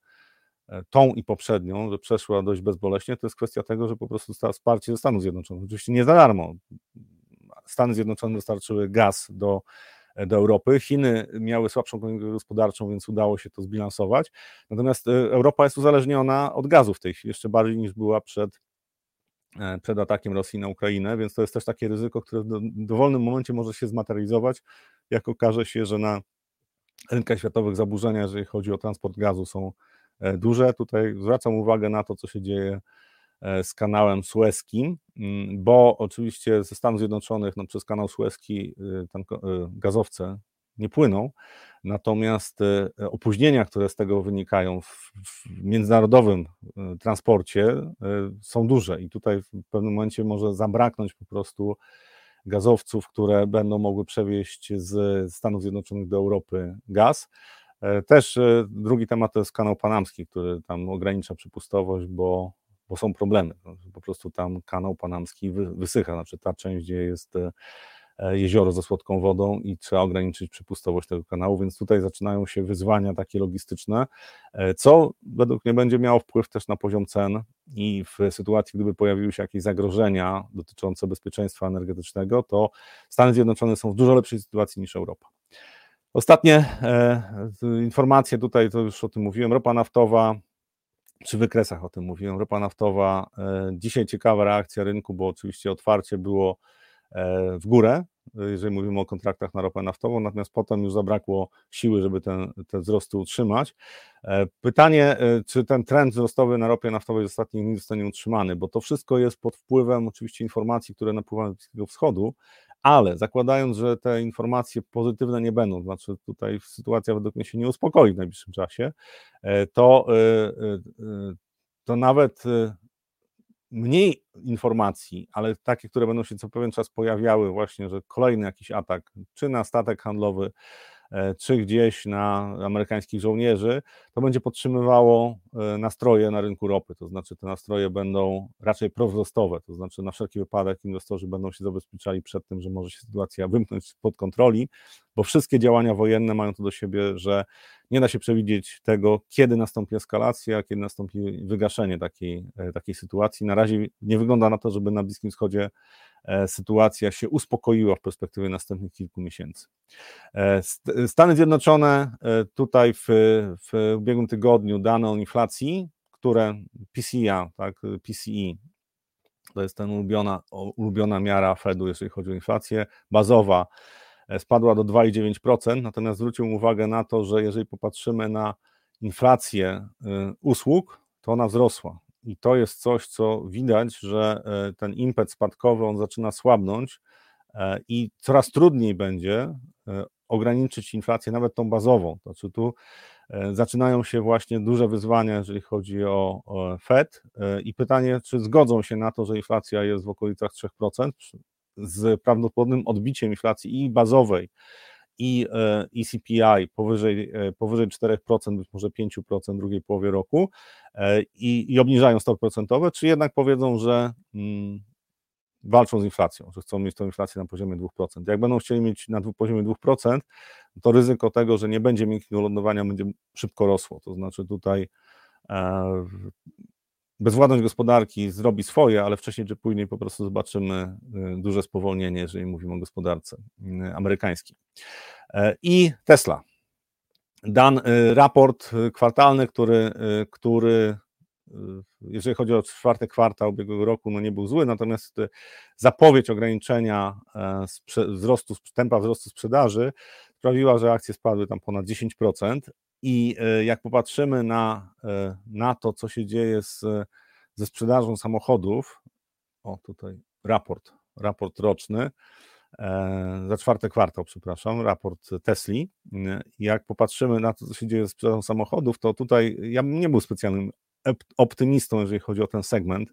e, 0.68 0.82
tą 0.90 1.14
i 1.14 1.24
poprzednią, 1.24 1.90
że 1.90 1.98
przeszła 1.98 2.42
dość 2.42 2.60
bezboleśnie, 2.60 3.16
to 3.16 3.26
jest 3.26 3.36
kwestia 3.36 3.62
tego, 3.62 3.88
że 3.88 3.96
po 3.96 4.08
prostu 4.08 4.32
zostało 4.32 4.52
wsparcie 4.52 4.92
ze 4.92 4.98
Stanów 4.98 5.22
Zjednoczonych. 5.22 5.64
Oczywiście 5.64 5.92
nie 5.92 6.04
za 6.04 6.14
darmo. 6.14 6.54
Stany 7.66 7.94
Zjednoczone 7.94 8.34
dostarczyły 8.34 8.88
gaz 8.88 9.26
do, 9.30 9.62
e, 10.16 10.26
do 10.26 10.36
Europy. 10.36 10.80
Chiny 10.80 11.26
miały 11.40 11.68
słabszą 11.68 12.00
koniunkturę 12.00 12.32
gospodarczą, 12.32 12.88
więc 12.88 13.08
udało 13.08 13.38
się 13.38 13.50
to 13.50 13.62
zbilansować. 13.62 14.32
Natomiast 14.70 15.08
e, 15.08 15.10
Europa 15.10 15.64
jest 15.64 15.78
uzależniona 15.78 16.54
od 16.54 16.66
gazu 16.66 16.94
w 16.94 17.00
tej 17.00 17.14
chwili, 17.14 17.30
jeszcze 17.30 17.48
bardziej 17.48 17.76
niż 17.76 17.92
była 17.92 18.20
przed, 18.20 18.60
przed 19.82 19.98
atakiem 19.98 20.32
Rosji 20.32 20.58
na 20.58 20.68
Ukrainę, 20.68 21.16
więc 21.16 21.34
to 21.34 21.42
jest 21.42 21.54
też 21.54 21.64
takie 21.64 21.88
ryzyko, 21.88 22.22
które 22.22 22.42
w 22.42 22.46
dowolnym 22.86 23.22
momencie 23.22 23.52
może 23.52 23.74
się 23.74 23.86
zmaterializować, 23.86 24.62
jak 25.10 25.28
okaże 25.28 25.64
się, 25.64 25.86
że 25.86 25.98
na 25.98 26.20
rynkach 27.10 27.38
światowych 27.38 27.76
zaburzenia, 27.76 28.22
jeżeli 28.22 28.44
chodzi 28.44 28.72
o 28.72 28.78
transport 28.78 29.16
gazu, 29.16 29.46
są 29.46 29.72
e, 30.20 30.38
duże. 30.38 30.74
Tutaj 30.74 31.14
zwracam 31.18 31.54
uwagę 31.54 31.88
na 31.88 32.04
to, 32.04 32.16
co 32.16 32.26
się 32.26 32.42
dzieje 32.42 32.80
e, 33.40 33.64
z 33.64 33.74
kanałem 33.74 34.24
Suezkim, 34.24 34.96
mm, 35.16 35.64
bo 35.64 35.98
oczywiście 35.98 36.64
ze 36.64 36.74
Stanów 36.74 37.00
Zjednoczonych 37.00 37.56
no, 37.56 37.66
przez 37.66 37.84
kanał 37.84 38.08
Suezki 38.08 38.74
y, 38.80 39.08
tam 39.12 39.22
y, 39.22 39.26
gazowce 39.70 40.38
nie 40.78 40.88
płyną, 40.88 41.30
natomiast 41.84 42.60
e, 42.60 43.10
opóźnienia, 43.10 43.64
które 43.64 43.88
z 43.88 43.96
tego 43.96 44.22
wynikają 44.22 44.80
w, 44.80 45.12
w 45.26 45.46
międzynarodowym 45.62 46.46
transporcie 47.00 47.66
są 48.42 48.66
duże 48.66 49.02
i 49.02 49.10
tutaj 49.10 49.42
w 49.42 49.70
pewnym 49.70 49.94
momencie 49.94 50.24
może 50.24 50.54
zabraknąć 50.54 51.14
po 51.14 51.24
prostu 51.24 51.76
gazowców, 52.46 53.08
które 53.08 53.46
będą 53.46 53.78
mogły 53.78 54.04
przewieźć 54.04 54.72
z 54.76 54.94
Stanów 55.34 55.62
Zjednoczonych 55.62 56.08
do 56.08 56.16
Europy 56.16 56.76
gaz. 56.88 57.28
E, 57.80 58.02
też 58.02 58.36
e, 58.36 58.64
drugi 58.70 59.06
temat 59.06 59.32
to 59.32 59.38
jest 59.38 59.52
kanał 59.52 59.76
panamski, 59.76 60.26
który 60.26 60.62
tam 60.62 60.88
ogranicza 60.88 61.34
przepustowość, 61.34 62.06
bo, 62.06 62.52
bo 62.88 62.96
są 62.96 63.14
problemy. 63.14 63.54
Po 63.92 64.00
prostu 64.00 64.30
tam 64.30 64.62
kanał 64.62 64.94
panamski 64.94 65.50
wysycha, 65.50 66.12
znaczy 66.12 66.38
ta 66.38 66.54
część, 66.54 66.84
gdzie 66.84 67.02
jest 67.02 67.36
e, 67.36 67.52
jezioro 68.18 68.72
ze 68.72 68.82
słodką 68.82 69.20
wodą 69.20 69.58
i 69.58 69.78
trzeba 69.78 70.02
ograniczyć 70.02 70.50
przepustowość 70.50 71.08
tego 71.08 71.24
kanału, 71.24 71.58
więc 71.58 71.78
tutaj 71.78 72.00
zaczynają 72.00 72.46
się 72.46 72.62
wyzwania 72.62 73.14
takie 73.14 73.38
logistyczne, 73.38 74.06
e, 74.52 74.74
co 74.74 75.10
według 75.22 75.64
mnie 75.64 75.74
będzie 75.74 75.98
miało 75.98 76.18
wpływ 76.18 76.48
też 76.48 76.68
na 76.68 76.76
poziom 76.76 77.06
cen 77.06 77.42
i 77.74 78.04
w 78.04 78.34
sytuacji, 78.34 78.76
gdyby 78.76 78.94
pojawiły 78.94 79.32
się 79.32 79.42
jakieś 79.42 79.62
zagrożenia 79.62 80.44
dotyczące 80.54 81.06
bezpieczeństwa 81.06 81.66
energetycznego, 81.66 82.42
to 82.42 82.70
Stany 83.08 83.34
Zjednoczone 83.34 83.76
są 83.76 83.92
w 83.92 83.94
dużo 83.94 84.14
lepszej 84.14 84.38
sytuacji 84.38 84.80
niż 84.80 84.96
Europa. 84.96 85.26
Ostatnie 86.12 86.64
e, 86.82 87.22
informacje 87.84 88.38
tutaj, 88.38 88.70
to 88.70 88.80
już 88.80 89.04
o 89.04 89.08
tym 89.08 89.22
mówiłem, 89.22 89.52
ropa 89.52 89.74
naftowa, 89.74 90.34
przy 91.24 91.38
wykresach 91.38 91.84
o 91.84 91.88
tym 91.88 92.04
mówiłem, 92.04 92.38
ropa 92.38 92.60
naftowa, 92.60 93.30
e, 93.38 93.70
dzisiaj 93.72 94.06
ciekawa 94.06 94.44
reakcja 94.44 94.84
rynku, 94.84 95.14
bo 95.14 95.28
oczywiście 95.28 95.70
otwarcie 95.70 96.18
było 96.18 96.56
E, 96.56 96.75
w 97.60 97.66
górę, 97.66 98.04
jeżeli 98.34 98.74
mówimy 98.74 99.00
o 99.00 99.06
kontraktach 99.06 99.54
na 99.54 99.62
ropę 99.62 99.82
naftową, 99.82 100.20
natomiast 100.20 100.52
potem 100.52 100.84
już 100.84 100.92
zabrakło 100.92 101.48
siły, 101.70 102.02
żeby 102.02 102.20
ten, 102.20 102.52
te 102.66 102.80
wzrosty 102.80 103.18
utrzymać. 103.18 103.74
E, 104.24 104.46
pytanie, 104.60 105.18
e, 105.18 105.44
czy 105.44 105.64
ten 105.64 105.84
trend 105.84 106.12
wzrostowy 106.12 106.58
na 106.58 106.68
ropie 106.68 106.90
naftowej 106.90 107.24
z 107.24 107.30
ostatnich 107.30 107.64
dni 107.64 107.76
zostanie 107.76 108.06
utrzymany, 108.06 108.56
bo 108.56 108.68
to 108.68 108.80
wszystko 108.80 109.18
jest 109.18 109.40
pod 109.40 109.56
wpływem 109.56 110.08
oczywiście 110.08 110.44
informacji, 110.44 110.94
które 110.94 111.12
napływają 111.12 111.52
z 111.52 111.56
Bliskiego 111.56 111.86
Wschodu, 111.86 112.34
ale 112.82 113.18
zakładając, 113.18 113.76
że 113.76 113.96
te 113.96 114.22
informacje 114.22 114.82
pozytywne 114.82 115.40
nie 115.40 115.52
będą, 115.52 115.82
znaczy 115.82 116.16
tutaj 116.26 116.58
sytuacja 116.62 117.14
według 117.14 117.36
mnie 117.36 117.44
się 117.44 117.58
nie 117.58 117.68
uspokoi 117.68 118.12
w 118.12 118.16
najbliższym 118.16 118.52
czasie, 118.52 118.92
to, 119.72 120.06
to 121.84 121.96
nawet 121.96 122.42
mniej 123.70 124.24
informacji, 124.42 125.28
ale 125.32 125.56
takie, 125.56 125.88
które 125.88 126.06
będą 126.06 126.24
się 126.24 126.36
co 126.36 126.48
pewien 126.48 126.70
czas 126.70 126.90
pojawiały, 126.90 127.50
właśnie, 127.50 127.88
że 127.88 128.00
kolejny 128.08 128.46
jakiś 128.46 128.70
atak, 128.70 129.12
czy 129.34 129.48
na 129.48 129.64
statek 129.64 130.02
handlowy, 130.02 130.52
czy 131.38 131.56
gdzieś 131.56 132.06
na 132.06 132.56
amerykańskich 132.64 133.20
żołnierzy, 133.20 133.82
to 134.12 134.20
będzie 134.20 134.40
podtrzymywało 134.40 135.38
e, 135.54 135.78
nastroje 135.78 136.30
na 136.30 136.40
rynku 136.40 136.68
ropy. 136.68 136.94
To 136.94 137.08
znaczy, 137.08 137.36
te 137.36 137.46
nastroje 137.46 137.90
będą 137.90 138.48
raczej 138.60 138.90
prowzrostowe, 138.90 139.60
to 139.66 139.74
znaczy, 139.74 140.02
na 140.02 140.10
wszelki 140.10 140.38
wypadek 140.38 140.84
inwestorzy 140.84 141.26
będą 141.28 141.52
się 141.52 141.64
zabezpieczali 141.64 142.22
przed 142.22 142.46
tym, 142.46 142.60
że 142.60 142.70
może 142.70 142.90
się 142.90 142.98
sytuacja 142.98 143.48
wymknąć 143.48 143.86
spod 143.86 144.16
kontroli, 144.16 144.68
bo 145.16 145.22
wszystkie 145.22 145.58
działania 145.58 145.94
wojenne 145.94 146.34
mają 146.34 146.54
to 146.54 146.62
do 146.62 146.70
siebie, 146.70 147.18
że 147.18 147.44
nie 147.90 148.00
da 148.00 148.08
się 148.08 148.18
przewidzieć 148.18 148.80
tego, 148.82 149.20
kiedy 149.28 149.56
nastąpi 149.56 149.96
eskalacja, 149.96 150.62
kiedy 150.62 150.80
nastąpi 150.80 151.18
wygaszenie 151.44 151.98
takiej, 151.98 152.44
e, 152.56 152.72
takiej 152.72 152.94
sytuacji. 152.94 153.46
Na 153.46 153.54
razie 153.54 153.86
nie 154.02 154.18
wygląda 154.18 154.50
na 154.50 154.58
to, 154.58 154.70
żeby 154.70 154.90
na 154.90 155.02
Bliskim 155.02 155.30
Wschodzie 155.30 155.70
E, 156.15 156.15
sytuacja 156.46 157.10
się 157.10 157.28
uspokoiła 157.28 157.96
w 157.96 158.00
perspektywie 158.00 158.48
następnych 158.48 158.92
kilku 158.92 159.20
miesięcy. 159.20 159.66
E, 160.34 160.62
Stany 161.06 161.36
Zjednoczone 161.36 162.16
e, 162.22 162.44
tutaj 162.44 162.94
w, 162.94 163.06
w 163.72 163.94
ubiegłym 163.96 164.26
tygodniu 164.26 164.78
dane 164.78 165.10
o 165.10 165.16
inflacji, 165.16 165.88
które 166.10 166.54
PCI, 166.92 167.28
tak, 167.56 167.74
PCE, 168.02 168.54
to 169.54 169.62
jest 169.62 169.76
ten 169.76 169.90
ulubiona, 169.90 170.42
ulubiona 170.50 171.20
miara 171.20 171.54
Fedu, 171.54 171.88
jeżeli 171.88 172.10
chodzi 172.10 172.30
o 172.30 172.34
inflację, 172.34 172.86
bazowa, 173.10 173.66
spadła 174.38 174.74
do 174.74 174.84
2,9%, 174.84 175.82
natomiast 175.82 176.18
zwrócił 176.18 176.54
uwagę 176.54 176.86
na 176.86 177.04
to, 177.04 177.24
że 177.24 177.42
jeżeli 177.42 177.66
popatrzymy 177.66 178.28
na 178.28 178.54
inflację 179.00 179.88
usług, 180.40 181.00
to 181.20 181.32
ona 181.32 181.46
wzrosła. 181.46 181.98
I 182.26 182.36
to 182.36 182.56
jest 182.56 182.80
coś, 182.80 183.06
co 183.06 183.42
widać, 183.48 183.98
że 183.98 184.42
e, 184.44 184.72
ten 184.72 184.92
impet 184.92 185.32
spadkowy 185.32 185.86
on 185.86 185.98
zaczyna 185.98 186.32
słabnąć 186.32 187.00
e, 187.54 187.80
i 187.88 188.10
coraz 188.16 188.50
trudniej 188.50 188.94
będzie 188.94 189.54
e, 189.88 190.04
ograniczyć 190.28 190.94
inflację, 190.94 191.32
nawet 191.32 191.54
tą 191.54 191.70
bazową. 191.70 192.18
To 192.24 192.30
znaczy 192.32 192.50
tu 192.50 192.74
zaczynają 193.52 194.04
się 194.04 194.20
właśnie 194.20 194.60
duże 194.60 194.88
wyzwania, 194.88 195.36
jeżeli 195.36 195.60
chodzi 195.60 196.04
o, 196.04 196.42
Fed 196.82 197.22
i 197.64 197.74
pytanie, 197.74 198.20
czy 198.24 198.40
zgodzą 198.40 198.82
się 198.82 198.96
na 198.96 199.12
to, 199.12 199.24
że 199.24 199.36
inflacja 199.36 199.84
jest 199.84 200.04
w 200.04 200.08
okolicach 200.08 200.50
3% 200.80 201.10
z 201.76 202.22
prawdopodobnym 202.22 202.82
odbiciem 202.86 203.30
inflacji 203.30 203.84
i 203.84 203.90
bazowej, 203.90 204.48
i, 205.18 205.46
i 205.92 206.04
CPI 206.04 206.68
powyżej, 206.74 207.32
powyżej 207.58 207.88
4%, 207.88 208.58
być 208.58 208.68
może 208.72 208.88
5% 208.88 209.54
w 209.54 209.56
drugiej 209.56 209.82
połowie 209.82 210.10
roku 210.10 210.50
i, 211.34 211.74
i 211.74 211.78
obniżają 211.78 212.20
stopy 212.20 212.40
procentowe, 212.40 212.90
czy 212.90 213.06
jednak 213.06 213.34
powiedzą, 213.34 213.78
że 213.78 214.12
mm, 214.34 214.80
walczą 215.66 216.00
z 216.00 216.04
inflacją, 216.04 216.50
że 216.54 216.60
chcą 216.60 216.78
mieć 216.78 216.94
tą 216.94 217.04
inflację 217.04 217.42
na 217.42 217.48
poziomie 217.48 217.76
2%. 217.76 218.28
Jak 218.28 218.40
będą 218.40 218.58
chcieli 218.58 218.80
mieć 218.80 219.08
na 219.08 219.20
poziomie 219.20 219.62
2%, 219.62 220.18
to 220.82 220.92
ryzyko 220.92 221.30
tego, 221.30 221.58
że 221.58 221.68
nie 221.68 221.80
będzie 221.80 222.06
miękkiego 222.06 222.40
lądowania, 222.40 222.84
będzie 222.84 223.04
szybko 223.34 223.66
rosło. 223.66 224.00
To 224.00 224.14
znaczy 224.14 224.46
tutaj 224.46 224.88
e, 225.50 226.06
bezwładność 227.20 227.62
gospodarki 227.62 228.30
zrobi 228.30 228.62
swoje, 228.62 229.02
ale 229.02 229.16
wcześniej 229.16 229.46
czy 229.46 229.56
później 229.56 229.86
po 229.86 229.98
prostu 229.98 230.24
zobaczymy 230.24 230.74
e, 230.74 230.96
duże 231.38 231.62
spowolnienie, 231.62 232.20
jeżeli 232.20 232.46
mówimy 232.46 232.74
o 232.74 232.78
gospodarce 232.78 233.36
e, 233.82 233.94
amerykańskiej. 233.94 234.56
I 235.62 235.92
Tesla. 236.04 236.42
Dan 237.42 237.80
raport 238.14 238.70
kwartalny, 238.92 239.46
który, 239.46 239.92
który 240.30 240.96
jeżeli 242.00 242.36
chodzi 242.36 242.54
o 242.54 242.62
czwarty 242.62 243.08
kwartał 243.08 243.50
ubiegłego 243.50 243.84
roku, 243.84 244.10
no 244.10 244.20
nie 244.20 244.32
był 244.32 244.46
zły, 244.46 244.66
natomiast 244.66 245.18
e, 245.18 245.28
zapowiedź 245.76 246.30
ograniczenia 246.30 247.20
e, 247.34 247.64
wzrostu, 248.08 248.54
tempa 248.74 248.98
wzrostu 248.98 249.30
sprzedaży 249.30 249.92
sprawiła, 250.38 250.78
że 250.78 250.92
akcje 250.92 251.14
spadły 251.14 251.46
tam 251.46 251.60
ponad 251.60 251.86
10% 251.86 252.60
i 253.02 253.36
e, 253.38 253.64
jak 253.64 253.82
popatrzymy 253.82 254.42
na, 254.42 254.94
na 255.46 255.74
to, 255.74 255.92
co 255.92 256.08
się 256.08 256.26
dzieje 256.26 256.62
z, 256.62 256.84
ze 257.54 257.66
sprzedażą 257.66 258.16
samochodów, 258.16 259.02
o 259.62 259.78
tutaj 259.82 260.20
raport, 260.44 260.92
raport 261.16 261.60
roczny, 261.60 262.10
za 263.48 263.56
czwarty 263.58 263.88
kwartał, 263.88 264.24
przepraszam, 264.24 264.80
raport 264.80 265.30
Tesli. 265.42 265.90
Jak 266.58 266.84
popatrzymy 266.84 267.40
na 267.40 267.52
to, 267.52 267.66
co 267.66 267.74
się 267.74 267.86
dzieje 267.86 268.08
z 268.08 268.10
sprzedażą 268.10 268.42
samochodów, 268.42 268.98
to 268.98 269.14
tutaj 269.14 269.56
ja 269.60 269.82
nie 269.84 270.08
był 270.08 270.20
specjalnym 270.20 270.70
optymistą, 271.36 272.00
jeżeli 272.00 272.20
chodzi 272.20 272.42
o 272.42 272.46
ten 272.46 272.62
segment 272.62 273.08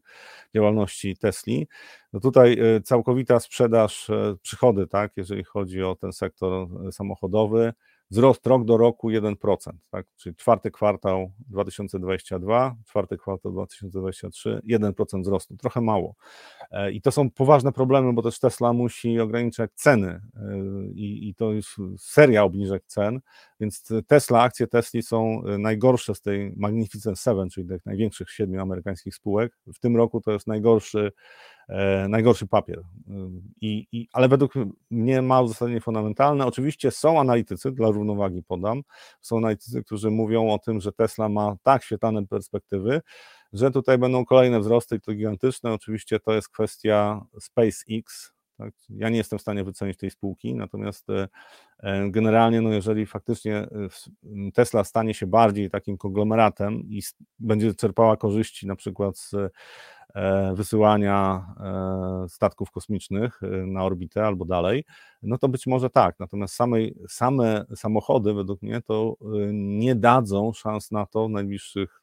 działalności 0.56 1.18
Tesli. 1.18 1.68
No 2.14 2.20
tutaj 2.20 2.60
e, 2.60 2.82
całkowita 2.82 3.40
sprzedaż, 3.40 4.10
e, 4.10 4.36
przychody, 4.42 4.88
tak, 4.88 5.12
jeżeli 5.16 5.44
chodzi 5.44 5.84
o 5.84 5.96
ten 5.96 6.14
sektor 6.14 6.68
e, 6.88 6.92
samochodowy, 6.92 7.74
wzrost 8.14 8.48
rok 8.48 8.66
do 8.66 8.78
roku 8.78 9.10
1%, 9.10 9.72
tak, 9.90 10.06
czyli 10.18 10.36
czwarty 10.36 10.72
kwartał 10.72 11.32
2022, 11.50 12.76
czwarty 12.86 13.18
kwartał 13.18 13.52
2023, 13.52 14.62
1% 14.70 15.22
wzrostu, 15.22 15.58
trochę 15.58 15.82
mało. 15.82 16.16
I 16.92 17.02
to 17.02 17.12
są 17.12 17.30
poważne 17.30 17.72
problemy, 17.72 18.14
bo 18.14 18.22
też 18.22 18.40
Tesla 18.40 18.74
musi 18.74 19.20
ograniczać 19.20 19.72
ceny 19.74 20.22
i, 20.96 21.30
i 21.30 21.36
to 21.36 21.54
jest 21.54 21.70
seria 21.98 22.44
obniżek 22.44 22.84
cen, 22.86 23.20
więc 23.60 23.90
Tesla, 24.08 24.42
akcje 24.42 24.68
Tesli 24.68 25.04
są 25.04 25.42
najgorsze 25.60 26.16
z 26.16 26.22
tej 26.22 26.54
Magnificent 26.56 27.20
Seven, 27.20 27.50
czyli 27.50 27.68
tych 27.68 27.86
największych 27.86 28.30
siedmiu 28.30 28.62
amerykańskich 28.62 29.16
spółek. 29.16 29.58
W 29.76 29.80
tym 29.80 29.98
roku 29.98 30.22
to 30.22 30.32
jest 30.32 30.48
najgorszy 30.48 31.12
E, 31.63 31.63
najgorszy 32.10 32.48
papier. 32.48 32.84
I, 33.62 33.88
i, 33.92 34.08
ale 34.14 34.28
według 34.28 34.54
mnie 34.92 35.22
ma 35.22 35.42
uzasadnienie 35.42 35.82
fundamentalne. 35.82 36.46
Oczywiście 36.46 36.92
są 36.92 37.20
analitycy, 37.20 37.72
dla 37.72 37.90
równowagi 37.90 38.44
podam, 38.44 38.84
są 39.22 39.38
analitycy, 39.38 39.84
którzy 39.84 40.12
mówią 40.12 40.50
o 40.50 40.60
tym, 40.60 40.82
że 40.82 40.92
Tesla 40.92 41.30
ma 41.30 41.56
tak 41.64 41.84
świetlane 41.84 42.28
perspektywy, 42.28 43.02
że 43.54 43.72
tutaj 43.72 43.98
będą 43.98 44.26
kolejne 44.26 44.60
wzrosty 44.60 44.96
i 44.96 45.02
to 45.02 45.14
gigantyczne. 45.14 45.74
Oczywiście 45.74 46.20
to 46.20 46.34
jest 46.34 46.50
kwestia 46.50 47.26
SpaceX. 47.40 48.34
Tak? 48.58 48.74
Ja 48.90 49.10
nie 49.10 49.18
jestem 49.18 49.40
w 49.40 49.42
stanie 49.42 49.64
wycenić 49.64 49.98
tej 49.98 50.12
spółki, 50.12 50.56
natomiast 50.56 51.10
e, 51.10 51.28
e, 51.80 52.10
generalnie, 52.10 52.62
no 52.62 52.74
jeżeli 52.74 53.06
faktycznie 53.06 53.68
Tesla 54.54 54.84
stanie 54.84 55.14
się 55.14 55.28
bardziej 55.28 55.70
takim 55.70 55.98
konglomeratem 55.98 56.74
i 56.74 57.02
będzie 57.40 57.76
czerpała 57.76 58.18
korzyści 58.18 58.68
na 58.68 58.76
przykład 58.76 59.18
z 59.18 59.34
E, 59.34 59.50
wysyłania 60.54 61.46
e, 61.60 62.30
statków 62.30 62.72
kosmicznych 62.72 63.44
e, 63.44 63.48
na 63.48 63.84
orbitę 63.84 64.26
albo 64.26 64.46
dalej, 64.46 64.86
no 65.24 65.38
to 65.38 65.50
być 65.50 65.68
może 65.68 65.90
tak. 65.90 66.20
Natomiast 66.20 66.60
same 67.08 67.66
samochody, 67.76 68.34
według 68.34 68.62
mnie, 68.62 68.82
to 68.82 69.16
nie 69.54 69.96
dadzą 69.96 70.54
szans 70.54 70.92
na 70.92 71.06
to 71.06 71.28
w 71.28 71.32
najbliższych 71.32 72.02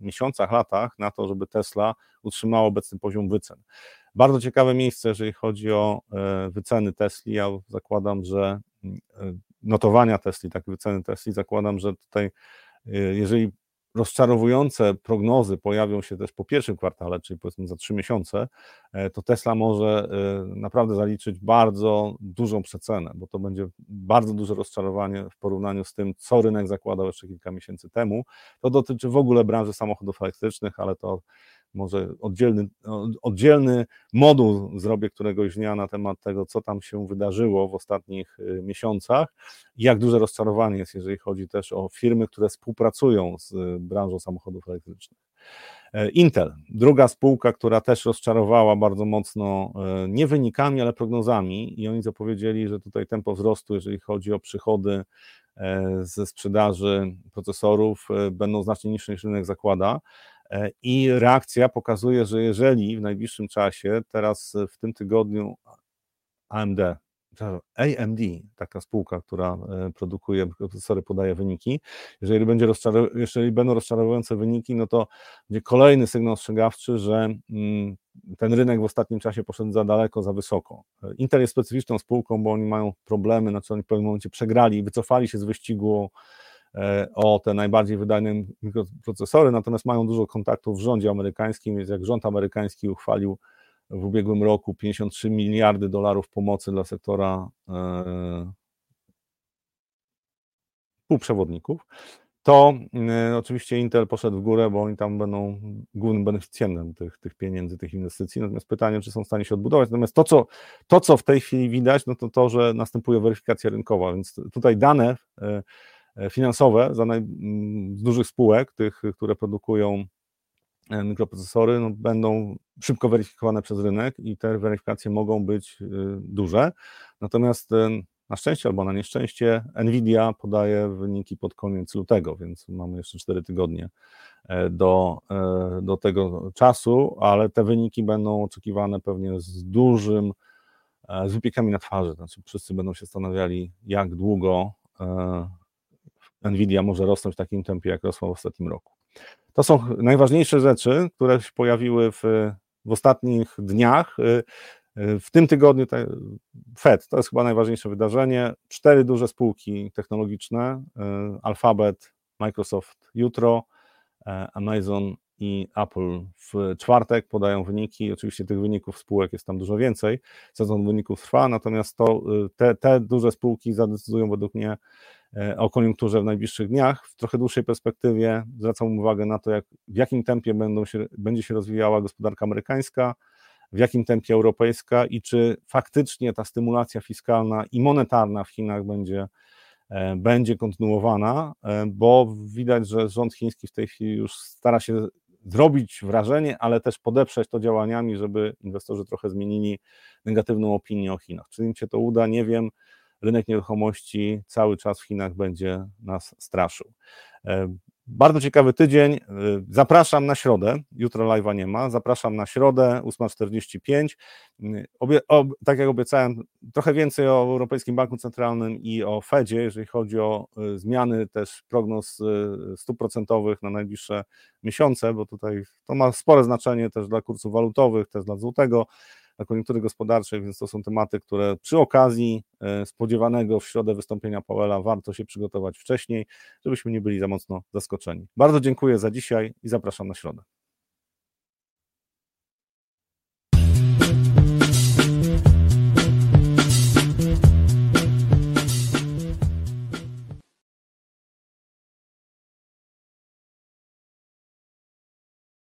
miesiącach, 0.00 0.52
latach, 0.52 0.98
na 0.98 1.10
to, 1.10 1.28
żeby 1.28 1.46
Tesla 1.46 1.94
utrzymała 2.22 2.66
obecny 2.66 2.98
poziom 2.98 3.28
wycen. 3.28 3.62
Bardzo 4.14 4.40
ciekawe 4.40 4.74
miejsce, 4.74 5.08
jeżeli 5.08 5.32
chodzi 5.32 5.72
o 5.72 6.02
wyceny 6.50 6.92
Tesli. 6.92 7.32
Ja 7.32 7.48
zakładam, 7.68 8.24
że 8.24 8.60
notowania 9.62 10.18
Tesli, 10.18 10.50
takie 10.50 10.70
wyceny 10.70 11.02
Tesli, 11.02 11.32
zakładam, 11.32 11.78
że 11.78 11.92
tutaj 11.96 12.30
jeżeli 13.12 13.52
rozczarowujące 13.98 14.94
prognozy 14.94 15.58
pojawią 15.58 16.02
się 16.02 16.16
też 16.16 16.32
po 16.32 16.44
pierwszym 16.44 16.76
kwartale, 16.76 17.20
czyli 17.20 17.40
powiedzmy 17.40 17.66
za 17.66 17.76
trzy 17.76 17.94
miesiące, 17.94 18.48
e, 18.92 19.10
to 19.10 19.22
Tesla 19.22 19.54
może 19.54 20.08
e, 20.10 20.44
naprawdę 20.56 20.94
zaliczyć 20.94 21.38
bardzo 21.38 22.14
dużą 22.20 22.62
przecenę, 22.62 23.12
bo 23.14 23.26
to 23.26 23.38
będzie 23.38 23.68
bardzo 23.88 24.34
duże 24.34 24.54
rozczarowanie 24.54 25.24
w 25.30 25.36
porównaniu 25.36 25.84
z 25.84 25.94
tym, 25.94 26.14
co 26.16 26.42
rynek 26.42 26.68
zakładał 26.68 27.06
jeszcze 27.06 27.26
kilka 27.26 27.50
miesięcy 27.50 27.90
temu. 27.90 28.24
To 28.60 28.70
dotyczy 28.70 29.08
w 29.08 29.16
ogóle 29.16 29.44
branży 29.44 29.72
samochodów 29.72 30.22
elektrycznych, 30.22 30.80
ale 30.80 30.96
to 30.96 31.20
może 31.74 32.08
oddzielny, 32.20 32.68
oddzielny 33.22 33.86
moduł 34.12 34.78
zrobię 34.78 35.10
któregoś 35.10 35.54
dnia 35.54 35.74
na 35.74 35.88
temat 35.88 36.20
tego, 36.20 36.46
co 36.46 36.60
tam 36.60 36.82
się 36.82 37.06
wydarzyło 37.06 37.68
w 37.68 37.74
ostatnich 37.74 38.38
y, 38.38 38.62
miesiącach 38.62 39.34
i 39.76 39.82
jak 39.82 39.98
duże 39.98 40.18
rozczarowanie 40.18 40.78
jest, 40.78 40.94
jeżeli 40.94 41.18
chodzi 41.18 41.48
też 41.48 41.72
o 41.72 41.88
firmy, 41.92 42.26
które 42.26 42.48
współpracują 42.48 43.36
z 43.38 43.52
y, 43.52 43.76
branżą 43.80 44.18
samochodów 44.18 44.68
elektrycznych. 44.68 45.20
E, 45.92 46.08
Intel, 46.08 46.54
druga 46.68 47.08
spółka, 47.08 47.52
która 47.52 47.80
też 47.80 48.04
rozczarowała 48.04 48.76
bardzo 48.76 49.04
mocno 49.04 49.72
e, 49.76 50.08
nie 50.08 50.26
wynikami, 50.26 50.80
ale 50.80 50.92
prognozami 50.92 51.80
i 51.80 51.88
oni 51.88 52.02
zapowiedzieli, 52.02 52.68
że 52.68 52.80
tutaj 52.80 53.06
tempo 53.06 53.34
wzrostu, 53.34 53.74
jeżeli 53.74 54.00
chodzi 54.00 54.32
o 54.32 54.38
przychody 54.38 55.04
e, 55.56 55.98
ze 56.00 56.26
sprzedaży 56.26 57.16
procesorów, 57.32 58.08
będą 58.32 58.62
znacznie 58.62 58.90
niższe 58.90 59.12
niż 59.12 59.24
rynek 59.24 59.44
zakłada. 59.44 60.00
E, 60.50 60.70
I 60.82 61.10
reakcja 61.12 61.68
pokazuje, 61.68 62.24
że 62.26 62.42
jeżeli 62.42 62.96
w 62.96 63.00
najbliższym 63.00 63.48
czasie, 63.48 64.00
teraz 64.08 64.56
w 64.70 64.78
tym 64.78 64.92
tygodniu 64.92 65.54
AMD, 66.48 66.80
AMD, 67.74 68.20
taka 68.56 68.80
spółka, 68.80 69.20
która 69.20 69.58
e, 69.68 69.92
produkuje 69.92 70.46
procesory, 70.46 71.02
podaje 71.02 71.34
wyniki. 71.34 71.80
Jeżeli, 72.20 72.46
będzie 72.46 72.66
jeżeli 73.14 73.52
będą 73.52 73.74
rozczarowujące 73.74 74.36
wyniki, 74.36 74.74
no 74.74 74.86
to 74.86 75.08
będzie 75.50 75.62
kolejny 75.62 76.06
sygnał 76.06 76.32
ostrzegawczy, 76.32 76.98
że 76.98 77.28
mm, 77.50 77.96
ten 78.38 78.52
rynek 78.52 78.80
w 78.80 78.84
ostatnim 78.84 79.20
czasie 79.20 79.44
poszedł 79.44 79.72
za 79.72 79.84
daleko, 79.84 80.22
za 80.22 80.32
wysoko. 80.32 80.82
E, 81.02 81.14
Intel 81.18 81.40
jest 81.40 81.50
specyficzną 81.50 81.98
spółką, 81.98 82.42
bo 82.42 82.52
oni 82.52 82.64
mają 82.64 82.92
problemy, 83.04 83.50
znaczy 83.50 83.74
oni 83.74 83.82
w 83.82 83.86
pewnym 83.86 84.06
momencie 84.06 84.30
przegrali, 84.30 84.82
wycofali 84.82 85.28
się 85.28 85.38
z 85.38 85.44
wyścigu 85.44 86.10
E, 86.10 86.10
o 87.14 87.38
te 87.44 87.54
najbardziej 87.54 87.96
wydajne 87.96 88.34
mikroprocesory, 88.62 89.50
natomiast 89.50 89.84
mają 89.84 90.06
dużo 90.06 90.26
kontaktów 90.26 90.78
w 90.78 90.80
rządzie 90.80 91.10
amerykańskim, 91.10 91.76
więc 91.76 91.88
jak 91.88 92.04
rząd 92.04 92.26
amerykański 92.26 92.88
uchwalił 92.88 93.38
w 93.90 94.04
ubiegłym 94.04 94.42
roku 94.42 94.74
53 94.74 95.30
miliardy 95.30 95.88
dolarów 95.88 96.28
pomocy 96.28 96.70
dla 96.70 96.84
sektora 96.84 97.48
e, 97.68 98.52
półprzewodników, 101.08 101.86
to 102.42 102.74
e, 103.10 103.36
oczywiście 103.36 103.78
Intel 103.78 104.06
poszedł 104.06 104.38
w 104.38 104.42
górę, 104.42 104.70
bo 104.70 104.82
oni 104.82 104.96
tam 104.96 105.18
będą 105.18 105.60
głównym 105.94 106.24
beneficjentem 106.24 106.94
tych, 106.94 107.18
tych 107.18 107.34
pieniędzy, 107.34 107.78
tych 107.78 107.94
inwestycji. 107.94 108.40
Natomiast 108.40 108.68
pytanie, 108.68 109.00
czy 109.00 109.12
są 109.12 109.24
w 109.24 109.26
stanie 109.26 109.44
się 109.44 109.54
odbudować. 109.54 109.90
Natomiast 109.90 110.14
to, 110.14 110.24
co, 110.24 110.46
to, 110.86 111.00
co 111.00 111.16
w 111.16 111.22
tej 111.22 111.40
chwili 111.40 111.70
widać, 111.70 112.06
no 112.06 112.14
to 112.14 112.28
to, 112.28 112.48
że 112.48 112.74
następuje 112.74 113.20
weryfikacja 113.20 113.70
rynkowa, 113.70 114.12
więc 114.12 114.40
tutaj 114.52 114.76
dane 114.76 115.16
E, 115.42 115.62
finansowe 116.30 116.88
za 116.92 117.04
naj, 117.04 117.22
z 117.94 118.02
dużych 118.02 118.26
spółek, 118.26 118.72
tych, 118.72 119.02
które 119.16 119.36
produkują 119.36 120.04
e, 120.90 121.04
mikroprocesory, 121.04 121.80
no, 121.80 121.90
będą 121.90 122.56
szybko 122.82 123.08
weryfikowane 123.08 123.62
przez 123.62 123.80
rynek 123.80 124.14
i 124.18 124.36
te 124.36 124.58
weryfikacje 124.58 125.10
mogą 125.10 125.44
być 125.44 125.78
e, 125.82 125.86
duże. 126.20 126.72
Natomiast 127.20 127.70
na 128.30 128.36
szczęście 128.36 128.68
albo 128.68 128.84
na 128.84 128.92
nieszczęście 128.92 129.64
Nvidia 129.84 130.32
podaje 130.32 130.88
wyniki 130.88 131.36
pod 131.36 131.54
koniec 131.54 131.94
lutego, 131.94 132.36
więc 132.36 132.68
mamy 132.68 132.96
jeszcze 132.96 133.18
4 133.18 133.42
tygodnie 133.42 133.88
do, 134.70 135.18
do 135.82 135.96
tego 135.96 136.50
czasu, 136.54 137.16
ale 137.20 137.48
te 137.48 137.64
wyniki 137.64 138.02
będą 138.02 138.42
oczekiwane 138.42 139.00
pewnie 139.00 139.40
z 139.40 139.64
dużym 139.64 140.32
z 141.26 141.32
wypiekami 141.32 141.72
na 141.72 141.78
twarzy. 141.78 142.12
Znaczy, 142.12 142.42
wszyscy 142.44 142.74
będą 142.74 142.94
się 142.94 143.06
zastanawiali, 143.06 143.72
jak 143.86 144.14
długo 144.14 144.72
Nvidia 146.42 146.82
może 146.82 147.06
rosnąć 147.06 147.34
w 147.34 147.38
takim 147.38 147.64
tempie, 147.64 147.90
jak 147.90 148.04
rosła 148.04 148.28
w 148.28 148.32
ostatnim 148.32 148.68
roku. 148.68 148.92
To 149.52 149.62
są 149.62 149.82
najważniejsze 149.98 150.60
rzeczy, 150.60 151.08
które 151.14 151.40
się 151.40 151.50
pojawiły 151.54 152.12
w, 152.12 152.22
w 152.84 152.92
ostatnich 152.92 153.54
dniach. 153.58 154.16
W 154.96 155.30
tym 155.30 155.46
tygodniu 155.46 155.86
Fed 156.78 157.08
to 157.08 157.16
jest 157.16 157.30
chyba 157.30 157.44
najważniejsze 157.44 157.88
wydarzenie. 157.88 158.54
Cztery 158.68 159.04
duże 159.04 159.28
spółki 159.28 159.92
technologiczne: 159.92 160.82
Alphabet, 161.42 162.12
Microsoft 162.38 163.10
jutro, 163.14 163.64
Amazon 164.54 165.14
i 165.38 165.68
Apple 165.76 166.20
w 166.36 166.76
czwartek 166.78 167.28
podają 167.28 167.64
wyniki. 167.64 168.12
Oczywiście 168.12 168.44
tych 168.44 168.60
wyników 168.60 168.98
spółek 168.98 169.32
jest 169.32 169.46
tam 169.46 169.58
dużo 169.58 169.76
więcej. 169.76 170.20
Sezon 170.52 170.86
wyników 170.86 171.22
trwa, 171.22 171.48
natomiast 171.48 171.96
to, 171.96 172.22
te, 172.56 172.74
te 172.74 173.00
duże 173.00 173.32
spółki 173.32 173.72
zadecydują 173.72 174.30
według 174.30 174.54
mnie 174.54 174.76
o 175.56 175.70
koniunkturze 175.70 176.20
w 176.20 176.24
najbliższych 176.24 176.68
dniach. 176.68 177.06
W 177.06 177.16
trochę 177.16 177.38
dłuższej 177.38 177.64
perspektywie 177.64 178.44
zwracam 178.58 178.98
uwagę 178.98 179.26
na 179.26 179.38
to, 179.38 179.50
jak, 179.50 179.64
w 179.88 179.96
jakim 179.96 180.24
tempie 180.24 180.54
będą 180.54 180.84
się, 180.84 181.06
będzie 181.18 181.42
się 181.42 181.54
rozwijała 181.54 182.00
gospodarka 182.00 182.44
amerykańska, 182.46 183.14
w 183.72 183.78
jakim 183.78 184.04
tempie 184.04 184.34
europejska 184.34 185.06
i 185.06 185.22
czy 185.22 185.56
faktycznie 185.66 186.32
ta 186.32 186.44
stymulacja 186.44 187.00
fiskalna 187.00 187.64
i 187.72 187.80
monetarna 187.80 188.44
w 188.44 188.50
Chinach 188.50 188.84
będzie, 188.84 189.28
e, 189.90 190.16
będzie 190.16 190.56
kontynuowana, 190.56 191.52
e, 191.64 191.86
bo 191.86 192.34
widać, 192.46 192.88
że 192.88 193.08
rząd 193.08 193.34
chiński 193.34 193.66
w 193.66 193.72
tej 193.72 193.86
chwili 193.86 194.16
już 194.16 194.34
stara 194.34 194.80
się 194.80 195.06
zrobić 195.44 196.00
wrażenie, 196.02 196.58
ale 196.58 196.80
też 196.80 196.98
podeprzeć 196.98 197.48
to 197.48 197.60
działaniami, 197.60 198.16
żeby 198.16 198.56
inwestorzy 198.60 199.04
trochę 199.04 199.30
zmienili 199.30 199.78
negatywną 200.24 200.74
opinię 200.74 201.12
o 201.12 201.18
Chinach. 201.18 201.46
Czy 201.50 201.64
im 201.64 201.74
się 201.74 201.88
to 201.88 201.98
uda, 201.98 202.26
nie 202.26 202.44
wiem 202.44 202.68
rynek 203.22 203.48
nieruchomości 203.48 204.40
cały 204.46 204.76
czas 204.76 205.00
w 205.00 205.06
Chinach 205.06 205.34
będzie 205.34 205.84
nas 206.02 206.34
straszył. 206.38 206.92
E, 207.44 207.74
bardzo 208.06 208.40
ciekawy 208.40 208.72
tydzień. 208.72 209.12
E, 209.12 209.18
zapraszam 209.70 210.26
na 210.26 210.34
środę. 210.34 210.78
Jutro 210.92 211.28
live'a 211.28 211.54
nie 211.54 211.66
ma. 211.66 211.90
Zapraszam 211.90 212.36
na 212.36 212.46
środę 212.46 213.00
8.45. 213.04 214.08
E, 214.62 214.84
obie, 215.00 215.20
ob, 215.28 215.48
tak 215.64 215.78
jak 215.78 215.88
obiecałem, 215.88 216.42
trochę 216.74 216.94
więcej 216.94 217.28
o 217.28 217.42
Europejskim 217.42 217.96
Banku 217.96 218.16
Centralnym 218.16 218.76
i 218.76 219.02
o 219.02 219.20
Fedzie, 219.20 219.62
jeżeli 219.62 219.86
chodzi 219.86 220.18
o 220.18 220.46
zmiany 220.74 221.26
też 221.26 221.62
prognoz 221.68 222.18
stóp 222.76 222.98
procentowych 222.98 223.62
na 223.62 223.70
najbliższe 223.70 224.24
miesiące, 224.62 225.14
bo 225.14 225.26
tutaj 225.26 225.62
to 225.86 225.94
ma 225.94 226.12
spore 226.12 226.44
znaczenie 226.44 226.90
też 226.90 227.08
dla 227.08 227.22
kursów 227.22 227.52
walutowych, 227.52 228.08
też 228.08 228.24
dla 228.24 228.36
złotego 228.36 228.86
na 229.38 229.44
koniunktury 229.44 229.80
gospodarczej, 229.80 230.42
więc 230.42 230.58
to 230.58 230.66
są 230.66 230.82
tematy, 230.82 231.20
które 231.20 231.56
przy 231.56 231.78
okazji 231.78 232.42
e, 232.60 232.86
spodziewanego 232.86 233.60
w 233.60 233.66
środę 233.66 233.94
wystąpienia 233.94 234.40
Powella 234.40 234.82
warto 234.82 235.12
się 235.12 235.24
przygotować 235.24 235.78
wcześniej, 235.78 236.26
żebyśmy 236.64 236.92
nie 236.92 237.00
byli 237.00 237.18
za 237.18 237.28
mocno 237.28 237.62
zaskoczeni. 237.74 238.26
Bardzo 238.36 238.60
dziękuję 238.60 238.98
za 238.98 239.10
dzisiaj 239.10 239.54
i 239.62 239.68
zapraszam 239.68 240.08
na 240.08 240.14
środę. 240.14 240.42